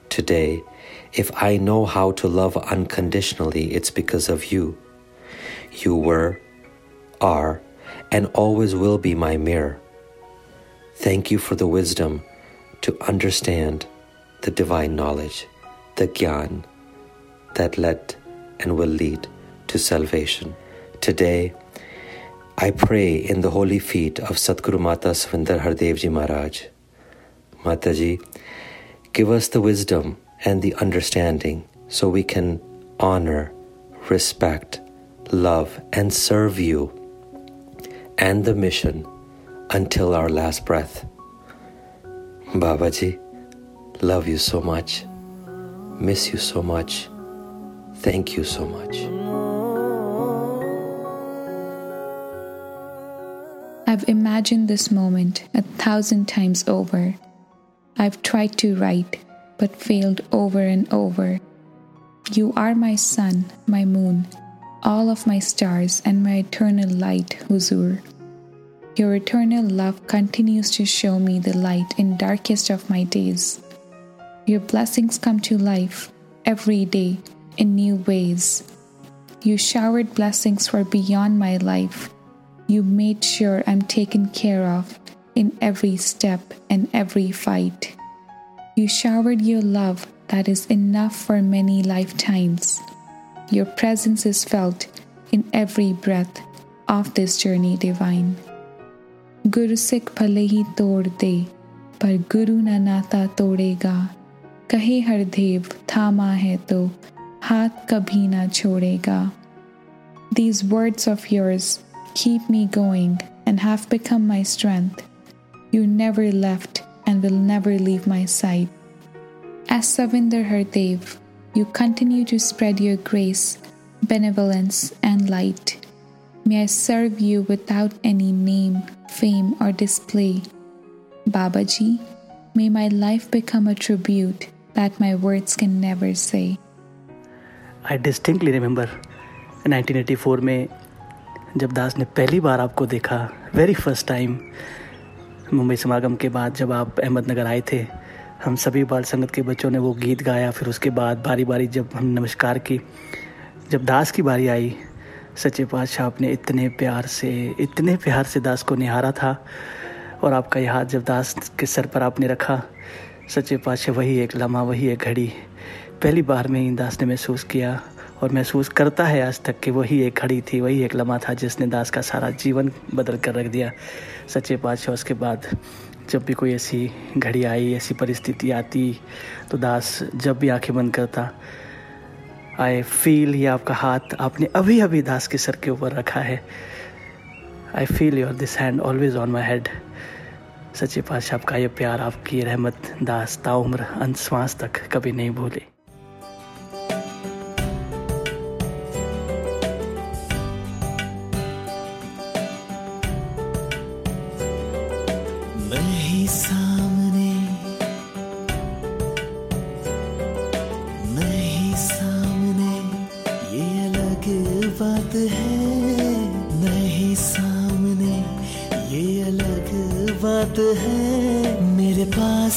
Today, 0.09 0.63
if 1.15 1.31
I 1.43 1.57
know 1.57 1.87
how 1.87 2.13
to 2.13 2.29
love 2.29 2.57
unconditionally, 2.57 3.73
it's 3.75 3.91
because 3.91 4.29
of 4.29 4.53
you. 4.53 4.77
You 5.73 5.97
were, 5.97 6.41
are, 7.21 7.63
and 8.11 8.27
always 8.35 8.75
will 8.75 8.99
be 8.99 9.15
my 9.15 9.37
mirror. 9.37 9.81
Thank 10.97 11.31
you 11.31 11.39
for 11.39 11.55
the 11.55 11.67
wisdom 11.67 12.23
to 12.83 12.97
understand 13.03 13.87
the 14.43 14.51
divine 14.51 14.97
knowledge, 14.97 15.47
the 15.97 16.09
gyan 16.09 16.65
that 17.55 17.79
led 17.79 18.15
and 18.61 18.77
will 18.77 18.89
lead 18.89 19.27
to 19.69 19.79
salvation. 19.79 20.55
Today, 21.01 21.55
I 22.59 22.71
pray 22.71 23.17
in 23.17 23.41
the 23.41 23.51
holy 23.51 23.79
feet 23.79 24.21
of 24.21 24.37
Satguru 24.37 24.79
Mata 24.79 25.09
Swinder 25.09 25.59
Hardev 25.59 25.97
Ji 25.97 26.09
Maharaj. 26.09 26.65
Mataji, 27.65 28.21
give 29.13 29.31
us 29.31 29.49
the 29.49 29.61
wisdom 29.61 30.19
and 30.45 30.63
the 30.63 30.75
understanding 30.75 31.67
so 31.89 32.09
we 32.09 32.23
can 32.23 32.61
honor, 33.01 33.53
respect, 34.11 34.81
love, 35.33 35.81
and 35.93 36.13
serve 36.13 36.59
you 36.59 36.93
and 38.19 38.45
the 38.45 38.55
mission 38.55 39.07
until 39.71 40.15
our 40.15 40.29
last 40.29 40.67
breath. 40.67 41.07
Babaji, 42.55 43.19
love 44.03 44.29
you 44.29 44.39
so 44.39 44.61
much, 44.61 45.05
miss 45.99 46.33
you 46.33 46.39
so 46.39 46.63
much, 46.63 47.09
thank 47.97 48.37
you 48.37 48.45
so 48.45 48.67
much. 48.67 49.22
I've 53.87 54.09
imagined 54.09 54.69
this 54.69 54.91
moment 54.91 55.45
a 55.55 55.63
thousand 55.63 56.29
times 56.29 56.67
over. 56.69 57.15
I've 57.97 58.23
tried 58.23 58.57
to 58.59 58.77
write, 58.77 59.19
but 59.59 59.77
failed 59.77 60.21
over 60.33 60.61
and 60.61 60.91
over. 60.93 61.41
You 62.33 62.53
are 62.57 62.75
my 62.75 62.95
sun, 62.95 63.47
my 63.67 63.85
moon, 63.85 64.27
all 64.83 65.11
of 65.11 65.27
my 65.27 65.39
stars, 65.39 66.01
and 66.05 66.23
my 66.23 66.39
eternal 66.39 66.89
light, 66.89 67.39
Huzur. 67.49 68.01
Your 68.97 69.15
eternal 69.15 69.65
love 69.65 70.07
continues 70.07 70.71
to 70.73 70.85
show 70.85 71.19
me 71.19 71.39
the 71.39 71.57
light 71.57 71.95
in 71.99 72.17
darkest 72.17 72.71
of 72.71 72.89
my 72.89 73.05
days. 73.05 73.61
Your 74.47 74.61
blessings 74.61 75.19
come 75.19 75.41
to 75.41 75.59
life 75.59 76.13
every 76.45 76.85
day 76.85 77.19
in 77.57 77.75
new 77.75 77.97
ways. 77.97 78.63
You 79.43 79.57
showered 79.57 80.15
blessings 80.15 80.69
for 80.69 80.85
beyond 80.85 81.39
my 81.39 81.57
life. 81.57 82.11
You 82.68 82.84
made 82.84 83.24
sure 83.24 83.64
I'm 83.66 83.82
taken 83.82 84.28
care 84.30 84.66
of 84.66 85.00
in 85.36 85.58
every 85.62 85.98
step 85.98 86.54
and 86.70 86.90
every 86.94 87.32
fight. 87.32 87.96
You 88.76 88.88
showered 88.88 89.42
your 89.42 89.62
love 89.62 90.08
that 90.28 90.48
is 90.48 90.66
enough 90.68 91.16
for 91.16 91.42
many 91.42 91.82
lifetimes. 91.84 92.82
Your 93.52 93.66
presence 93.66 94.26
is 94.26 94.44
felt 94.44 94.88
in 95.32 95.50
every 95.54 95.94
breath 95.94 96.42
of 96.88 97.14
this 97.14 97.38
journey 97.38 97.78
divine. 97.78 98.36
Gursikh 99.48 100.10
भले 100.20 100.42
ही 100.42 100.64
तोड़ 100.78 101.08
दे 101.08 101.36
पर 102.02 102.18
गुरु 102.32 102.54
न 102.54 102.82
नाता 102.82 103.26
तोड़ेगा 103.38 103.96
कहे 104.70 105.00
हर 105.02 105.24
देव 105.36 105.70
थामा 105.90 106.32
है 106.32 106.56
तो 106.70 106.80
हाथ 107.44 107.70
कभी 107.90 108.28
ना 108.28 108.48
छोड़ेगा 108.48 109.20
These 110.36 110.64
words 110.74 111.08
of 111.08 111.32
yours 111.32 111.80
keep 112.15 112.49
me 112.49 112.67
going 112.67 113.21
and 113.47 113.61
have 113.61 113.89
become 113.89 114.27
my 114.27 114.43
strength. 114.43 115.07
You 115.71 115.87
never 115.87 116.31
left 116.33 116.83
and 117.07 117.23
will 117.23 117.31
never 117.31 117.79
leave 117.79 118.07
my 118.07 118.25
side. 118.25 118.69
As 119.69 119.87
Savinder 119.87 120.49
Hardev, 120.49 121.17
you 121.55 121.65
continue 121.67 122.25
to 122.27 122.39
spread 122.39 122.81
your 122.81 122.97
grace, 122.97 123.59
benevolence, 124.03 124.93
and 125.03 125.29
light. 125.29 125.85
May 126.45 126.63
I 126.63 126.67
serve 126.67 127.21
you 127.21 127.43
without 127.43 127.93
any 128.03 128.33
name, 128.33 128.83
fame, 129.09 129.55
or 129.61 129.73
display. 129.73 130.43
Babaji, 131.29 132.01
may 132.55 132.69
my 132.69 132.89
life 132.89 133.31
become 133.31 133.69
a 133.69 133.75
tribute 133.75 134.49
that 134.75 134.99
my 134.99 135.15
words 135.15 135.57
can 135.57 135.81
never 135.81 136.15
say. 136.15 136.59
I 137.85 137.97
distinctly 137.97 138.53
remember 138.53 138.87
1984 139.65 140.41
में 140.41 140.82
जब 141.57 141.73
दास 141.73 141.97
ने 141.99 142.05
पहली 142.05 142.41
बार 142.41 142.61
आपको 142.61 142.87
देखा 142.87 143.17
very 143.55 143.75
first 143.75 144.07
time 144.07 144.39
Mumbai 145.55 145.77
समागम 145.77 146.15
के 146.17 146.29
बाद 146.29 146.55
जब 146.55 146.73
आप 146.73 147.01
अहमदनगर 147.01 147.47
आए 147.47 147.63
थे, 147.73 147.87
हम 148.45 148.57
सभी 148.57 148.85
बाल 148.85 149.03
संगत 149.03 149.31
के 149.31 149.43
बच्चों 149.43 149.71
ने 149.71 149.79
वो 149.79 149.93
गीत 149.93 150.23
गाया, 150.23 150.51
फिर 150.51 150.69
उसके 150.69 150.91
बाद 150.91 151.19
बारी 151.19 151.45
बारी 151.45 151.67
जब 151.67 151.91
हम 151.95 152.07
नमस्कार 152.07 152.59
की 152.59 152.81
जब 153.71 153.85
दास 153.85 154.11
की 154.11 154.23
बारी 154.23 154.49
आई, 154.49 154.75
सच्चे 155.37 155.65
पातशाह 155.65 156.07
आपने 156.07 156.33
इतने 156.33 156.69
प्यार 156.69 157.07
से, 157.07 157.55
इतने 157.61 157.97
प्यार 157.97 158.25
से 158.25 158.41
दास 158.41 158.63
को 158.63 158.75
निहारा 158.75 159.13
था, 159.13 159.37
और 160.23 160.33
आपका 160.33 160.61
ये 160.61 160.67
हाथ 160.67 160.85
जब 160.85 161.05
दास 161.05 161.53
के 161.59 161.67
सर 161.67 161.87
पर 161.87 162.03
आपने 162.03 162.27
रखा, 162.27 162.63
सच्चे 163.29 163.57
पातशाह 163.57 163.97
वही 163.97 164.19
एक 164.19 164.37
लम्हा, 164.37 164.63
वही 164.63 164.89
एक 164.89 164.99
घड़ी, 164.99 165.33
पहली 166.03 166.23
बार 166.23 166.49
में 166.49 166.61
ही 166.61 166.71
दास 166.71 167.01
ने 167.01 167.07
महसूस 167.07 167.45
किया 167.45 167.81
और 168.23 168.33
महसूस 168.33 168.69
करता 168.69 169.05
है 169.05 169.23
आज 169.23 169.41
तक 169.45 169.61
कि 169.61 169.71
वही 169.71 170.01
एक 170.03 170.19
घड़ी 170.19 170.41
थी, 170.43 170.61
वही 170.61 170.83
एक 170.85 170.95
लम्हा 170.95 171.19
था 171.19 171.35
जिसने 171.35 171.67
दास 171.67 171.91
का 171.91 172.01
सारा 172.01 172.31
जीवन 172.33 172.71
बदल 172.95 173.17
कर 173.19 173.35
रख 173.35 173.47
दिया। 173.47 173.71
सच्चे 174.29 174.57
पातशाह 174.57 174.95
उसके 174.95 175.15
बाद 175.15 175.47
जब 176.11 176.25
भी 176.25 176.33
कोई 176.33 176.53
ऐसी 176.55 176.91
घड़ी 177.19 177.43
आई, 177.45 177.73
ऐसी 177.75 177.95
परिस्थिति 177.95 178.51
आती 178.51 179.01
तो 179.51 179.59
दास 179.59 179.99
जब 180.15 180.39
भी 180.39 180.49
आँखें 180.49 180.75
बंद 180.77 180.95
करता 180.95 181.31
आई 182.61 182.83
फील 182.83 183.35
ये 183.35 183.47
आपका 183.47 183.75
हाथ 183.75 184.15
आपने 184.21 184.47
अभी 184.57 184.79
अभी 184.81 185.03
दास 185.03 185.27
के 185.27 185.39
सर 185.39 185.57
के 185.57 185.71
ऊपर 185.71 185.93
रखा 185.93 186.21
है। 186.21 186.41
I 187.75 187.87
feel 187.87 188.19
your 188.19 188.33
this 188.35 188.59
hand 188.59 188.81
always 188.81 189.17
on 189.17 189.31
my 189.31 189.43
head 189.43 189.69
सच्चे 190.75 191.01
पातशाह 191.03 191.39
आपका 191.39 191.57
ये 191.57 191.69
प्यार, 191.69 192.01
आपकी 192.01 192.41
रहमत 192.41 192.95
दास 193.03 193.39
ताउम्र, 193.45 193.83
अंत 193.83 194.17
श्वास 194.19 194.57
तक 194.61 194.87
कभी 194.93 195.13
नहीं 195.13 195.31
भूले। 195.31 195.72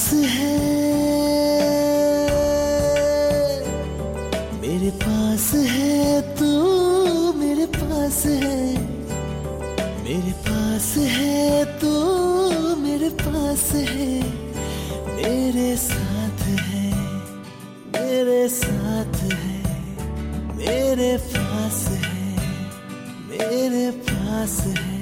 पास 0.05 0.13
है। 0.13 0.59
मेरे 4.61 4.89
पास 4.89 5.53
है 5.53 6.21
तू, 6.35 6.49
मेरे 7.33 7.65
पास 7.65 8.25
है। 8.25 8.77
मेरे 10.03 10.31
पास 10.31 10.93
है 10.97 11.65
तू, 11.79 11.93
मेरे 12.75 13.09
पास 13.09 13.71
है। 13.71 14.21
मेरे 15.15 15.75
साथ 15.77 16.41
है, 16.41 16.93
मेरे 17.95 18.49
साथ 18.49 19.15
है। 19.33 19.63
मेरे 20.55 21.17
पास 21.17 21.87
है, 21.87 22.37
मेरे 23.29 23.91
पास 23.91 24.59
है। 24.59 24.94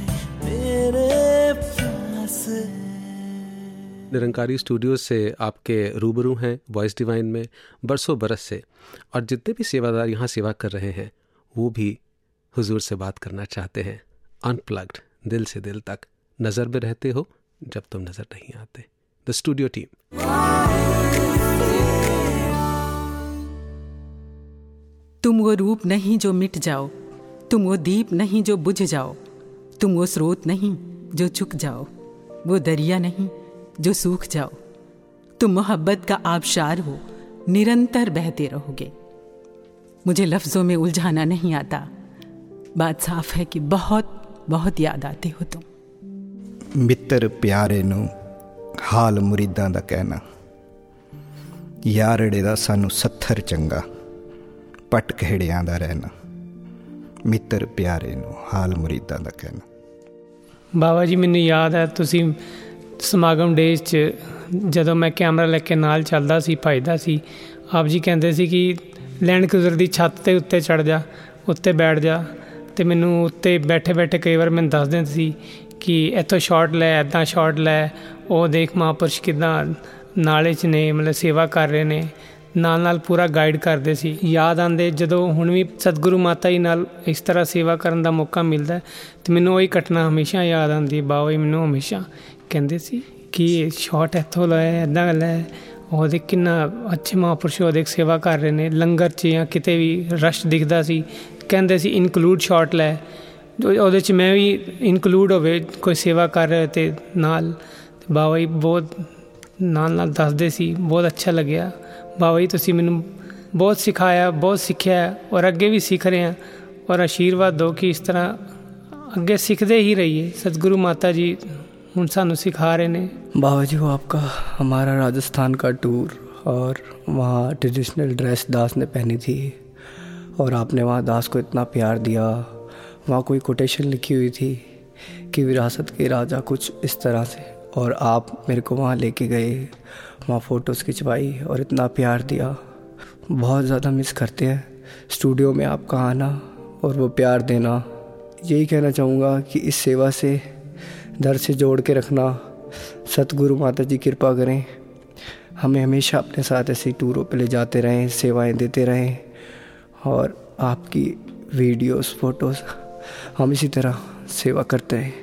निरंकारी 4.14 4.58
स्टूडियो 4.58 4.96
से 4.98 5.18
आपके 5.40 5.78
रूबरू 6.00 6.34
हैं 6.36 6.60
वॉइस 6.72 6.98
डिवाइन 6.98 7.26
में, 7.26 7.48
बरसों 7.86 8.18
बरस 8.20 8.42
से। 8.42 8.62
और 9.16 9.26
जितने 9.26 9.54
भी 9.54 9.64
सेवादार 9.64 10.10
यहाँ 10.10 10.28
सेवा 10.28 10.52
कर 10.52 10.72
रहे 10.72 10.92
हैं, 10.92 11.12
वो 11.56 11.70
भी 11.70 11.98
हुजूर 12.56 12.82
से 12.82 12.96
बात 12.96 13.18
करना 13.18 13.46
चाहते 13.46 13.82
हैं 13.82 14.02
अनप्लग्ड 14.44 14.98
दिल 15.28 15.46
से 15.46 15.60
दिल 15.60 15.80
तक। 15.80 16.00
नज़र 16.40 16.68
में 16.68 16.80
रहते 16.80 17.10
हो, 17.10 17.28
जब 17.62 17.84
तुम 17.92 18.02
नज़र 18.02 18.26
नहीं 18.34 18.54
आते। 18.54 18.86
द 19.28 19.32
स्टूडियो 19.32 19.68
टीम 19.68 19.88
तुम 25.24 25.40
वो 25.40 25.54
रूप 25.54 25.86
नहीं 25.86 26.18
जो 26.18 26.34
मिट 26.34 26.58
जाओ, 26.58 26.88
तुम 27.52 27.64
वो 27.64 27.78
दीप 27.78 28.12
नहीं 28.14 28.44
जो 28.44 28.58
बुझ 28.58 28.82
जाओ, 28.84 29.16
तुम 29.82 29.94
वो 29.96 30.06
स्रोत 30.06 30.48
नहीं 30.48 30.76
जो 31.16 31.28
चुक 31.28 31.56
जाओ, 31.56 31.88
वो 32.48 32.60
दरिया 32.60 33.00
नहीं। 33.00 33.28
जो 33.81 33.93
सूख 33.95 34.27
जाओ 34.29 34.51
तुम 35.41 35.53
मोहब्बत 35.53 36.05
का 36.05 36.21
आबशार 36.27 36.81
हो 36.81 36.99
निरंतर 37.49 38.11
बहते 38.11 38.47
रहोगे 38.47 38.91
मुझे 40.05 40.25
लफ्ज़ों 40.25 40.65
में 40.65 40.77
उलझाना 40.77 41.25
नहीं 41.25 41.55
आता 41.55 41.87
बात 42.77 43.01
साफ 43.01 43.35
है 43.35 43.45
कि 43.45 43.61
बहुत 43.71 44.15
बहुत 44.51 44.81
याद 44.81 45.05
आते 45.05 45.29
हो 45.31 45.45
तुम 45.53 45.63
ਮਿੱਤਰ 46.77 47.27
ਪਿਆਰੇ 47.29 47.83
ਨੂੰ 47.83 48.09
ਹਾਲ 48.83 49.21
ਮੁਰੀਦਾਂ 49.21 49.69
ਦਾ 49.71 49.81
ਕਹਿਣਾ 49.81 50.19
ਯਾਰੜੇ 51.87 52.43
ਦਾ 52.43 52.55
ਸਾਨੂੰ 52.55 52.91
ਸੱਥਰ 52.91 53.41
ਚੰਗਾ 53.41 53.83
ਪਟ 54.91 55.13
ਖੇੜਿਆਂ 55.13 55.63
ਦਾ 55.65 55.77
ਰਹਿਣਾ 55.77 56.09
ਮਿੱਤਰ 57.27 57.65
ਪਿਆਰੇ 57.67 58.15
ਨੂੰ 58.15 58.35
ਹਾਲ 58.53 58.75
ਮੁਰੀਦਾਂ 58.75 59.19
ਦਾ 59.19 59.31
ਕਹਿਣਾ 59.39 59.61
ਬਾਬਾ 60.73 61.05
ਜੀ 61.07 61.17
ਮੈਨੂੰ 61.17 61.41
ਯਾਦ 61.41 61.75
ਹੈ 61.75 61.87
ਤੁਸੀਂ 61.87 62.25
ਸਮਾਗਮ 63.04 63.56
ਡੇਜ਼ 63.56 63.84
'ਚ 63.84 63.98
ਜਦੋਂ 64.70 64.96
ਮੈਂ 64.96 65.12
ਕੈਮਰਾ 65.12 65.46
ਲੈ 65.46 65.60
ਕੇ 65.60 65.76
ਨਾਲ 65.76 66.04
ਚੱਲਦਾ 66.04 66.40
ਸੀ, 66.40 66.58
ਭਜਦਾ 66.68 66.98
ਸੀ, 66.98 67.20
ਆਪ 67.74 67.88
ਜੀ 67.88 68.00
ਕਹਿੰਦੇ 68.00 68.32
ਸੀ 68.32 68.48
ਕਿ 68.48 68.76
ਲੈਂਡ 69.24 69.46
ਕਰੂਜ਼ਰ 69.46 69.72
ਦੀ 69.72 69.88
ਛੱਤ 69.88 70.20
ਤੇ 70.20 70.36
ਉੱਤੇ 70.36 70.60
ਚੜ 70.60 70.82
ਜਾ, 70.82 71.02
ਉੱਤੇ 71.50 71.72
ਬੈਠ 71.72 72.00
ਜਾ। 72.00 72.24
ਤੇ 72.76 72.84
ਮੈਨੂੰ 72.84 73.24
ਉੱਤੇ 73.24 73.58
ਬੈਠੇ 73.58 73.94
ਬੈਠੇ 73.94 74.18
ਕਈ 74.18 74.36
ਵਾਰ 74.36 74.50
ਮੈਨੂੰ 74.50 74.70
ਦੱਸ 74.70 74.88
ਦਿੰਦੇ 74.88 75.12
ਸੀ 75.12 75.34
ਕਿ 75.80 76.08
ਇੱਥੋਂ 76.08 76.40
ਸ਼ਾਟ 76.40 76.74
ਲੈ 76.74 77.00
ਐਦਾਂ 77.00 77.26
ਸ਼ਾਟ 77.26 77.60
ਲੈ, 77.60 77.90
ਉਹ 78.30 78.48
ਦੇਖ 78.48 78.70
ਮਹਾਂਪੁਰਸ਼ 78.78 79.22
ਕਿਦਾਂ 79.22 79.66
ਨਾਲੇ 80.18 80.54
'ਚ 80.54 80.66
ਨੇ, 80.66 80.92
ਮਤਲਬ 80.92 81.12
ਸੇਵਾ 81.12 81.46
ਕਰ 81.46 81.70
ਰਹੇ 81.70 81.84
ਨੇ। 81.84 82.08
ਨਾਲ 82.58 82.82
ਨਾਲ 82.82 83.00
ਪੂਰਾ 83.00 83.28
ਗਾਈਡ 83.28 83.58
ਕਰਦੇ 83.58 83.94
ਸੀ। 83.94 84.18
ਯਾਦ 84.26 84.60
ਆਂਦੇ 84.60 84.92
ਜਦੋਂ 84.92 85.34
ਹੁਣ 85.34 85.52
ਵੀ 85.52 85.66
ਸਤਿਗੁਰੂ 85.80 86.18
ਮਾਤਾ 86.18 86.50
ਜੀ 86.50 86.58
ਨਾਲ 86.58 86.86
ਇਸ 87.08 87.22
ਤਰ੍ਹਾਂ 87.22 87.46
ਸੇਵਾ 87.46 87.76
ਕਰਨ 87.76 88.02
ਦਾ 88.02 88.12
ਮੌਕਾ 88.12 88.42
ਮਿਲਦਾ 88.42 88.80
ਤੇ 89.24 89.34
ਮੈਨੂੰ 89.34 89.56
ਉਹੀ 89.56 89.70
ਘਟਨਾ 89.80 90.10
ਹਮੇਸ਼ਾ 90.10 90.44
ਯਾਦ 90.44 90.72
ਆਉਂਦੀ 90.72 91.02
ਬਾਬਾ 91.02 91.32
ਜੀ 91.32 91.38
ਮੈਨੂੰ 91.38 91.66
ਹਮੇਸ਼ਾ 91.66 92.04
ਕਹਿੰਦੇ 92.50 92.78
ਸੀ 92.78 93.02
ਕਿ 93.32 93.70
ਸ਼ਾਟ 93.78 94.16
ਇੱਥੋਂ 94.16 94.48
ਲਾਇਆ 94.48 94.84
ਇਦਾਂ 94.84 95.08
ਗੱਲ 95.08 95.24
ਹੈ 95.24 95.46
ਉਹ 95.92 96.08
ਦੇ 96.08 96.20
ਕਿੰਨਾ 96.20 96.68
ਅੱਛੇ 96.94 97.18
ਮਹਾਪੁਰਸ਼ 97.18 97.62
ਉਹ 97.62 97.72
ਦੇ 97.72 97.84
ਸੇਵਾ 97.84 98.18
ਕਰ 98.18 98.40
ਰਹੇ 98.40 98.52
ਨੇ। 98.52 98.70
ਲੰਗਰ 98.70 99.10
'ਚ 99.10 99.28
ਜਾਂ 99.28 99.46
ਕਿਤੇ 99.46 99.78
ਵੀ 99.78 100.06
ਰਸ਼ 100.12 100.48
ਦਿਖਦਾ 100.48 100.82
ਸੀ। 100.84 101.04
ਕਹਿੰਦੇ 101.50 101.78
ਸੀ 101.78 101.90
ਇਨਕਲੂਡ 101.90 102.40
ਸ਼ਾਟ 102.40 102.76
ਲੈ। 102.76 102.96
ਉਹਦੇ 103.82 104.00
'ਚ 104.00 104.12
ਮੈਂ 104.12 104.34
ਵੀ 104.34 104.60
ਇਨਕਲੂਡ 104.82 105.32
ਹੋਵੇ, 105.32 105.66
ਕੋਈ 105.82 105.96
ਸੇਵਾ 105.96 106.28
ਕਰ 106.28 106.48
ਰਿਹਾ 106.48 106.66
ਤੇ 106.66 106.94
ਨਾਲ। 107.18 107.54
ਬਾਬਾ 108.12 108.40
ਜੀ 108.40 108.46
ਬਹੁਤ 108.46 108.84
ਨਾਲ 109.62 109.92
ਨਾਲ 109.92 110.12
ਦੱਸਦੇ 110.12 110.50
ਸੀ, 110.50 110.76
ਬਹੁਤ 110.80 111.06
ਅੱਛਾ 111.06 111.32
ਲੱਗਿਆ। 111.32 111.72
ਬਾਬਾ 112.20 112.40
ਜੀ 112.40 112.48
ਤੁਸੀਂ 112.48 112.74
ਮੈਨੂੰ 112.74 113.04
ਬਹੁਤ 113.56 113.78
ਸਿਖਾਇਆ, 113.78 114.32
ਬਹੁਤ 114.32 114.60
ਸਿੱਖਿਆ 114.60 115.16
ਔਰ 115.34 115.48
ਅੱਗੇ 115.48 115.70
ਵੀ 115.70 115.80
ਸਿੱਖ 115.80 116.08
ਰਹੇ 116.08 116.24
ਹਾਂ। 116.24 116.34
ਔਰ 116.90 117.00
ਆਸ਼ੀਰਵਾਦ 117.00 117.58
ਦਿਓ 117.58 117.72
ਕਿ 117.72 117.90
ਇਸ 117.90 118.00
ਤਰ੍ਹਾਂ 118.00 118.38
ਅੱਗੇ 119.18 119.38
ਸਿੱਖਦੇ 119.38 119.78
ਹੀ 119.78 119.96
ਰਹੀਏ। 119.96 120.32
ਸਤਿਗੁਰੂ 120.38 120.78
ਮਾਤਾ 120.78 121.12
ਜੀ 121.12 121.38
उन 121.98 122.08
सानू 122.08 122.36
सिखा 122.36 122.76
रहे 122.76 122.88
ने। 122.88 123.00
बाबा 123.38 123.64
जी 123.64 123.78
वो 123.78 123.88
आपका 123.88 124.20
हमारा 124.58 124.94
राजस्थान 124.98 125.56
का 125.56 125.70
टूर 125.72 126.14
और 126.48 126.78
वहाँ 127.10 127.54
ट्रेडिशनल 127.56 128.14
ड्रेस 128.16 128.46
दास 128.50 128.76
ने 128.78 128.86
पहनी 128.86 129.18
थी 129.18 129.36
और 130.40 130.54
आपने 130.54 130.84
वहाँ 130.84 131.04
दास 131.06 131.28
को 131.28 131.40
इतना 131.40 131.64
प्यार 131.64 132.00
दिया। 132.00 132.26
वहाँ 133.10 133.22
कोई 133.22 133.40
कोटेशन 133.40 133.84
लिखी 133.84 134.14
हुई 134.14 134.30
थी 134.30 134.54
कि 135.36 135.44
विरासत 135.44 135.90
के 135.90 136.08
राजा 136.08 136.40
कुछ 136.40 136.72
इस 136.84 137.00
तरह 137.02 137.24
से 137.24 137.44
और 137.76 137.94
आप 137.94 138.46
मेरे 138.50 138.62
को 138.62 138.76
वहाँ 138.76 138.96
लेके 138.96 139.28
गए, 139.28 139.54
वहाँ 140.30 140.40
फ़ोटोज़ 140.40 140.84
खिंचवाई 140.84 141.40
और 141.40 141.62
इतना 141.62 141.88
प्यार 141.90 142.22
दिया। 142.22 142.56
बहुत 143.32 143.66
ज़्यादा 143.66 143.92
मिस 143.92 144.12
करते 144.14 144.46
हैं। 144.46 144.84
स्टूडियो 145.10 145.54
में 145.54 145.66
आपका 145.66 145.98
आना 146.00 146.30
और 146.84 146.98
वो 146.98 147.08
प्यार 147.12 147.42
देना। 147.42 147.84
यही 148.46 148.66
कहना 148.66 148.92
चाहूँगा 148.92 149.40
कि 149.42 149.60
इस 149.60 149.76
सेवा 149.76 150.10
से 150.10 150.63
दर 151.22 151.38
से 151.38 151.54
जोड़ 151.54 151.82
के 151.82 151.94
रखना। 151.94 152.40
सतगुरु 153.16 153.56
माता 153.56 153.84
जी 153.84 153.98
कृपा 153.98 154.34
करें। 154.34 154.66
हमें 155.62 155.84
हमेशा 155.84 156.18
अपने 156.18 156.44
साथ 156.44 156.64
ऐसे 156.70 156.92
टूरों 156.92 157.24
पे 157.24 157.38
ले 157.38 157.48
जाते 157.48 157.82
रहें, 157.82 158.10
सेवाएँ 158.10 158.54
देते 158.54 158.86
रहें 158.86 159.18
और 160.06 160.56
आपकी 160.60 161.26
वीडियोस 161.56 162.18
फ़ोटोज़ 162.22 162.58
हम 163.38 163.52
इसी 163.52 163.68
तरह 163.68 163.98
सेवा 164.30 164.64
करते 164.64 164.96
हैं। 164.96 165.14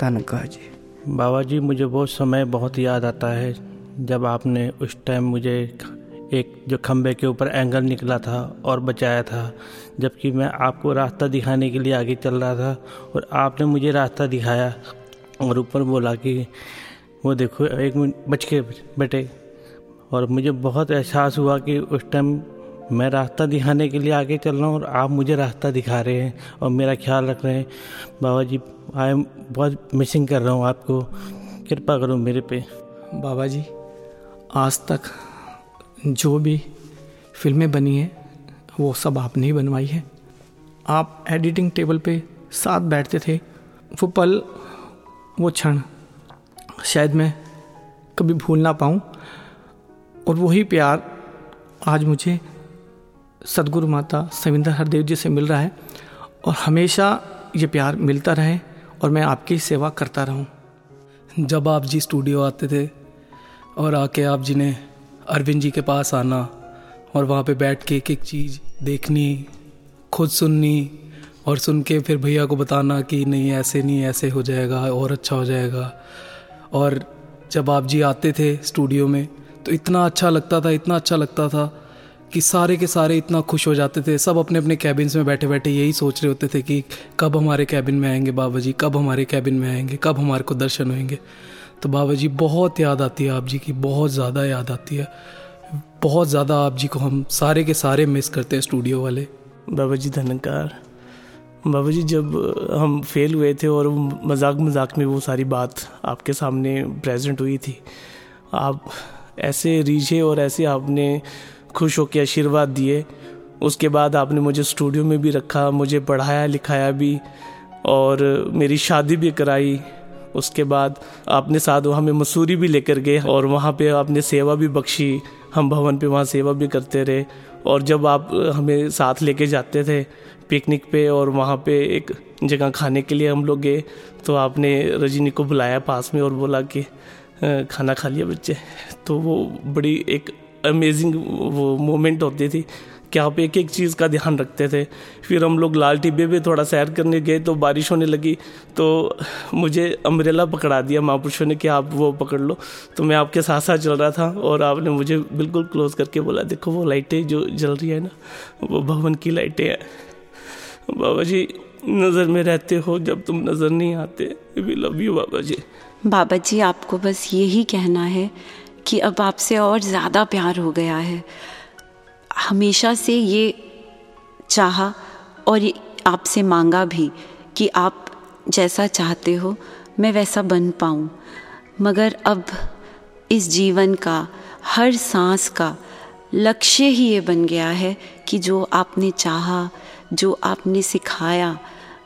धनका 0.00 0.38
जी। 0.38 0.70
बाबा 1.08 1.42
जी, 1.42 1.60
मुझे 1.60 1.84
वो 1.84 2.06
समय 2.06 2.44
बहुत 2.44 2.78
याद 2.78 3.04
आता 3.04 3.28
है 3.28 3.54
जब 4.00 4.24
आपने 4.24 4.68
उस 4.68 4.96
टाइम 5.06 5.24
मुझे 5.24 5.78
एक 6.34 6.64
जो 6.68 6.78
खम्बे 6.78 7.14
के 7.14 7.26
ऊपर 7.26 7.48
एंगल 7.48 7.82
निकला 7.82 8.18
था 8.18 8.56
और 8.64 8.80
बचाया 8.80 9.22
था, 9.22 9.52
जबकि 10.00 10.30
मैं 10.30 10.46
आपको 10.46 10.92
रास्ता 10.92 11.26
दिखाने 11.28 11.70
के 11.70 11.78
लिए 11.78 11.92
आगे 11.92 12.14
चल 12.14 12.34
रहा 12.34 12.54
था 12.54 12.84
और 13.14 13.28
आपने 13.32 13.66
मुझे 13.66 13.90
रास्ता 13.90 14.26
दिखाया। 14.26 14.74
और 15.40 15.58
ऊपर 15.58 15.82
बोला 15.82 16.14
कि, 16.14 16.46
वो 17.24 17.34
देखो, 17.34 17.66
एक 17.66 17.96
मिनट, 17.96 18.14
बच 18.28 18.44
के 18.44 18.60
बैठे। 18.98 19.30
और 20.12 20.26
मुझे 20.26 20.50
बहुत 20.50 20.90
एहसास 20.90 21.38
हुआ 21.38 21.58
कि 21.58 21.78
उस 21.78 22.10
टाइम 22.10 22.42
मैं 22.92 23.10
रास्ता 23.10 23.46
दिखाने 23.46 23.88
के 23.88 23.98
लिए 23.98 24.12
आगे 24.12 24.38
चल 24.38 24.56
रहा 24.56 24.66
हूँ 24.66 24.74
और 24.74 24.84
आप 24.84 25.10
मुझे 25.10 25.36
रास्ता 25.36 25.70
दिखा 25.70 26.00
रहे 26.00 26.20
हैं 26.20 26.38
और 26.62 26.70
मेरा 26.70 26.94
ख्याल 26.94 27.24
रख 27.24 27.44
रहे 27.44 27.54
हैं। 27.54 27.66
बाबा 28.22 28.42
जी 28.42 28.60
आई 28.94 29.10
एम 29.10 29.26
बहुत 29.50 29.88
मिसिंग 29.94 30.28
कर 30.28 30.42
रहा 30.42 30.52
हूँ 30.52 30.66
आपको। 30.66 31.02
कृपा 31.68 31.98
करो 31.98 32.16
मेरे 32.16 32.40
पे। 32.40 32.64
बाबा 33.14 33.46
जी, 33.46 33.64
आज 34.54 34.80
तक 34.88 35.00
जो 36.06 36.38
भी 36.38 36.62
फ़िल्में 37.34 37.70
बनी 37.70 37.96
हैं, 37.96 38.30
वो 38.80 38.92
सब 38.92 39.18
आपने 39.18 39.46
ही 39.46 39.52
बनवाई 39.52 39.86
है। 39.86 40.04
आप 40.88 41.24
एडिटिंग 41.30 41.70
टेबल 41.70 41.98
पे 41.98 42.22
साथ 42.50 42.80
बैठते 42.80 43.18
थे। 43.18 43.36
वो 44.02 44.06
पल 44.06 44.42
वो 45.40 45.50
क्षण 45.50 45.80
शायद 46.84 47.14
मैं 47.14 47.32
कभी 48.18 48.34
भूल 48.34 48.58
ना 48.58 48.72
पाऊँ। 48.72 49.00
और 50.28 50.34
वही 50.36 50.64
प्यार 50.64 51.02
आज 51.86 52.04
मुझे 52.04 52.40
सदगुरु 53.46 53.86
माता 53.86 54.28
सविंदर 54.32 54.70
हरदेव 54.70 55.02
जी 55.02 55.16
से 55.16 55.28
मिल 55.28 55.46
रहा 55.46 55.60
है 55.60 55.72
और 56.44 56.54
हमेशा 56.54 57.08
ये 57.56 57.66
प्यार 57.66 57.96
मिलता 57.96 58.32
रहे 58.32 58.58
और 59.02 59.10
मैं 59.10 59.22
आपकी 59.22 59.58
सेवा 59.58 59.90
करता 59.90 60.24
रहूँ। 60.24 60.46
जब 61.40 61.68
आप 61.68 61.84
जी 61.84 62.00
स्टूडियो 62.00 62.42
आते 62.42 62.68
थे 62.68 62.90
और 63.78 63.94
आके 63.94 64.22
आप 64.22 64.42
जी 64.42 64.54
ने 64.54 64.76
अरविंद 65.28 65.62
जी 65.62 65.70
के 65.70 65.80
पास 65.80 66.14
आना 66.14 66.40
और 67.14 67.24
वहाँ 67.24 67.44
पे 67.44 67.54
बैठ 67.54 67.84
के 67.84 67.96
एक 67.96 68.10
एक 68.10 68.22
चीज़ 68.22 68.60
देखनी, 68.84 69.46
खुद 70.12 70.28
सुननी 70.28 70.90
और 71.46 71.58
सुन 71.58 71.82
के 71.82 71.98
फिर 72.00 72.16
भैया 72.16 72.44
को 72.44 72.56
बताना 72.56 73.00
कि 73.00 73.24
नहीं, 73.24 73.50
ऐसे 73.52 73.82
नहीं, 73.82 74.04
ऐसे 74.04 74.28
हो 74.28 74.42
जाएगा 74.42 74.80
और 74.82 75.12
अच्छा 75.12 75.36
हो 75.36 75.44
जाएगा। 75.44 75.92
और 76.72 77.00
जब 77.52 77.70
आप 77.70 77.86
जी 77.86 78.00
आते 78.02 78.32
थे 78.32 78.54
स्टूडियो 78.56 79.06
में 79.08 79.26
तो 79.66 79.72
इतना 79.72 80.04
अच्छा 80.06 80.30
लगता 80.30 80.60
था, 80.60 80.70
इतना 80.70 80.94
अच्छा 80.94 81.16
लगता 81.16 81.48
था 81.48 81.66
कि 82.32 82.40
सारे 82.40 82.76
के 82.76 82.86
सारे 82.86 83.16
इतना 83.16 83.40
खुश 83.40 83.66
हो 83.68 83.74
जाते 83.74 84.02
थे। 84.02 84.16
सब 84.18 84.38
अपने 84.38 84.58
अपने 84.58 84.76
कैबिन्स 84.76 85.16
में 85.16 85.24
बैठे 85.26 85.46
बैठे 85.46 85.70
यही 85.70 85.92
सोच 85.92 86.22
रहे 86.22 86.28
होते 86.28 86.48
थे 86.54 86.62
कि 86.62 86.82
कब 87.20 87.36
हमारे 87.36 87.64
कैबिन 87.64 87.94
में 87.94 88.08
आएँगे 88.08 88.30
बाबा 88.32 88.60
जी, 88.60 88.74
कब 88.80 88.96
हमारे 88.96 89.24
कैबिन 89.24 89.54
में 89.54 89.68
आएँगे, 89.68 89.98
कब 90.02 90.18
हमारे 90.18 90.42
को 90.42 90.54
दर्शन 90.54 90.90
होंगे 90.90 91.18
तो 91.82 91.88
बाबा 91.88 92.14
जी, 92.14 92.28
बहुत 92.28 92.80
याद 92.80 93.02
आती 93.02 93.24
है 93.24 93.30
आप 93.30 93.46
जी 93.46 93.58
की, 93.58 93.72
बहुत 93.72 94.10
ज़्यादा 94.10 94.44
याद 94.44 94.70
आती 94.70 94.96
है। 94.96 95.08
बहुत 96.02 96.28
ज़्यादा 96.28 96.56
आप 96.56 96.76
जी 96.76 96.86
को 96.86 96.98
हम 96.98 97.24
सारे 97.30 97.64
के 97.64 97.74
सारे 97.74 98.06
मिस 98.06 98.28
करते 98.28 98.56
हैं 98.56 98.60
स्टूडियो 98.60 99.02
वाले। 99.02 99.26
बाबा 99.70 99.96
जी 99.96 100.10
धनकार 100.10 100.74
बाबा 101.66 101.90
जी, 101.90 102.02
जब 102.04 102.34
हम 102.72 103.00
फेल 103.02 103.34
हुए 103.34 103.52
थे 103.54 103.66
और 103.66 103.88
मज़ाक 104.24 104.56
मज़ाक 104.56 104.96
में 104.98 105.04
वो 105.06 105.20
सारी 105.20 105.44
बात 105.46 105.80
आपके 106.04 106.32
सामने 106.32 106.82
प्रेजेंट 107.02 107.40
हुई 107.40 107.56
थी, 107.58 107.76
आप 108.54 108.84
ऐसे 109.38 109.80
रीझे 109.82 110.20
और 110.20 110.40
ऐसे 110.40 110.64
आपने 110.66 111.20
खुश 111.74 111.98
होकर 111.98 112.20
आशीर्वाद 112.20 112.68
दिए। 112.70 113.04
उसके 113.62 113.88
बाद 113.88 114.16
आपने 114.16 114.40
मुझे 114.40 114.62
स्टूडियो 114.62 115.04
में 115.04 115.20
भी 115.22 115.30
रखा, 115.30 115.70
मुझे 115.70 116.00
पढ़ाया, 116.02 116.46
लिखाया 116.46 116.90
भी 116.92 117.18
और 117.86 118.50
मेरी 118.52 118.76
शादी 118.78 119.16
भी 119.16 119.30
कराई। 119.32 119.78
उसके 120.34 120.64
बाद 120.64 120.98
आपने 121.28 121.58
साथ 121.58 121.86
हमें 121.88 122.12
मसूरी 122.12 122.56
भी 122.56 122.68
लेकर 122.68 122.98
गए 122.98 123.18
और 123.20 123.46
वहाँ 123.46 123.72
पे 123.72 123.88
आपने 123.90 124.22
सेवा 124.22 124.54
भी 124.54 124.68
बख्शी। 124.68 125.20
हम 125.54 125.70
भवन 125.70 125.98
पे 125.98 126.06
वहाँ 126.06 126.24
सेवा 126.26 126.52
भी 126.52 126.68
करते 126.68 127.02
रहे 127.04 127.24
और 127.66 127.82
जब 127.82 128.06
आप 128.06 128.30
हमें 128.54 128.90
साथ 128.90 129.22
लेके 129.22 129.46
जाते 129.46 129.84
थे 129.84 130.04
पिकनिक 130.50 130.84
पे 130.92 131.08
और 131.08 131.28
वहाँ 131.30 131.56
पे 131.66 131.78
एक 131.96 132.12
जगह 132.44 132.70
खाने 132.70 133.02
के 133.02 133.14
लिए 133.14 133.28
हम 133.28 133.44
लोग 133.44 133.60
गए 133.60 133.82
तो 134.26 134.34
आपने 134.36 134.72
रजनी 134.96 135.30
को 135.30 135.44
बुलाया 135.44 135.78
पास 135.82 136.10
में 136.14 136.20
और 136.22 136.34
बोला 136.34 136.60
कि 136.62 136.82
खाना 137.70 137.94
खा 137.94 138.08
लिया 138.08 138.26
बच्चे। 138.26 138.56
तो 139.06 139.18
वो 139.18 139.44
बड़ी 139.66 139.94
एक 140.08 140.30
अमेजिंग 140.66 141.14
वो 141.52 141.76
मोमेंट 141.78 142.22
होती 142.22 142.48
थी 142.48 142.64
कि 143.12 143.18
आप 143.18 143.38
एक 143.40 143.56
एक 143.56 143.70
चीज़ 143.70 143.94
का 143.96 144.06
ध्यान 144.08 144.38
रखते 144.38 144.68
थे। 144.68 144.82
फिर 145.24 145.44
हम 145.44 145.58
लोग 145.58 145.76
लाल 145.76 145.98
टिब्बे 145.98 146.26
पे 146.26 146.40
थोड़ा 146.40 146.64
सैर 146.64 146.90
करने 146.90 147.20
गए 147.20 147.38
तो 147.40 147.54
बारिश 147.54 147.90
होने 147.90 148.06
लगी 148.06 148.36
तो 148.76 149.16
मुझे 149.54 149.86
अम्ब्रेला 150.06 150.44
पकड़ा 150.46 150.80
दिया 150.80 151.00
महापुरुषों 151.00 151.46
ने 151.46 151.56
कि 151.56 151.68
आप 151.68 151.90
वो 151.92 152.10
पकड़ 152.14 152.40
लो। 152.40 152.58
तो 152.96 153.04
मैं 153.04 153.16
आपके 153.16 153.42
साथ 153.42 153.60
साथ 153.60 153.78
चल 153.78 153.96
रहा 153.96 154.10
था 154.10 154.28
और 154.40 154.62
आपने 154.62 154.90
मुझे 154.90 155.18
बिल्कुल 155.18 155.64
क्लोज 155.64 155.94
करके 155.94 156.20
बोला, 156.20 156.42
देखो 156.42 156.70
वो 156.70 156.84
लाइटें 156.84 157.26
जो 157.26 157.46
जल 157.46 157.76
रही 157.76 157.88
है 157.88 158.00
ना, 158.00 158.10
वो 158.62 158.82
भवन 158.82 159.14
की 159.14 159.30
लाइटें 159.30 159.64
हैं। 159.64 159.78
बाबा 160.88 161.22
जी, 161.22 161.46
नज़र 161.88 162.26
में 162.26 162.42
रहते 162.42 162.76
हो 162.76 162.98
जब 162.98 163.22
तुम 163.24 163.36
नज़र 163.48 163.70
नहीं 163.70 163.94
आते। 163.94 164.24
We 164.58 164.74
love 164.74 165.00
you 165.00 165.14
Baba 165.14 165.40
ji. 165.40 165.56
Baba 166.06 166.36
ji, 166.36 166.60
आपको 166.60 166.98
बस 166.98 167.28
यही 167.34 167.64
कहना 167.64 168.04
है 168.04 168.30
कि 168.86 168.98
अब 168.98 169.20
आपसे 169.20 169.58
और 169.58 169.80
ज़्यादा 169.80 170.24
प्यार 170.24 170.58
हो 170.58 170.70
गया 170.72 170.96
है। 170.96 171.22
हमेशा 172.30 172.94
से 172.94 173.16
ये 173.16 173.54
चाहा 174.50 174.92
और 175.48 175.70
आपसे 176.06 176.42
मांगा 176.42 176.84
भी 176.84 177.10
कि 177.56 177.68
आप 177.68 178.04
जैसा 178.48 178.86
चाहते 178.86 179.34
हो, 179.34 179.56
मैं 180.00 180.12
वैसा 180.12 180.42
बन 180.42 180.70
पाऊँ। 180.70 181.08
मगर 181.80 182.16
अब 182.26 182.44
इस 183.30 183.48
जीवन 183.50 183.94
का, 183.94 184.26
हर 184.64 184.92
सांस 184.92 185.48
का 185.48 185.76
लक्ष्य 186.34 186.84
ही 186.84 187.08
ये 187.08 187.20
बन 187.20 187.44
गया 187.44 187.68
है 187.68 187.96
कि 188.28 188.38
जो 188.38 188.62
आपने 188.72 189.10
चाहा 189.10 189.68
जो 190.13 190.31
आपने 190.43 190.81
सिखाया 190.81 191.51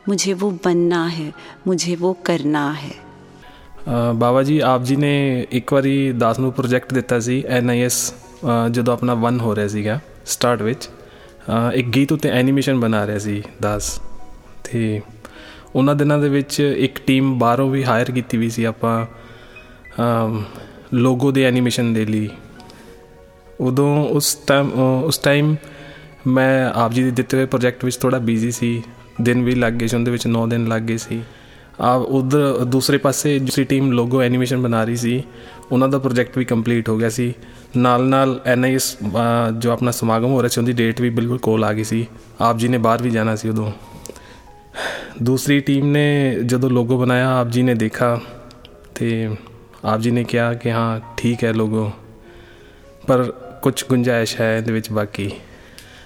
मुझे 0.09 0.33
वो 0.33 0.51
बनना 0.65 1.01
है 1.09 1.27
मुझे 1.67 1.95
वो 1.95 2.13
करना 2.29 2.67
है 2.73 2.93
ਬਾਬਾ 4.15 4.43
ਜੀ 4.43 4.59
ਆਪ 4.59 4.83
ਜੀ 4.83 4.95
ਨੇ 4.95 5.15
ਇੱਕ 5.51 5.73
ਵਾਰੀ 5.73 6.11
ਦਾਸ 6.11 6.39
ਨੂੰ 6.39 6.51
ਪ੍ਰੋਜੈਕਟ 6.53 6.93
ਦਿੱਤਾ 6.93 7.19
ਸੀ 7.19 7.43
ਐਨਆਈਐਸ 7.47 8.13
ਜਦੋਂ 8.71 8.93
ਆਪਣਾ 8.93 9.15
1 9.27 9.39
ਹੋ 9.41 9.55
ਰਿਹਾ 9.55 9.67
ਸੀਗਾ 9.67 9.99
ਸਟਾਰਟ 10.25 10.61
ਵਿੱਚ 10.61 10.89
ਇੱਕ 11.73 11.87
ਗੀਤ 11.87 12.11
ਉੱਤੇ 12.11 12.29
ਐਨੀਮੇਸ਼ਨ 12.29 12.79
ਬਣਾ 12.79 13.05
ਰਿਹਾ 13.07 13.17
ਸੀ 13.17 13.41
ਦਾਸ 13.61 13.99
ਤੇ 14.63 15.01
ਉਹਨਾਂ 15.75 15.95
ਦਿਨਾਂ 15.95 16.17
ਦੇ 16.19 16.29
ਵਿੱਚ 16.29 16.59
ਇੱਕ 16.59 16.99
ਟੀਮ 17.07 17.37
ਬਾਹਰੋਂ 17.39 17.69
ਵੀ 17.69 17.83
ਹਾਇਰ 17.83 18.11
ਕੀਤੀ 18.11 18.37
ਵੀ 18.37 18.49
ਸੀ 18.49 18.63
ਆਪਾਂ 18.63 19.05
ਲੋਗੋ 20.93 21.31
ਦੇ 21.31 21.43
ਐਨੀਮੇਸ਼ਨ 21.43 21.93
ਦੇ 21.93 22.05
ਲਈ 22.05 22.29
ਉਦੋਂ 23.59 24.09
ਉਸ 24.09 24.35
ਟਾਈਮ 24.47 24.71
ਉਸ 25.03 25.17
ਟਾਈਮ 25.17 25.55
ਮੈਂ 26.26 26.70
ਆਪ 26.70 26.92
ਜੀ 26.92 27.02
ਦੇ 27.02 27.10
ਦਿੱਤੇ 27.10 27.36
ਹੋਏ 27.36 27.46
ਪ੍ਰੋਜੈਕਟ 27.46 27.84
ਵਿੱਚ 27.84 27.96
ਥੋੜਾ 27.96 28.18
ਬਿਜ਼ੀ 28.18 28.50
ਸੀ। 28.50 28.82
ਦਿਨ 29.20 29.42
ਵੀ 29.44 29.54
ਲੱਗ 29.54 29.72
ਗਏ 29.72 29.86
ਸੀ, 29.86 29.96
ਉਹਦੇ 29.96 30.10
ਵਿੱਚ 30.10 30.26
9 30.26 30.46
ਦਿਨ 30.46 30.66
ਲੱਗ 30.68 30.82
ਗਏ 30.82 30.96
ਸੀ। 30.96 31.22
ਆ 31.80 31.92
ਉਧਰ, 31.92 32.64
ਦੂਸਰੇ 32.64 32.98
ਪਾਸੇ 32.98 33.38
ਦੂਸਰੀ 33.38 33.64
ਟੀਮ 33.64 33.90
ਲੋਗੋ 33.92 34.20
ਐਨੀਮੇਸ਼ਨ 34.22 34.62
ਬਣਾ 34.62 34.84
ਰਹੀ 34.84 34.96
ਸੀ। 34.96 35.22
ਉਹਨਾਂ 35.72 35.88
ਦਾ 35.88 35.98
ਪ੍ਰੋਜੈਕਟ 35.98 36.38
ਵੀ 36.38 36.44
ਕੰਪਲੀਟ 36.44 36.88
ਹੋ 36.88 36.96
ਗਿਆ 36.98 37.08
ਸੀ। 37.08 37.32
ਨਾਲ 37.76 38.02
ਨਾਲ 38.02 38.40
ਐਨਆਈਐਸ 38.46 38.96
ਜੋ 39.58 39.70
ਆਪਣਾ 39.70 39.90
ਸਮਾਗਮ 39.90 40.30
ਹੋ 40.30 40.42
ਰਿਹਾ 40.42 40.48
ਸੀ, 40.48 40.60
ਉਹਦੀ 40.60 40.72
ਡੇਟ 40.72 41.00
ਵੀ 41.00 41.10
ਬਿਲਕੁਲ 41.10 41.38
ਕੋਲ 41.38 41.64
ਆ 41.64 41.72
ਗਈ 41.72 41.84
ਸੀ। 41.84 42.06
ਆਪ 42.40 42.58
ਜੀ 42.58 42.68
ਨੇ 42.68 42.78
ਬਾਹਰ 42.78 43.02
ਵੀ 43.02 43.10
ਜਾਣਾ 43.10 43.36
ਸੀ 43.36 43.48
ਉਦੋਂ। 43.48 43.70
ਦੂਸਰੀ 45.22 45.60
ਟੀਮ 45.60 45.86
ਨੇ 45.86 46.36
ਜਦੋਂ 46.46 46.70
ਲੋਗੋ 46.70 46.98
ਬਣਾਇਆ, 46.98 47.38
ਆਪ 47.40 47.48
ਜੀ 47.48 47.62
ਨੇ 47.62 47.74
ਦੇਖਾ 47.74 48.20
ਤੇ 48.94 49.28
ਆਪ 49.84 50.00
ਜੀ 50.00 50.10
ਨੇ 50.10 50.24
ਕਿਹਾ 50.24 50.52
ਕਿ 50.54 50.70
ਹਾਂ, 50.70 51.00
ਠੀਕ 51.16 51.44
ਹੈ 51.44 51.52
ਲੋਗੋ 51.52 51.90
ਪਰ 53.06 53.22
ਕੁਝ 53.62 53.84
ਗੁੰਜਾਇਸ਼ 53.88 54.40
ਹੈ 54.40 54.56
ਇਹਦੇ 54.56 54.72
ਵਿੱਚ 54.72 54.90
ਬਾਕੀ। 54.90 55.30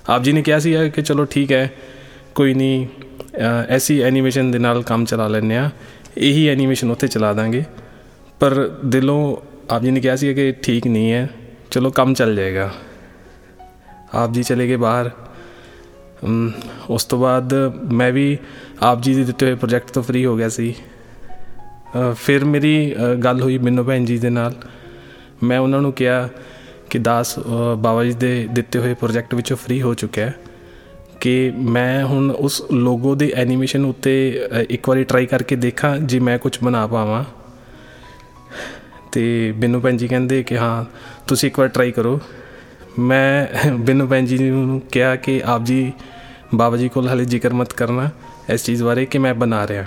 ਆਪ 0.05 0.23
ਜੀ 0.23 0.33
ਨੇ 0.33 0.43
ਕਿਹਾ 0.43 0.59
ਸੀ 0.59 0.75
ਕਿ 0.91 1.03
ਚਲੋ 1.03 1.25
ਠੀਕ 1.25 1.53
ਹੈ, 1.53 1.71
ਕੋਈ 2.35 2.55
ਨਹੀਂ 2.55 2.87
ਐਸੀ 3.69 4.01
ਐਨੀਮੇਸ਼ਨ 4.03 4.51
ਦੇ 4.51 4.59
ਨਾਲ 4.59 4.83
ਕੰਮ 4.83 5.05
ਚਲਾ 5.05 5.29
ਲੈਂਦੇ 5.29 5.57
ਆ 5.57 5.71
ਇਹੀ 6.19 6.47
ਐਨੀਮੇਸ਼ਨ 6.49 6.91
ਉੱਥੇ 6.91 7.09
ਚਲਾ 7.09 7.33
ਦਾਂਗੇ। 7.33 7.65
ਪਰ 8.41 8.55
ਦਿਲੋਂ 8.85 9.37
ਆਪ 9.71 9.83
ਜੀ 9.83 9.91
ਨੇ 9.91 10.01
ਕਿਹਾ 10.01 10.17
ਸੀ 10.17 10.35
ਕਿ 10.35 10.53
ਠੀਕ 10.63 10.87
ਨਹੀਂ 10.87 11.13
ਹੈ, 11.13 11.29
ਚਲੋ 11.71 11.91
ਕੰਮ 11.91 12.15
ਚੱਲ 12.15 12.35
ਜਾਏਗਾ। 12.37 12.71
ਆਪ 14.15 14.33
ਜੀ 14.33 14.43
ਚਲੇ 14.43 14.67
ਗਏ 14.69 14.77
ਬਾਹਰ। 14.77 15.11
ਉਸ 16.91 17.05
ਤੋਂ 17.05 17.19
ਬਾਅਦ 17.19 17.55
ਮੈਂ 17.93 18.11
ਵੀ 18.13 18.37
ਆਪ 18.83 19.03
ਜੀ 19.03 19.15
ਦੇ 19.15 19.25
ਦਿੱਤੇ 19.25 19.47
ਹੋਏ 19.47 19.55
ਪ੍ਰੋਜੈਕਟ 19.55 19.91
ਤੋਂ 19.91 20.03
ਫ੍ਰੀ 20.03 20.25
ਹੋ 20.27 20.37
ਗਿਆ 20.37 20.49
ਸੀ। 20.49 20.75
ਫਿਰ 22.17 22.45
ਮੇਰੀ 22.45 22.95
ਗੱਲ 23.25 23.41
ਹੋਈ 23.43 23.59
ਮੈਨੂੰ 23.59 23.85
ਭੈਣ 23.87 24.05
ਜੀ 24.05 24.19
ਦੇ 24.19 24.31
ਨਾਲ। 24.31 24.55
ਮੈਂ 25.43 25.59
ਉਹਨਾਂ 25.59 25.81
ਨੂੰ 25.83 25.93
ਕਿਹਾ 25.93 26.29
ਕਿ 26.91 26.99
ਦਾਸ 26.99 27.39
ਬਾਬਾ 27.79 28.05
ਜੀ 28.05 28.13
ਦੇ 28.13 28.49
ਦਿੱਤੇ 28.53 28.79
ਹੋਏ 28.79 28.95
ਪ੍ਰੋਜੈਕਟ 28.95 29.35
ਵਿੱਚੋਂ 29.35 29.57
ਫ੍ਰੀ 29.57 29.83
ਹੋ 29.83 29.95
ਚੁੱਕਿਆ 29.95 30.27
ਹੈ 30.27 30.35
ਕਿ 31.21 31.53
ਮੈਂ 31.57 32.05
ਹੁਣ 32.05 32.31
ਉਸ 32.31 32.63
ਲੋਗੋ 32.73 33.15
ਦੇ 33.15 33.33
ਐਨੀਮੇਸ਼ਨ 33.37 33.85
ਉੱਤੇ 33.85 34.41
ਇੱਕ 34.71 34.89
ਵਾਰੀ 34.89 35.05
ਟਰਾਈ 35.05 35.27
ਕਰਕੇ 35.27 35.57
ਦੇਖਾਂ 35.57 35.99
ਜੇ 35.99 36.21
ਮੈਂ 36.21 36.39
ਕੁਝ 36.39 36.59
ਬਣਾ 36.65 36.87
ਪਾਵਾਂ। 36.87 37.25
ਤੇ 39.13 39.53
ਬਿੰਨੂ 39.53 39.81
ਭੈਣ 39.81 39.97
ਜੀ 39.97 40.09
ਕਹਿੰਦੇ 40.09 40.43
ਕਿ 40.43 40.59
ਹਾਂ, 40.59 40.85
ਤੁਸੀਂ 41.29 41.49
ਇੱਕ 41.49 41.59
ਵਾਰ 41.59 41.69
ਟਰਾਈ 41.69 41.93
ਕਰੋ। 41.93 42.21
ਮੈਂ 42.99 43.47
ਬਿੰਨੂ 43.79 44.07
ਭੈਣ 44.07 44.27
ਜੀ 44.27 44.39
ਨੂੰ 44.51 44.81
ਕਿਹਾ 44.93 45.17
ਕਿ 45.17 45.41
ਆਪ 45.45 45.65
ਜੀ, 45.65 45.93
ਬਾਬਾ 46.55 46.77
ਜੀ 46.77 46.89
ਕੋਲ 46.89 47.09
ਹਲੇ 47.09 47.25
ਜ਼ਿਕਰ 47.25 47.53
ਮਤ 47.53 47.73
ਕਰਨਾ 47.73 48.09
ਇਸ 48.55 48.65
ਚੀਜ਼ 48.65 48.83
ਬਾਰੇ 48.83 49.07
ਕਿ 49.07 49.19
ਮੈਂ 49.19 49.35
ਬਣਾ 49.35 49.67
ਰਿਹਾ। 49.69 49.85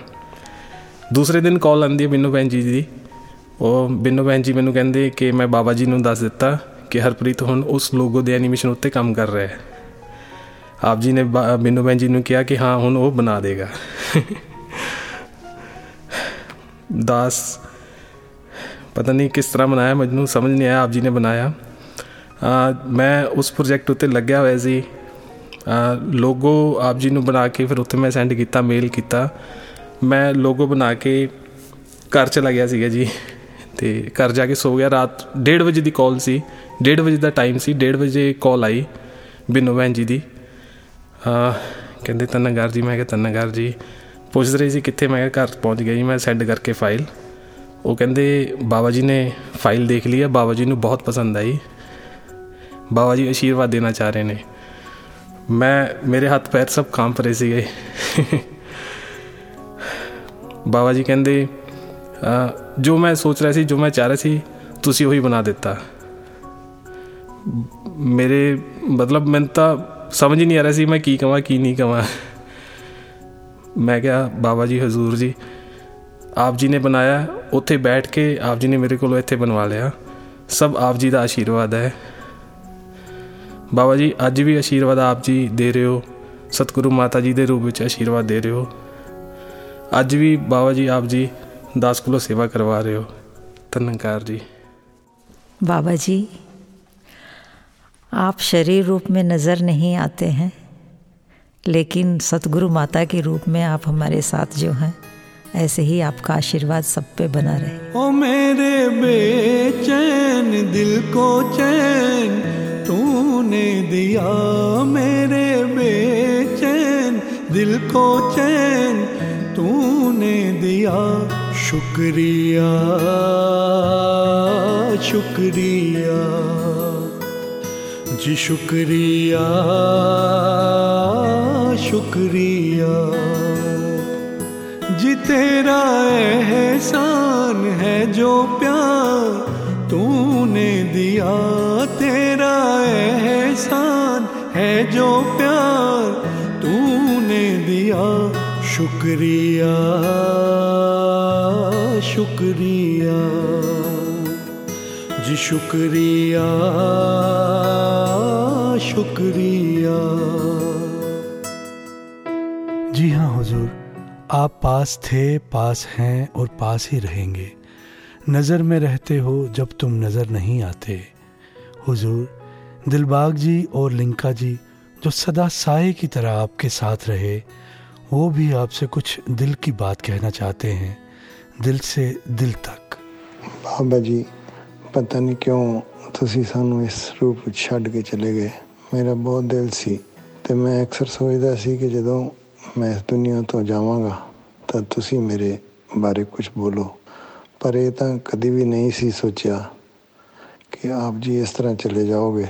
ਦੂਸਰੇ 1.14 1.41
ਦਿਨ 1.41 1.58
ਕਾਲ 1.58 1.84
ਆਂਦੀ 1.84 2.04
ਹੈ 2.04 2.10
ਬਿੰਨੂ 2.10 2.32
ਭੈਣ 2.32 2.48
ਜੀ 2.48 2.62
ਦੀ। 2.62 2.86
ਉਹ 3.62 3.89
ਬਿੰਨੂ 3.89 4.26
ਭੈਣ 4.26 4.41
ਜੀ 4.41 4.54
ਮੈਨੂੰ 4.54 4.74
ਕਹਿੰਦੇ 4.74 5.10
ਕਿ 5.10 5.32
ਮੈਂ 5.32 5.48
ਬਾਬਾ 5.48 5.74
ਜੀ 5.74 5.86
ਨੂੰ 5.86 6.02
ਦੱਸ 6.02 6.20
ਦਿੱਤਾ 6.20 6.58
ਕਿ 6.91 7.01
ਹਰਪ੍ਰੀਤ 7.01 7.41
ਹੁਣ 7.41 7.63
ਉਸ 7.63 7.93
ਲੋਗੋ 7.93 8.21
ਦੇ 8.21 8.35
ਐਨੀਮੇਸ਼ਨ 8.35 8.69
ਉੱਤੇ 8.69 8.89
ਕੰਮ 8.89 9.13
ਕਰ 9.13 9.29
ਰਿਹਾ 9.29 9.47
ਹੈ। 9.47 9.59
ਆਪ 10.83 10.99
ਜੀ 10.99 11.11
ਨੇ 11.11 11.23
ਬਿੰਨੂ 11.59 11.83
ਭੈਣ 11.85 11.97
ਜੀ 11.97 12.07
ਨੂੰ 12.07 12.21
ਕਿਹਾ 12.23 12.43
ਕਿ 12.43 12.57
ਹਾਂ, 12.57 12.77
ਹੁਣ 12.77 12.97
ਉਹ 12.97 13.11
ਬਣਾ 13.11 13.39
ਦੇਗਾ। 13.39 13.67
ਦਾਸ, 17.05 17.59
ਪਤਾ 18.95 19.11
ਨਹੀਂ 19.11 19.29
ਕਿਸ 19.29 19.45
ਤਰ੍ਹਾਂ 19.45 19.67
ਬਣਾਇਆ, 19.67 19.93
ਮੈਨੂੰ 19.93 20.27
ਸਮਝ 20.27 20.51
ਨਹੀਂ 20.51 20.67
ਆਇਆ, 20.67 20.81
ਆਪ 20.83 20.91
ਜੀ 20.91 21.01
ਨੇ 21.01 21.09
ਬਣਾਇਆ। 21.09 21.51
ਮੈਂ 22.88 23.25
ਉਸ 23.27 23.51
ਪ੍ਰੋਜੈਕਟ 23.51 23.89
ਉੱਤੇ 23.91 24.07
ਲੱਗਿਆ 24.07 24.39
ਹੋਇਆ 24.39 24.57
ਸੀ। 24.57 24.81
ਲੋਗੋ 26.13 26.79
ਆਪ 26.81 26.97
ਜੀ 26.97 27.09
ਨੂੰ 27.09 27.23
ਬਣਾ 27.25 27.47
ਕੇ 27.47 27.65
ਫਿਰ 27.65 27.79
ਉੱਥੇ 27.79 27.97
ਮੈਂ 27.97 28.11
ਸੈਂਡ 28.11 28.33
ਕੀਤਾ 28.33 28.61
ਮੇਲ 28.61 28.88
ਕੀਤਾ। 28.88 29.29
ਮੈਂ 30.03 30.33
ਲੋਗੋ 30.33 30.67
ਬਣਾ 30.67 30.93
ਕੇ 30.93 31.27
ਘਰ 32.11 32.27
ਚਲਾ 32.27 32.51
ਗਿਆ 32.51 32.67
ਸੀਗਾ 32.67 32.88
ਜੀ। 32.88 33.07
ਤੇ 33.77 34.09
ਘਰ 34.13 34.31
ਜਾ 34.31 34.45
ਕੇ 34.45 34.55
ਸੋ 34.55 34.75
ਗਿਆ। 34.77 34.89
ਰਾਤ 34.89 35.25
1:30 35.39 35.61
ਵਜੇ 35.61 35.81
ਦੀ 35.81 35.91
ਕਾਲ 35.91 36.19
ਸੀ। 36.19 36.41
1:30 36.82 37.01
ਵਜੇ 37.01 37.17
ਦਾ 37.17 37.30
ਟਾਈਮ 37.30 37.57
ਸੀ 37.57 37.73
1:30 37.75 37.95
ਵਜੇ 37.97 38.34
ਕਾਲ 38.41 38.63
ਆਈ 38.63 38.84
ਬਿਨੋ 39.51 39.75
ਭੈਣ 39.78 39.93
ਜੀ 39.93 40.03
ਦੀ। 40.05 40.21
ਆ 41.28 41.53
ਕਹਿੰਦੇ 42.05 42.25
ਤਨਗਰ 42.25 42.71
ਜੀ, 42.71 42.82
ਮੈਂ 42.82 42.95
ਕਿਹਾ 42.95 43.05
ਤਨਗਰ 43.05 43.49
ਜੀ, 43.49 43.73
ਪੁੱਛ 44.34 44.53
ਰਹੇ 44.55 44.69
ਸੀ 44.69 44.82
ਕਿੱਥੇ, 44.82 45.07
ਮੈਂ 45.07 45.30
ਕਿਹਾ 45.30 45.43
ਘਰ 45.43 45.51
ਪਹੁੰਚ 45.61 45.82
ਗਿਆ 45.84 45.93
ਜੀ, 45.93 46.03
ਮੈਂ 46.03 46.17
ਸੈਂਡ 46.17 46.43
ਕਰਕੇ 46.43 46.71
ਫਾਈਲ 46.73 47.03
ਉਹ 47.86 47.95
ਕਹਿੰਦੇ 47.95 48.55
ਬਾਬਾ 48.63 48.91
ਜੀ 48.91 49.01
ਨੇ 49.01 49.32
ਫਾਈਲ 49.57 49.88
ਦੇਖ 49.88 50.07
ਲਈ 50.07 50.21
ਹੈ 50.21 50.28
ਬਾਬਾ 50.28 50.53
ਜੀ 50.53 50.65
ਨੂੰ 50.65 50.80
ਬਹੁਤ 50.82 51.03
ਪਸੰਦ 51.03 51.38
ਆਈ। 51.38 51.57
ਬਾਬਾ 52.93 53.15
ਜੀ 53.15 53.28
ਆਸ਼ੀਰਵਾਦ 53.30 53.69
ਦੇਣਾ 53.69 53.91
ਚਾਹ 53.91 54.09
ਰਹੇ 54.11 54.23
ਨੇ। 54.23 54.38
ਮੈਂ, 55.49 55.88
ਮੇਰੇ 56.09 56.28
ਹੱਥ 56.30 56.49
ਪੈਰ 56.49 56.67
ਸਭ 56.67 56.86
ਕੰਪ 56.91 57.21
ਰਹੇ 57.21 57.34
ਸੀਗੇ। 57.34 57.65
ਬਾਬਾ 60.67 60.93
ਜੀ 60.93 61.03
ਕਹਿੰਦੇ 61.03 61.47
ਜੋ 62.80 62.97
ਮੈਂ 62.97 63.13
ਸੋਚ 63.15 63.41
ਰਿਹਾ 63.41 63.51
ਸੀ, 63.51 63.63
ਜੋ 63.63 63.78
ਮੈਂ 63.78 63.89
ਚਾਹ 63.89 64.07
ਰਿਹਾ 64.07 64.15
ਸੀ, 64.15 64.39
ਤੁਸੀਂ 64.84 65.05
ਉਹੀ 65.07 65.19
ਬਣਾ 65.19 65.41
ਦਿੱਤਾ। 65.41 65.78
ਮੇਰੇ, 67.98 68.62
ਮਤਲਬ 68.84 69.28
ਮੈਨੂੰ 69.28 69.48
ਤਾਂ 69.48 69.78
ਸਮਝ 70.12 70.39
ਹੀ 70.39 70.45
ਨਹੀਂ 70.45 70.58
ਆ 70.58 70.64
ਰਿਹਾ 70.64 70.74
ਸੀ 70.74 70.86
ਮੈਂ 70.86 71.00
ਕੀ 71.00 71.18
ਕਵਾਂ, 71.18 71.41
ਕੀ 71.41 71.58
ਨਹੀਂ 71.58 71.76
ਕਵਾਂ। 71.76 72.04
ਮੈਂ 73.78 74.02
ਕਿਹਾ, 74.02 74.32
ਬਾਬਾ 74.36 74.66
ਜੀ, 74.66 74.80
ਹਜ਼ੂਰ 74.80 75.16
ਜੀ, 75.16 75.34
ਆਪ 76.38 76.58
ਜੀ 76.58 76.68
ਨੇ 76.68 76.78
ਬਣਾਇਆ, 76.78 77.28
ਉੱਥੇ 77.54 77.78
ਬੈਠ 77.78 78.08
ਕੇ 78.08 78.39
ਆਪ 78.41 78.60
ਜੀ 78.60 78.68
ਨੇ 78.68 78.78
ਮੇਰੇ 78.78 78.98
ਕੋਲੋਂ 78.98 79.18
ਇੱਥੇ 79.18 79.36
ਬਣਵਾ 79.36 79.66
ਲਿਆ। 79.66 79.91
ਸਭ 80.50 80.78
ਆਪ 80.80 80.98
ਜੀ 80.98 81.10
ਦਾ 81.10 81.22
ਆਸ਼ੀਰਵਾਦ 81.22 81.74
ਹੈ। 81.74 81.93
ਬਾਬਾ 83.74 83.95
ਜੀ, 83.95 84.14
ਅੱਜ 84.28 84.41
ਵੀ 84.41 84.56
ਆਸ਼ੀਰਵਾਦ 84.56 85.00
ਆਪ 85.00 85.24
ਜੀ 85.24 85.50
ਦੇ 85.54 85.74
ਰਹੇ 85.74 85.86
ਹੋ। 85.86 86.02
ਸਤਿਗੁਰੂ 86.52 86.89
ਮਾਤਾ 86.89 87.22
ਜੀ 87.22 87.34
ਦੇ 87.34 87.45
ਰੂਪ 87.45 87.64
ਵਿੱਚ 87.64 87.82
ਆਸ਼ੀਰਵਾਦ 87.82 88.26
ਦੇ 88.26 88.41
ਰਹੇ 88.41 88.52
ਹੋ। 88.52 88.68
ਅੱਜ 90.00 90.16
ਵੀ 90.16 90.36
ਬਾਬਾ 90.36 90.74
ਜੀ, 90.74 90.88
ਆਪ 90.88 91.06
ਜੀ 91.06 91.30
10 91.78 92.00
ਕਿਲੋ 92.00 92.20
ਸੇਵਾ 92.20 92.48
ਕਰਵਾ 92.48 92.82
ਰਹੇ 92.82 92.95
ਹੋ। 92.95 93.06
ਧੰਨਕਾਰ 93.72 94.24
ਜੀ। 94.24 94.39
ਬਾਬਾ 95.64 95.95
ਜੀ 95.95 96.28
आप 98.12 98.39
शरीर 98.39 98.86
रूप 98.86 99.10
में 99.12 99.24
नज़र 99.24 99.60
नहीं 99.62 99.95
आते 99.95 100.26
हैं, 100.26 100.51
लेकिन 101.68 102.18
सतगुरु 102.20 102.70
माता 102.70 103.03
के 103.05 103.22
रूप 103.22 103.47
में 103.47 103.62
आप 103.64 103.82
हमारे 103.86 104.22
साथ 104.22 104.58
जो 104.58 104.72
हैं, 104.72 104.93
ऐसे 105.55 105.82
ही 105.82 105.99
आपका 106.01 106.34
आशीर्वाद 106.34 106.84
सब 106.84 107.03
पे 107.18 107.28
बना 107.28 107.55
रहे। 107.58 107.91
ओ 107.99 108.10
मेरे 108.12 108.88
बेचैन, 109.01 110.51
दिल 110.72 111.01
को 111.12 111.28
चैन, 111.58 112.39
तूने 112.88 113.68
दिया 113.82 114.24
मेरे 114.84 115.64
बेचैन, 115.76 117.22
दिल 117.51 117.78
को 117.89 118.36
चैन, 118.36 119.05
तूने 119.55 120.38
दिया 120.62 120.97
शुक्रिया 121.60 122.72
शुक्रिया। 125.03 126.18
जी 128.28 128.36
शुक्रिया 128.36 129.43
शुक्रिया। 131.78 132.95
जी 134.97 135.15
तेरा 135.15 135.78
एहसान 136.15 137.55
है 137.55 138.11
जो 138.11 138.43
प्यार 138.43 139.32
तूने 139.91 140.84
दिया, 140.84 141.32
तेरा 141.86 142.51
एहसान 142.84 144.28
है 144.55 144.91
जो 144.91 145.21
प्यार 145.38 146.11
तूने 146.61 147.45
दिया। 147.57 148.03
शुक्रिया 148.67 149.73
शुक्रिया। 152.01 153.19
जी 155.28 155.36
शुक्रिया। 155.36 156.47
शुक्रिया 158.97 159.97
जी 162.93 163.11
हाँ 163.11 163.28
हुजूर 163.34 163.68
आप 164.30 164.59
पास 164.62 164.99
थे 165.05 165.26
पास 165.53 165.86
हैं 165.97 166.28
और 166.30 166.49
पास 166.61 166.88
ही 166.93 166.99
रहेंगे 166.99 167.51
नज़र 168.30 168.62
में 168.62 168.78
रहते 168.80 169.18
हो 169.18 169.36
जब 169.49 169.76
तुम 169.80 169.95
नज़र 170.05 170.28
नहीं 170.30 170.62
आते 170.62 171.01
हुजूर 171.88 172.82
दिलबाग 172.88 173.34
जी 173.36 173.62
और 173.74 173.93
लिंका 173.93 174.32
जी 174.32 174.55
जो 175.05 175.11
सदा 175.12 175.49
साए 175.51 175.93
की 175.93 176.07
तरह 176.07 176.32
आपके 176.32 176.68
साथ 176.70 177.09
रहे 177.09 177.36
वो 178.12 178.28
भी 178.30 178.53
आपसे 178.55 178.86
कुछ 178.88 179.18
दिल 179.32 179.55
की 179.55 179.72
बात 179.74 180.01
कहना 180.01 180.30
चाहते 180.30 180.72
हैं 180.72 180.97
ਦਿਲ 181.62 181.78
ਸੇ 181.84 182.05
ਦਿਲ 182.30 182.53
ਤੱਕ 182.62 182.97
ਬਾਬਾ 183.64 183.99
ਜੀ 183.99 184.24
ਪਤਾ 184.95 185.18
ਨਹੀਂ 185.20 185.36
ਕਿਉਂ 185.36 185.80
ਤੁਸੀਂ 186.14 186.43
ਸਾਨੂੰ 186.45 186.84
ਇਸ 186.84 186.97
ਰੂਪ 187.20 187.38
ਵਿੱਚ 187.47 187.57
ਛੱਡ 187.59 187.88
ਕੇ 187.88 188.03
ਚਲੇ 188.03 188.32
ਗਏ 188.34 188.51
ਮੇਰਾ 188.93 189.13
ਬਹੁਤ 189.13 189.43
ਦਿਲ 189.43 189.69
ਸੀ 189.69 189.99
ਤੇ 190.43 190.53
ਮੈਂ 190.53 190.83
ਅਕਸਰ 190.83 191.05
ਸੋਚਦਾ 191.05 191.55
ਸੀ 191.55 191.77
ਕਿ 191.77 191.89
ਜਦੋਂ 191.89 192.29
ਮੈਂ 192.77 192.91
ਇਸ 192.91 193.01
ਦੁਨੀਆ 193.07 193.41
ਤੋਂ 193.41 193.61
ਜਾਵਾਂਗਾ 193.63 194.17
ਤਾਂ 194.67 194.81
ਤੁਸੀਂ 194.81 195.19
ਮੇਰੇ 195.19 195.57
ਬਾਰੇ 195.97 196.23
ਕੁਝ 196.23 196.49
ਬੋਲੋ। 196.57 196.85
ਪਰ 197.59 197.75
ਇਹ 197.75 197.91
ਤਾਂ 197.91 198.17
ਕਦੀ 198.17 198.49
ਵੀ 198.49 198.65
ਨਹੀਂ 198.65 198.91
ਸੀ 198.91 199.11
ਸੋਚਿਆ 199.11 199.69
ਕਿ 200.71 200.91
ਆਪ 200.91 201.13
ਜੀ 201.19 201.39
ਇਸ 201.41 201.51
ਤਰ੍ਹਾਂ 201.51 201.75
ਚਲੇ 201.75 202.05
ਜਾਓਗੇ 202.05 202.45